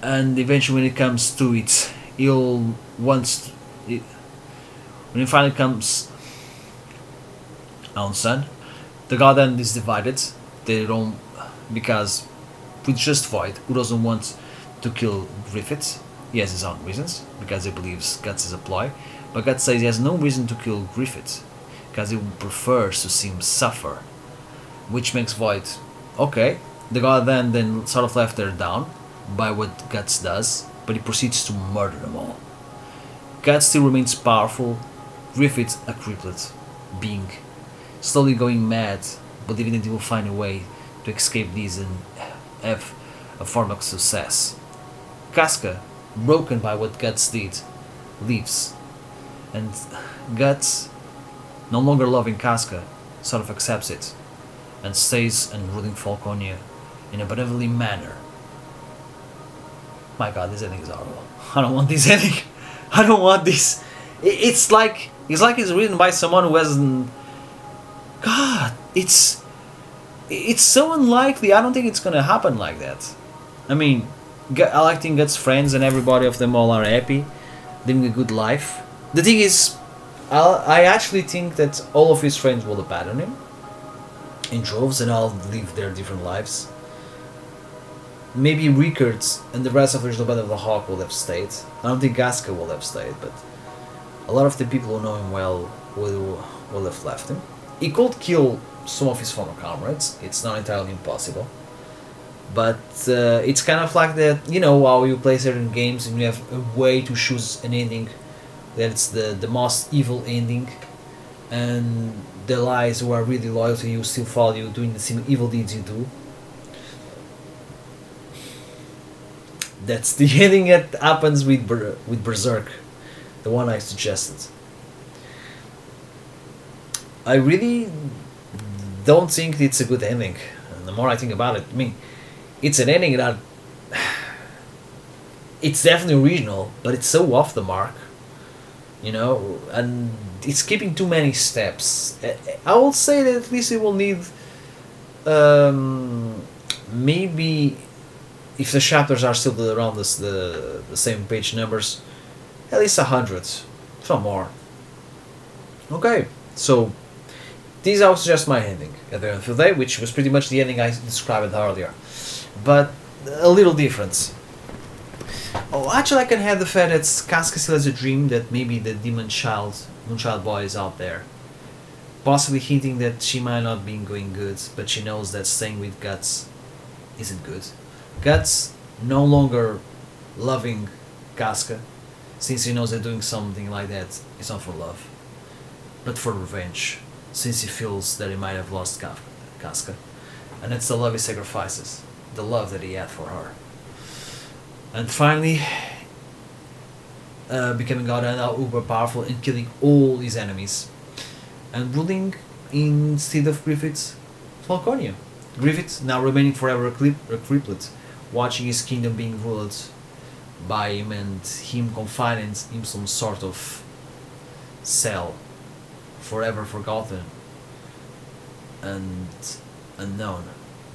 And 0.02 0.38
eventually, 0.38 0.80
when 0.80 0.90
it 0.90 0.96
comes 0.96 1.34
to 1.36 1.54
it, 1.54 1.92
he'll. 2.16 2.74
It, 3.88 4.02
when 5.12 5.22
it 5.22 5.28
finally 5.28 5.54
comes 5.54 6.10
own 7.96 8.14
son. 8.14 8.44
The 9.08 9.16
garden 9.16 9.58
is 9.58 9.74
divided. 9.74 10.20
They 10.64 10.86
don't 10.86 11.16
because 11.72 12.26
with 12.86 12.96
just 12.96 13.26
Void, 13.26 13.58
who 13.66 13.74
doesn't 13.74 14.02
want 14.02 14.36
to 14.82 14.90
kill 14.90 15.28
Griffith. 15.50 16.02
He 16.32 16.40
has 16.40 16.52
his 16.52 16.64
own 16.64 16.84
reasons 16.84 17.24
because 17.40 17.64
he 17.64 17.70
believes 17.70 18.18
Guts 18.18 18.46
is 18.46 18.52
a 18.52 18.58
ploy. 18.58 18.90
But 19.32 19.44
Guts 19.44 19.64
says 19.64 19.80
he 19.80 19.86
has 19.86 20.00
no 20.00 20.16
reason 20.16 20.46
to 20.48 20.54
kill 20.54 20.88
Griffith 20.94 21.44
because 21.90 22.10
he 22.10 22.18
prefers 22.38 23.02
to 23.02 23.08
see 23.08 23.28
him 23.28 23.40
suffer, 23.40 23.96
which 24.88 25.14
makes 25.14 25.32
Void 25.32 25.64
okay. 26.18 26.58
The 26.90 27.00
god 27.00 27.26
then 27.26 27.52
then 27.52 27.86
sort 27.86 28.04
of 28.04 28.16
left 28.16 28.36
there 28.36 28.50
down 28.50 28.90
by 29.36 29.50
what 29.50 29.90
Guts 29.90 30.22
does, 30.22 30.66
but 30.86 30.96
he 30.96 31.02
proceeds 31.02 31.44
to 31.46 31.52
murder 31.52 31.96
them 31.96 32.16
all. 32.16 32.36
Guts 33.42 33.66
still 33.66 33.84
remains 33.84 34.14
powerful. 34.14 34.78
Griffith 35.34 35.76
a 35.88 35.92
crippled 35.92 36.52
being 37.00 37.28
slowly 38.00 38.34
going 38.34 38.68
mad, 38.68 39.00
believing 39.46 39.72
that 39.74 39.84
he 39.84 39.90
will 39.90 39.98
find 39.98 40.26
a 40.28 40.32
way 40.32 40.62
to 41.04 41.14
escape 41.14 41.52
these 41.54 41.78
and 41.78 41.98
have 42.62 42.94
a 43.38 43.44
form 43.44 43.70
of 43.70 43.82
success. 43.82 44.56
Casca, 45.32 45.80
broken 46.24 46.58
by 46.58 46.74
what 46.74 46.98
Guts 46.98 47.30
did, 47.30 47.60
leaves. 48.22 48.74
And 49.52 49.72
Guts, 50.36 50.88
no 51.70 51.80
longer 51.80 52.06
loving 52.06 52.38
Casca, 52.38 52.84
sort 53.22 53.42
of 53.42 53.50
accepts 53.50 53.90
it 53.90 54.14
and 54.82 54.94
stays 54.94 55.52
and 55.52 55.68
ruling 55.70 55.92
Falconia 55.92 56.56
in 57.12 57.20
a 57.20 57.26
benevolent 57.26 57.76
manner. 57.76 58.16
My 60.18 60.30
god, 60.30 60.50
this 60.50 60.62
ending 60.62 60.80
is 60.80 60.88
horrible. 60.88 61.24
I 61.54 61.62
don't 61.62 61.74
want 61.74 61.88
this 61.88 62.08
ending. 62.08 62.38
I 62.92 63.06
don't 63.06 63.20
want 63.20 63.44
this. 63.44 63.82
It's 64.22 64.70
like 64.72 65.10
it's 65.28 65.42
like 65.42 65.58
it's 65.58 65.70
written 65.70 65.96
by 65.96 66.10
someone 66.10 66.44
who 66.44 66.56
hasn't 66.56 67.10
God, 68.22 68.72
it's 68.94 69.42
it's 70.28 70.62
so 70.62 70.92
unlikely. 70.92 71.52
I 71.52 71.62
don't 71.62 71.72
think 71.72 71.86
it's 71.86 72.00
gonna 72.00 72.22
happen 72.22 72.58
like 72.58 72.78
that. 72.80 73.14
I 73.68 73.74
mean, 73.74 74.06
Alactin 74.50 75.16
gets 75.16 75.36
friends, 75.36 75.74
and 75.74 75.84
everybody 75.84 76.26
of 76.26 76.38
them 76.38 76.56
all 76.56 76.70
are 76.70 76.84
happy, 76.84 77.24
living 77.86 78.04
a 78.04 78.08
good 78.08 78.30
life. 78.30 78.80
The 79.14 79.22
thing 79.22 79.40
is, 79.40 79.76
I 80.30 80.84
actually 80.84 81.22
think 81.22 81.56
that 81.56 81.84
all 81.94 82.12
of 82.12 82.22
his 82.22 82.36
friends 82.36 82.64
will 82.64 82.80
abandon 82.80 83.18
him 83.18 83.36
in 84.50 84.62
droves, 84.62 85.00
and 85.00 85.10
all 85.10 85.30
live 85.50 85.74
their 85.74 85.90
different 85.90 86.22
lives. 86.24 86.68
Maybe 88.34 88.68
Rickards 88.68 89.40
and 89.52 89.64
the 89.64 89.70
rest 89.70 89.94
of 89.94 90.02
the 90.02 90.24
Band 90.24 90.40
of 90.40 90.48
the 90.48 90.58
Hawk 90.58 90.88
will 90.88 90.98
have 90.98 91.12
stayed. 91.12 91.50
I 91.82 91.88
don't 91.88 92.00
think 92.00 92.16
Casca 92.16 92.52
will 92.52 92.68
have 92.68 92.84
stayed, 92.84 93.14
but 93.20 93.32
a 94.26 94.32
lot 94.32 94.46
of 94.46 94.56
the 94.58 94.66
people 94.66 94.98
who 94.98 95.02
know 95.02 95.16
him 95.16 95.30
well 95.32 95.70
will 95.96 96.44
will 96.72 96.84
have 96.84 97.04
left 97.04 97.30
him. 97.30 97.40
He 97.80 97.90
could 97.90 98.20
kill 98.20 98.60
some 98.86 99.08
of 99.08 99.18
his 99.18 99.30
former 99.30 99.54
comrades, 99.60 100.18
it's 100.22 100.44
not 100.44 100.58
entirely 100.58 100.92
impossible. 100.92 101.46
But 102.54 102.80
uh, 103.08 103.40
it's 103.44 103.62
kind 103.62 103.80
of 103.80 103.94
like 103.94 104.14
that 104.16 104.38
you 104.50 104.60
know 104.60 104.84
how 104.86 105.04
you 105.04 105.16
play 105.16 105.38
certain 105.38 105.70
games 105.70 106.06
and 106.06 106.18
you 106.18 106.26
have 106.26 106.40
a 106.52 106.60
way 106.78 107.00
to 107.02 107.14
choose 107.14 107.62
an 107.64 107.74
ending 107.74 108.08
that's 108.76 109.08
the 109.08 109.36
the 109.38 109.48
most 109.48 109.92
evil 109.92 110.22
ending. 110.26 110.68
And 111.50 112.12
the 112.46 112.58
lies 112.58 113.00
who 113.00 113.12
are 113.12 113.24
really 113.24 113.48
loyal 113.50 113.76
to 113.76 113.88
you 113.90 114.04
still 114.04 114.24
follow 114.24 114.54
you 114.54 114.68
doing 114.68 114.92
the 114.94 115.00
same 115.00 115.24
evil 115.28 115.48
deeds 115.48 115.74
you 115.74 115.82
do. 115.82 116.06
That's 119.84 120.14
the 120.14 120.28
ending 120.44 120.66
that 120.68 120.94
happens 121.00 121.44
with 121.44 121.66
Ber- 121.66 121.96
with 122.06 122.22
berserk 122.24 122.72
the 123.44 123.50
one 123.50 123.68
i 123.68 123.78
suggested. 123.78 124.50
I 127.26 127.34
really 127.34 127.90
don't 129.04 129.30
think 129.30 129.60
it's 129.60 129.80
a 129.80 129.84
good 129.84 130.02
ending. 130.02 130.36
And 130.74 130.86
the 130.86 130.92
more 130.92 131.08
i 131.08 131.16
think 131.16 131.32
about 131.32 131.56
it 131.56 131.64
i 131.72 131.76
mean 131.76 131.94
it's 132.62 132.78
an 132.78 132.88
ending 132.88 133.16
that 133.16 133.36
it's 135.62 135.82
definitely 135.82 136.22
original, 136.22 136.70
but 136.82 136.94
it's 136.94 137.06
so 137.06 137.34
off 137.34 137.54
the 137.54 137.62
mark, 137.62 137.94
you 139.02 139.12
know, 139.12 139.58
and 139.72 140.10
it's 140.42 140.58
skipping 140.60 140.94
too 140.94 141.06
many 141.06 141.32
steps. 141.32 142.18
I- 142.66 142.74
will 142.74 142.92
say 142.92 143.22
that 143.22 143.34
at 143.44 143.52
least 143.52 143.72
it 143.72 143.80
will 143.80 143.92
need 143.94 144.18
um, 145.26 146.40
maybe 146.92 147.76
if 148.58 148.72
the 148.72 148.80
chapters 148.80 149.22
are 149.24 149.34
still 149.34 149.70
around 149.72 149.96
the 149.96 150.82
the 150.90 150.96
same 150.96 151.24
page 151.26 151.54
numbers, 151.54 152.00
at 152.72 152.80
least 152.80 152.98
a 152.98 153.04
hundred, 153.04 153.46
not 154.08 154.22
more. 154.22 154.48
Okay, 155.90 156.26
so 156.54 156.92
this 157.82 158.00
was 158.00 158.24
just 158.24 158.48
my 158.48 158.60
ending 158.64 158.92
at 159.12 159.20
the 159.20 159.28
end 159.30 159.38
of 159.38 159.46
the 159.56 159.64
day, 159.64 159.72
which 159.72 159.98
was 160.00 160.10
pretty 160.10 160.28
much 160.28 160.48
the 160.48 160.60
ending 160.60 160.80
I 160.80 160.90
described 160.90 161.54
earlier, 161.54 161.94
but 162.64 162.92
a 163.26 163.48
little 163.48 163.74
difference. 163.74 164.34
Oh, 165.72 165.92
actually, 165.92 166.22
I 166.22 166.24
can 166.24 166.40
have 166.40 166.58
the 166.58 166.66
fact 166.66 166.92
that 166.92 167.28
Casca 167.28 167.58
still 167.58 167.74
has 167.74 167.86
a 167.86 167.92
dream 167.92 168.28
that 168.28 168.50
maybe 168.50 168.78
the 168.78 168.94
demon 168.94 169.28
child, 169.28 169.74
Moonchild 170.08 170.44
boy, 170.44 170.62
is 170.62 170.76
out 170.76 170.98
there. 170.98 171.24
Possibly 172.24 172.58
hinting 172.58 172.98
that 172.98 173.22
she 173.22 173.40
might 173.40 173.60
not 173.60 173.84
be 173.84 173.96
going 173.96 174.32
good, 174.32 174.60
but 174.76 174.88
she 174.88 175.02
knows 175.02 175.32
that 175.32 175.46
staying 175.46 175.80
with 175.80 176.00
Guts 176.00 176.48
isn't 177.18 177.44
good. 177.44 177.64
Guts 178.22 178.72
no 179.02 179.24
longer 179.24 179.80
loving 180.36 180.88
Casca, 181.36 181.80
since 182.38 182.64
he 182.64 182.72
knows 182.72 182.90
that 182.90 183.02
doing 183.02 183.22
something 183.22 183.70
like 183.70 183.88
that 183.88 184.20
is 184.40 184.50
not 184.50 184.62
for 184.62 184.72
love, 184.72 185.08
but 186.04 186.18
for 186.18 186.32
revenge, 186.32 186.98
since 187.32 187.62
he 187.62 187.68
feels 187.68 188.18
that 188.18 188.30
he 188.30 188.36
might 188.36 188.52
have 188.52 188.72
lost 188.72 189.00
Casca. 189.60 189.94
And 190.62 190.72
it's 190.72 190.88
the 190.88 190.96
love 190.96 191.12
he 191.12 191.18
sacrifices, 191.18 192.02
the 192.34 192.42
love 192.42 192.70
that 192.70 192.82
he 192.82 192.94
had 192.94 193.10
for 193.10 193.26
her. 193.26 193.52
And 194.94 195.10
finally, 195.10 195.60
uh, 197.50 197.74
becoming 197.74 198.06
God 198.06 198.24
and 198.24 198.36
now 198.36 198.56
uber 198.56 198.80
powerful 198.80 199.22
and 199.22 199.42
killing 199.42 199.68
all 199.80 200.18
his 200.18 200.36
enemies. 200.36 200.88
And 201.72 201.94
ruling 201.94 202.34
instead 202.72 203.46
of 203.46 203.64
Griffith's 203.64 204.16
Falconia. 204.66 205.14
Griffith 205.58 206.04
now 206.04 206.22
remaining 206.22 206.52
forever 206.52 206.86
a, 206.86 206.90
clip, 206.90 207.16
a 207.30 207.36
criplet, 207.36 207.90
watching 208.32 208.66
his 208.66 208.82
kingdom 208.82 209.14
being 209.14 209.42
ruled 209.42 209.74
by 210.66 210.90
him 210.90 211.12
and 211.12 211.44
him 211.46 211.92
confined 211.94 212.40
in 212.72 212.84
some 212.84 213.06
sort 213.06 213.42
of 213.42 213.82
cell, 214.82 215.34
forever 216.20 216.64
forgotten 216.64 217.24
and 218.82 219.28
unknown. 219.96 220.44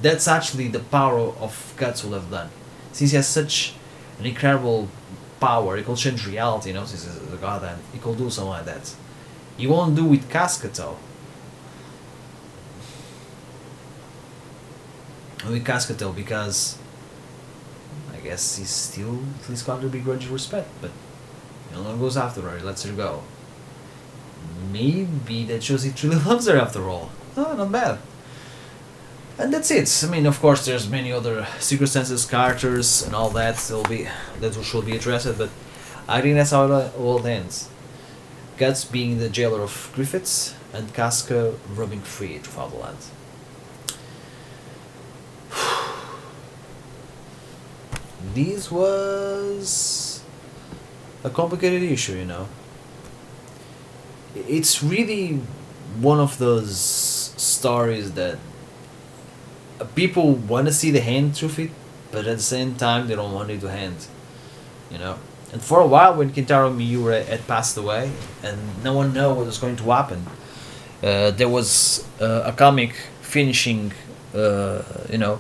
That's 0.01 0.27
actually 0.27 0.67
the 0.67 0.79
power 0.79 1.19
of 1.19 1.73
Guts 1.77 2.03
will 2.03 2.13
have 2.13 2.29
done. 2.29 2.49
Since 2.91 3.11
he 3.11 3.17
has 3.17 3.27
such 3.27 3.73
an 4.19 4.25
incredible 4.25 4.89
power, 5.39 5.77
he 5.77 5.83
could 5.83 5.97
change 5.97 6.27
reality, 6.27 6.69
you 6.69 6.75
know, 6.75 6.85
since 6.85 7.05
he's 7.05 7.33
a 7.33 7.37
god 7.37 7.63
and 7.63 7.81
he 7.91 7.99
could 7.99 8.17
do 8.17 8.29
something 8.29 8.49
like 8.49 8.65
that. 8.65 8.95
He 9.57 9.67
won't 9.67 9.95
do 9.95 10.05
with 10.05 10.29
Casca 10.29 10.67
though. 10.69 10.97
With 15.49 15.65
Casca 15.65 15.93
though, 15.93 16.13
because 16.13 16.77
I 18.13 18.17
guess 18.17 18.57
he's 18.57 18.69
still 18.69 19.19
at 19.41 19.49
least 19.49 19.65
got 19.65 19.81
to 19.81 19.87
begrudge 19.87 20.27
respect, 20.27 20.69
but 20.81 20.91
no 21.73 21.83
one 21.83 21.99
goes 21.99 22.15
after 22.17 22.41
her, 22.41 22.57
he 22.57 22.63
lets 22.63 22.83
her 22.83 22.93
go. 22.93 23.23
Maybe 24.71 25.45
that 25.45 25.63
shows 25.63 25.83
he 25.83 25.91
truly 25.91 26.15
loves 26.17 26.47
her 26.47 26.57
after 26.57 26.87
all. 26.89 27.11
Oh, 27.35 27.53
not 27.55 27.71
bad. 27.71 27.99
And 29.38 29.53
that's 29.53 29.71
it. 29.71 30.07
I 30.07 30.11
mean, 30.11 30.25
of 30.25 30.39
course, 30.39 30.65
there's 30.65 30.88
many 30.88 31.11
other 31.11 31.47
circumstances, 31.59 32.25
characters, 32.25 33.03
and 33.03 33.15
all 33.15 33.29
that 33.31 33.67
will 33.71 33.84
be 33.84 34.07
that 34.39 34.53
should 34.63 34.86
be 34.86 34.95
addressed. 34.95 35.38
But 35.38 35.49
I 36.07 36.21
think 36.21 36.36
that's 36.36 36.51
how 36.51 36.71
it 36.71 36.95
all 36.97 37.25
ends. 37.25 37.69
Guts 38.57 38.86
being 38.86 39.17
the 39.17 39.29
jailer 39.29 39.61
of 39.61 39.91
Griffiths, 39.95 40.53
and 40.73 40.91
Casca 40.93 41.53
roaming 41.75 42.01
free 42.01 42.39
throughout 42.39 42.71
the 42.71 42.77
land. 42.77 42.97
This 48.34 48.71
was 48.71 50.23
a 51.23 51.29
complicated 51.29 51.84
issue, 51.84 52.13
you 52.13 52.25
know. 52.25 52.47
It's 54.36 54.81
really 54.81 55.41
one 55.99 56.19
of 56.19 56.39
those 56.39 56.79
stories 57.38 58.13
that 58.13 58.39
people 59.95 60.34
want 60.34 60.67
to 60.67 60.73
see 60.73 60.91
the 60.91 61.01
hand 61.01 61.41
it, 61.41 61.71
but 62.11 62.27
at 62.27 62.38
the 62.38 62.43
same 62.43 62.75
time 62.75 63.07
they 63.07 63.15
don't 63.15 63.34
want 63.34 63.49
it 63.49 63.61
to 63.61 63.69
hand. 63.69 64.07
You 64.91 64.99
know. 64.99 65.17
And 65.51 65.61
for 65.61 65.79
a 65.79 65.88
while, 65.88 66.15
when 66.15 66.31
Kentaro 66.31 66.75
Miura 66.75 67.23
had 67.23 67.47
passed 67.47 67.77
away, 67.77 68.11
and 68.43 68.84
no 68.84 68.93
one 68.93 69.13
knew 69.13 69.29
what 69.34 69.45
was 69.45 69.59
going 69.59 69.75
to 69.77 69.91
happen, 69.91 70.25
uh, 71.03 71.31
there 71.31 71.49
was 71.49 72.07
uh, 72.19 72.43
a 72.45 72.51
comic 72.51 72.93
finishing. 73.21 73.93
Uh, 74.34 74.81
you 75.11 75.19
know, 75.19 75.39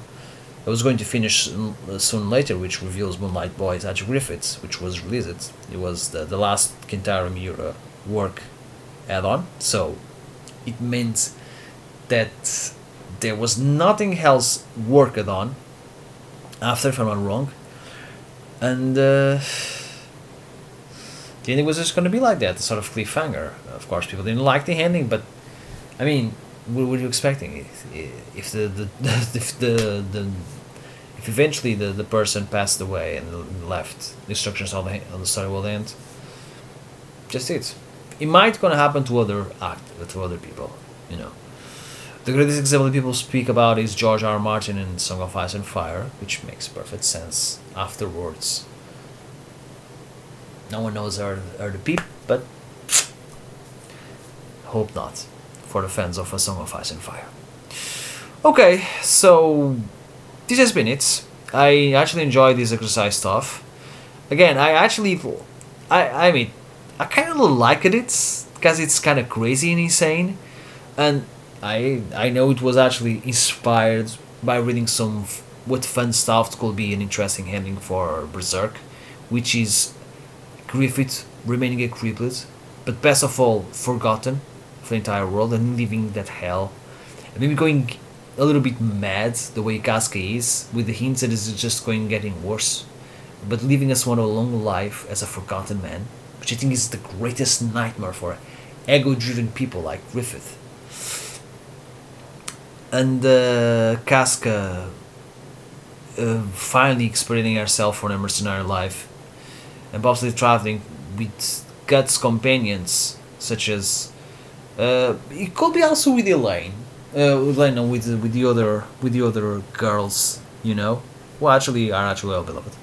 it 0.65 0.69
was 0.69 0.83
going 0.83 0.97
to 0.97 1.05
finish 1.05 1.49
mm, 1.49 1.73
uh, 1.89 1.97
soon 1.97 2.29
later, 2.29 2.57
which 2.57 2.81
reveals 2.81 3.19
Moonlight 3.19 3.57
Boys 3.57 3.83
Archie 3.85 4.05
Griffiths, 4.05 4.61
which 4.61 4.79
was 4.79 5.01
released. 5.03 5.51
It 5.71 5.79
was 5.79 6.09
the, 6.09 6.25
the 6.25 6.37
last 6.37 6.79
Kentaro 6.87 7.33
Miura 7.33 7.73
work 8.07 8.43
add 9.09 9.25
on. 9.25 9.47
So 9.59 9.95
it 10.65 10.79
meant 10.79 11.31
that 12.09 12.73
there 13.23 13.35
was 13.35 13.57
nothing 13.57 14.19
else 14.19 14.63
worked 14.87 15.17
on 15.17 15.55
after, 16.61 16.89
if 16.89 16.99
I'm 16.99 17.07
not 17.07 17.23
wrong. 17.23 17.51
And 18.61 18.97
uh, 18.97 19.39
the 21.43 21.51
ending 21.51 21.65
was 21.65 21.77
just 21.77 21.95
going 21.95 22.03
to 22.03 22.11
be 22.11 22.19
like 22.19 22.39
that, 22.39 22.59
sort 22.59 22.77
of 22.77 22.89
cliffhanger. 22.91 23.53
Of 23.73 23.87
course, 23.87 24.05
people 24.05 24.23
didn't 24.23 24.43
like 24.43 24.65
the 24.65 24.73
ending, 24.73 25.07
but 25.07 25.23
I 25.99 26.05
mean, 26.05 26.33
what 26.67 26.87
were 26.87 26.97
you 26.97 27.07
expecting? 27.07 27.57
If, 27.57 27.95
if 28.35 28.51
the, 28.51 28.67
the 28.67 28.87
if 29.33 29.59
the 29.59 30.03
the 30.11 30.29
if 31.17 31.29
eventually 31.29 31.73
the, 31.73 31.87
the 31.87 32.03
person 32.03 32.47
passed 32.47 32.81
away 32.81 33.17
and 33.17 33.67
left, 33.67 34.13
instructions 34.27 34.73
on 34.73 34.85
the 34.85 35.01
on 35.13 35.21
the 35.21 35.25
story 35.25 35.49
will 35.49 35.65
end. 35.65 35.93
Just 37.29 37.49
it. 37.49 37.73
It 38.19 38.27
might 38.27 38.59
gonna 38.61 38.75
happen 38.75 39.03
to 39.05 39.19
other 39.19 39.47
act 39.61 40.09
to 40.09 40.21
other 40.21 40.37
people, 40.37 40.75
you 41.09 41.17
know. 41.17 41.31
The 42.25 42.31
greatest 42.31 42.57
example 42.57 42.89
people 42.89 43.13
speak 43.13 43.49
about 43.49 43.77
is 43.77 43.95
George 43.95 44.23
R. 44.23 44.35
R. 44.35 44.39
Martin 44.39 44.77
in 44.77 44.97
Song 44.97 45.19
of 45.19 45.35
Ice 45.35 45.53
and 45.53 45.65
Fire, 45.65 46.03
which 46.21 46.41
makes 46.45 46.69
perfect 46.69 47.03
sense 47.03 47.59
afterwards. 47.75 48.65
No 50.71 50.79
one 50.79 50.93
knows 50.93 51.19
are, 51.19 51.39
are 51.59 51.69
the 51.69 51.79
peep, 51.79 51.99
but 52.25 52.45
hope 54.67 54.95
not 54.95 55.25
for 55.67 55.81
the 55.81 55.89
fans 55.89 56.17
of 56.17 56.33
A 56.33 56.39
Song 56.39 56.59
of 56.59 56.73
Ice 56.73 56.91
and 56.91 57.01
Fire. 57.01 57.27
Okay, 58.45 58.87
so 59.01 59.75
this 60.47 60.59
has 60.59 60.71
been 60.71 60.87
it. 60.87 61.25
I 61.53 61.91
actually 61.91 62.23
enjoyed 62.23 62.55
this 62.55 62.71
exercise 62.71 63.17
stuff. 63.17 63.61
Again, 64.31 64.57
I 64.57 64.71
actually, 64.71 65.19
I 65.91 66.29
I 66.29 66.31
mean, 66.31 66.51
I 66.97 67.03
kind 67.03 67.27
of 67.29 67.37
like 67.37 67.83
it 67.83 67.91
because 68.55 68.79
it's 68.79 68.99
kind 69.01 69.19
of 69.19 69.27
crazy 69.27 69.71
and 69.73 69.81
insane, 69.81 70.37
and 70.95 71.25
I 71.63 72.01
I 72.13 72.29
know 72.29 72.51
it 72.51 72.61
was 72.61 72.75
actually 72.75 73.21
inspired 73.23 74.11
by 74.43 74.57
reading 74.57 74.85
some 74.85 75.23
f- 75.23 75.41
what 75.65 75.85
fun 75.85 76.11
stuff 76.11 76.59
could 76.59 76.75
be 76.75 76.93
an 76.93 77.01
interesting 77.01 77.47
ending 77.49 77.77
for 77.77 78.27
Berserk, 78.33 78.75
which 79.29 79.55
is 79.55 79.93
Griffith 80.67 81.25
remaining 81.45 81.81
a 81.81 81.87
crippled, 81.87 82.45
but 82.83 83.01
best 83.01 83.23
of 83.23 83.39
all 83.39 83.61
forgotten 83.71 84.41
for 84.81 84.89
the 84.89 84.95
entire 84.95 85.25
world 85.25 85.53
and 85.53 85.77
living 85.77 86.11
that 86.11 86.27
hell, 86.27 86.73
and 87.31 87.39
maybe 87.39 87.55
going 87.55 87.91
a 88.37 88.43
little 88.43 88.61
bit 88.61 88.81
mad 88.81 89.35
the 89.55 89.61
way 89.61 89.79
Casca 89.79 90.19
is, 90.19 90.67
with 90.73 90.87
the 90.87 90.93
hints 90.93 91.21
that 91.21 91.31
it's 91.31 91.49
just 91.53 91.85
going 91.85 92.09
getting 92.09 92.43
worse, 92.43 92.85
but 93.47 93.63
leaving 93.63 93.89
us 93.89 94.05
one 94.05 94.19
a 94.19 94.25
long 94.25 94.65
life 94.65 95.09
as 95.09 95.21
a 95.21 95.25
forgotten 95.27 95.81
man, 95.81 96.07
which 96.41 96.51
I 96.51 96.57
think 96.57 96.73
is 96.73 96.89
the 96.89 96.97
greatest 96.97 97.61
nightmare 97.61 98.11
for 98.11 98.37
ego-driven 98.85 99.51
people 99.53 99.79
like 99.79 100.11
Griffith. 100.11 100.57
And 102.93 103.25
uh, 103.25 103.97
Casca 104.05 104.87
uh, 106.17 106.41
finally 106.53 107.05
experiencing 107.07 107.55
herself 107.55 107.97
for 107.97 108.11
a 108.11 108.17
mercenary 108.19 108.63
life, 108.63 109.07
and 109.91 110.03
possibly 110.03 110.31
traveling 110.31 110.81
with 111.17 111.65
Guts 111.87 112.19
companions 112.19 113.17
such 113.39 113.67
as 113.67 114.11
uh, 114.77 115.15
it 115.31 115.55
could 115.55 115.73
be 115.73 115.81
also 115.81 116.13
with 116.13 116.27
Elaine, 116.27 116.73
uh, 117.15 117.41
with 117.43 117.57
Elaine, 117.57 117.89
with 117.89 118.05
with 118.21 118.33
the 118.33 118.45
other 118.45 118.83
with 119.01 119.13
the 119.13 119.23
other 119.23 119.63
girls, 119.73 120.39
you 120.61 120.75
know, 120.75 121.01
who 121.39 121.47
actually 121.49 121.91
are 121.91 122.07
actually 122.11 122.35
all 122.35 122.43
beloved, 122.43 122.75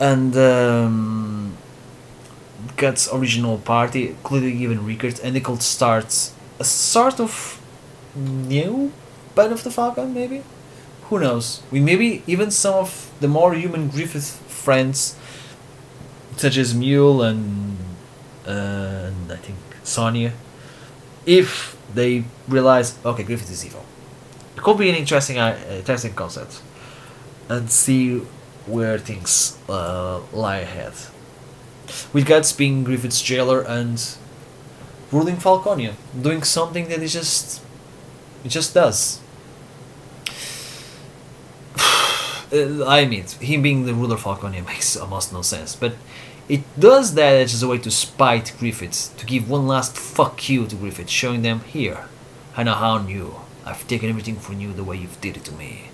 and 0.00 0.34
um, 0.36 1.52
Guts' 2.78 3.12
original 3.12 3.58
party, 3.58 4.08
including 4.08 4.58
even 4.62 4.86
Rickert, 4.86 5.22
and 5.22 5.36
they 5.36 5.40
could 5.40 5.62
start 5.62 6.30
a 6.58 6.64
sort 6.64 7.20
of 7.20 7.60
new 8.16 8.90
Band 9.38 9.52
of 9.52 9.62
the 9.62 9.70
Falcon, 9.70 10.12
maybe. 10.12 10.42
Who 11.08 11.20
knows? 11.20 11.62
We 11.70 11.78
maybe 11.78 12.24
even 12.26 12.50
some 12.50 12.74
of 12.74 12.90
the 13.20 13.28
more 13.28 13.54
human 13.54 13.88
Griffith 13.88 14.28
friends, 14.64 15.14
such 16.36 16.56
as 16.56 16.74
Mule 16.74 17.22
and 17.22 17.78
uh, 18.44 19.06
and 19.08 19.32
I 19.32 19.36
think 19.36 19.58
Sonya, 19.84 20.32
if 21.24 21.76
they 21.94 22.24
realize 22.48 22.98
okay 23.04 23.22
Griffith 23.22 23.50
is 23.50 23.64
evil, 23.64 23.84
it 24.56 24.62
could 24.64 24.76
be 24.76 24.90
an 24.90 24.96
interesting 24.96 25.38
uh, 25.38 25.56
interesting 25.70 26.14
concept, 26.14 26.60
and 27.48 27.70
see 27.70 28.18
where 28.66 28.98
things 28.98 29.56
uh, 29.68 30.18
lie 30.32 30.58
ahead. 30.66 30.94
With 32.12 32.26
Guts 32.26 32.52
being 32.52 32.82
Griffith's 32.84 33.22
jailer 33.22 33.62
and 33.62 33.96
ruling 35.12 35.36
Falconia, 35.36 35.94
doing 36.26 36.42
something 36.42 36.88
that 36.88 37.00
he 37.00 37.08
just 37.08 37.62
it 38.44 38.50
just 38.50 38.74
does. 38.74 39.20
Uh, 42.52 42.86
I 42.86 43.04
mean, 43.06 43.24
him 43.40 43.62
being 43.62 43.86
the 43.86 43.94
ruler 43.94 44.14
of 44.14 44.22
Falconia 44.22 44.64
makes 44.66 44.96
almost 44.96 45.32
no 45.32 45.42
sense, 45.42 45.76
but 45.76 45.94
it 46.48 46.62
does 46.78 47.14
that 47.14 47.34
as 47.34 47.62
a 47.62 47.68
way 47.68 47.78
to 47.78 47.90
spite 47.90 48.54
Griffiths, 48.58 49.08
to 49.08 49.26
give 49.26 49.50
one 49.50 49.66
last 49.66 49.96
fuck 49.96 50.48
you 50.48 50.66
to 50.66 50.76
Griffiths, 50.76 51.12
showing 51.12 51.42
them, 51.42 51.60
here, 51.60 52.06
I 52.56 52.62
know 52.62 52.74
how 52.74 52.98
you. 53.06 53.36
I've 53.66 53.86
taken 53.86 54.08
everything 54.08 54.36
from 54.36 54.60
you 54.60 54.72
the 54.72 54.82
way 54.82 54.96
you've 54.96 55.20
did 55.20 55.36
it 55.36 55.44
to 55.44 55.52
me. 55.52 55.90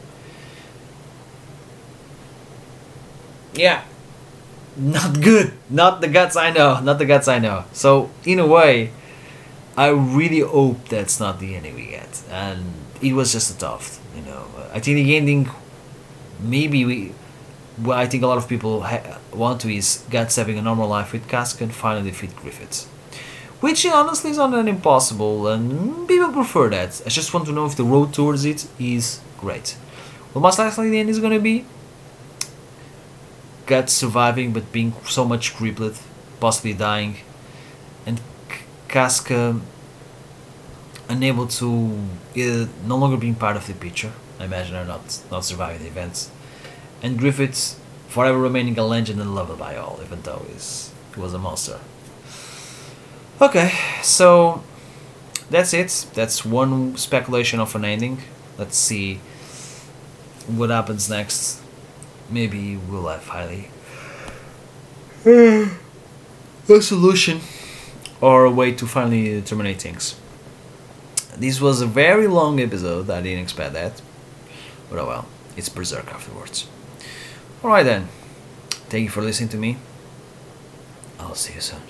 Yeah. 3.52 3.82
Not 4.76 5.20
good. 5.20 5.52
Not 5.68 6.00
the 6.00 6.08
guts 6.08 6.36
I 6.36 6.50
know. 6.50 6.80
Not 6.80 6.98
the 6.98 7.04
guts 7.04 7.26
I 7.26 7.38
know. 7.38 7.64
So, 7.72 8.10
in 8.24 8.38
a 8.38 8.46
way, 8.46 8.92
I 9.76 9.88
really 9.88 10.40
hope 10.40 10.88
that's 10.88 11.18
not 11.18 11.40
the 11.40 11.56
ending 11.56 11.76
get. 11.76 12.22
And 12.30 12.64
it 13.02 13.12
was 13.12 13.32
just 13.32 13.54
a 13.54 13.58
tough, 13.58 14.00
you 14.14 14.22
know. 14.22 14.46
I 14.72 14.80
think 14.80 14.96
the 14.96 15.16
ending, 15.16 15.50
maybe 16.40 16.84
we, 16.84 17.12
what 17.76 17.98
I 17.98 18.06
think 18.06 18.22
a 18.22 18.26
lot 18.26 18.38
of 18.38 18.48
people 18.48 18.82
ha- 18.82 19.18
want 19.32 19.60
to 19.62 19.74
is 19.74 20.04
Guts 20.10 20.36
having 20.36 20.58
a 20.58 20.62
normal 20.62 20.88
life 20.88 21.12
with 21.12 21.28
Casca 21.28 21.64
and 21.64 21.74
finally 21.74 22.10
defeat 22.10 22.34
Griffiths. 22.36 22.86
Which 23.60 23.86
honestly 23.86 24.30
is 24.30 24.36
not 24.36 24.52
an 24.52 24.68
impossible, 24.68 25.48
and 25.48 26.06
people 26.06 26.32
prefer 26.32 26.68
that. 26.70 27.00
I 27.06 27.08
just 27.08 27.32
want 27.32 27.46
to 27.46 27.52
know 27.52 27.64
if 27.64 27.76
the 27.76 27.84
road 27.84 28.12
towards 28.12 28.44
it 28.44 28.66
is 28.78 29.20
great. 29.38 29.76
Well, 30.32 30.42
most 30.42 30.58
likely 30.58 30.90
the 30.90 30.98
end 30.98 31.08
is 31.08 31.18
gonna 31.18 31.40
be 31.40 31.64
Guts 33.66 33.94
surviving 33.94 34.52
but 34.52 34.70
being 34.72 34.92
so 35.06 35.24
much 35.24 35.54
crippled, 35.54 35.96
possibly 36.40 36.74
dying, 36.74 37.16
and 38.04 38.20
K- 38.50 38.58
Casca 38.88 39.58
unable 41.08 41.46
to 41.46 41.98
uh, 42.36 42.66
no 42.86 42.96
longer 42.96 43.16
being 43.16 43.34
part 43.34 43.56
of 43.56 43.66
the 43.66 43.72
picture. 43.74 44.12
I 44.38 44.44
imagine 44.44 44.76
are 44.76 44.84
not 44.84 45.20
not 45.30 45.44
surviving 45.44 45.82
the 45.82 45.88
events, 45.88 46.30
and 47.02 47.18
Griffiths 47.18 47.76
forever 48.08 48.38
remaining 48.38 48.78
a 48.78 48.84
legend 48.84 49.20
and 49.20 49.34
loved 49.34 49.58
by 49.58 49.76
all, 49.76 49.98
even 50.04 50.22
though 50.22 50.46
he's, 50.48 50.92
he 51.14 51.20
was 51.20 51.34
a 51.34 51.38
monster. 51.38 51.80
Okay, 53.40 53.72
so 54.02 54.62
that's 55.50 55.74
it. 55.74 56.06
That's 56.14 56.44
one 56.44 56.96
speculation 56.96 57.58
of 57.58 57.74
an 57.74 57.84
ending. 57.84 58.18
Let's 58.56 58.76
see 58.76 59.16
what 60.46 60.70
happens 60.70 61.10
next. 61.10 61.60
Maybe 62.30 62.76
we'll 62.76 63.08
have 63.08 63.22
finally 63.22 63.68
a 65.26 65.70
solution 66.80 67.40
or 68.20 68.44
a 68.44 68.50
way 68.50 68.72
to 68.72 68.86
finally 68.86 69.42
terminate 69.42 69.82
things. 69.82 70.14
This 71.36 71.60
was 71.60 71.80
a 71.80 71.86
very 71.86 72.28
long 72.28 72.60
episode. 72.60 73.10
I 73.10 73.20
didn't 73.20 73.42
expect 73.42 73.72
that. 73.72 74.00
But 74.90 74.98
oh 74.98 75.06
well, 75.06 75.26
it's 75.56 75.68
Berserk 75.68 76.12
afterwards. 76.12 76.68
Alright 77.62 77.84
then. 77.84 78.08
Thank 78.90 79.04
you 79.04 79.10
for 79.10 79.22
listening 79.22 79.48
to 79.50 79.56
me. 79.56 79.78
I'll 81.18 81.34
see 81.34 81.54
you 81.54 81.60
soon. 81.60 81.80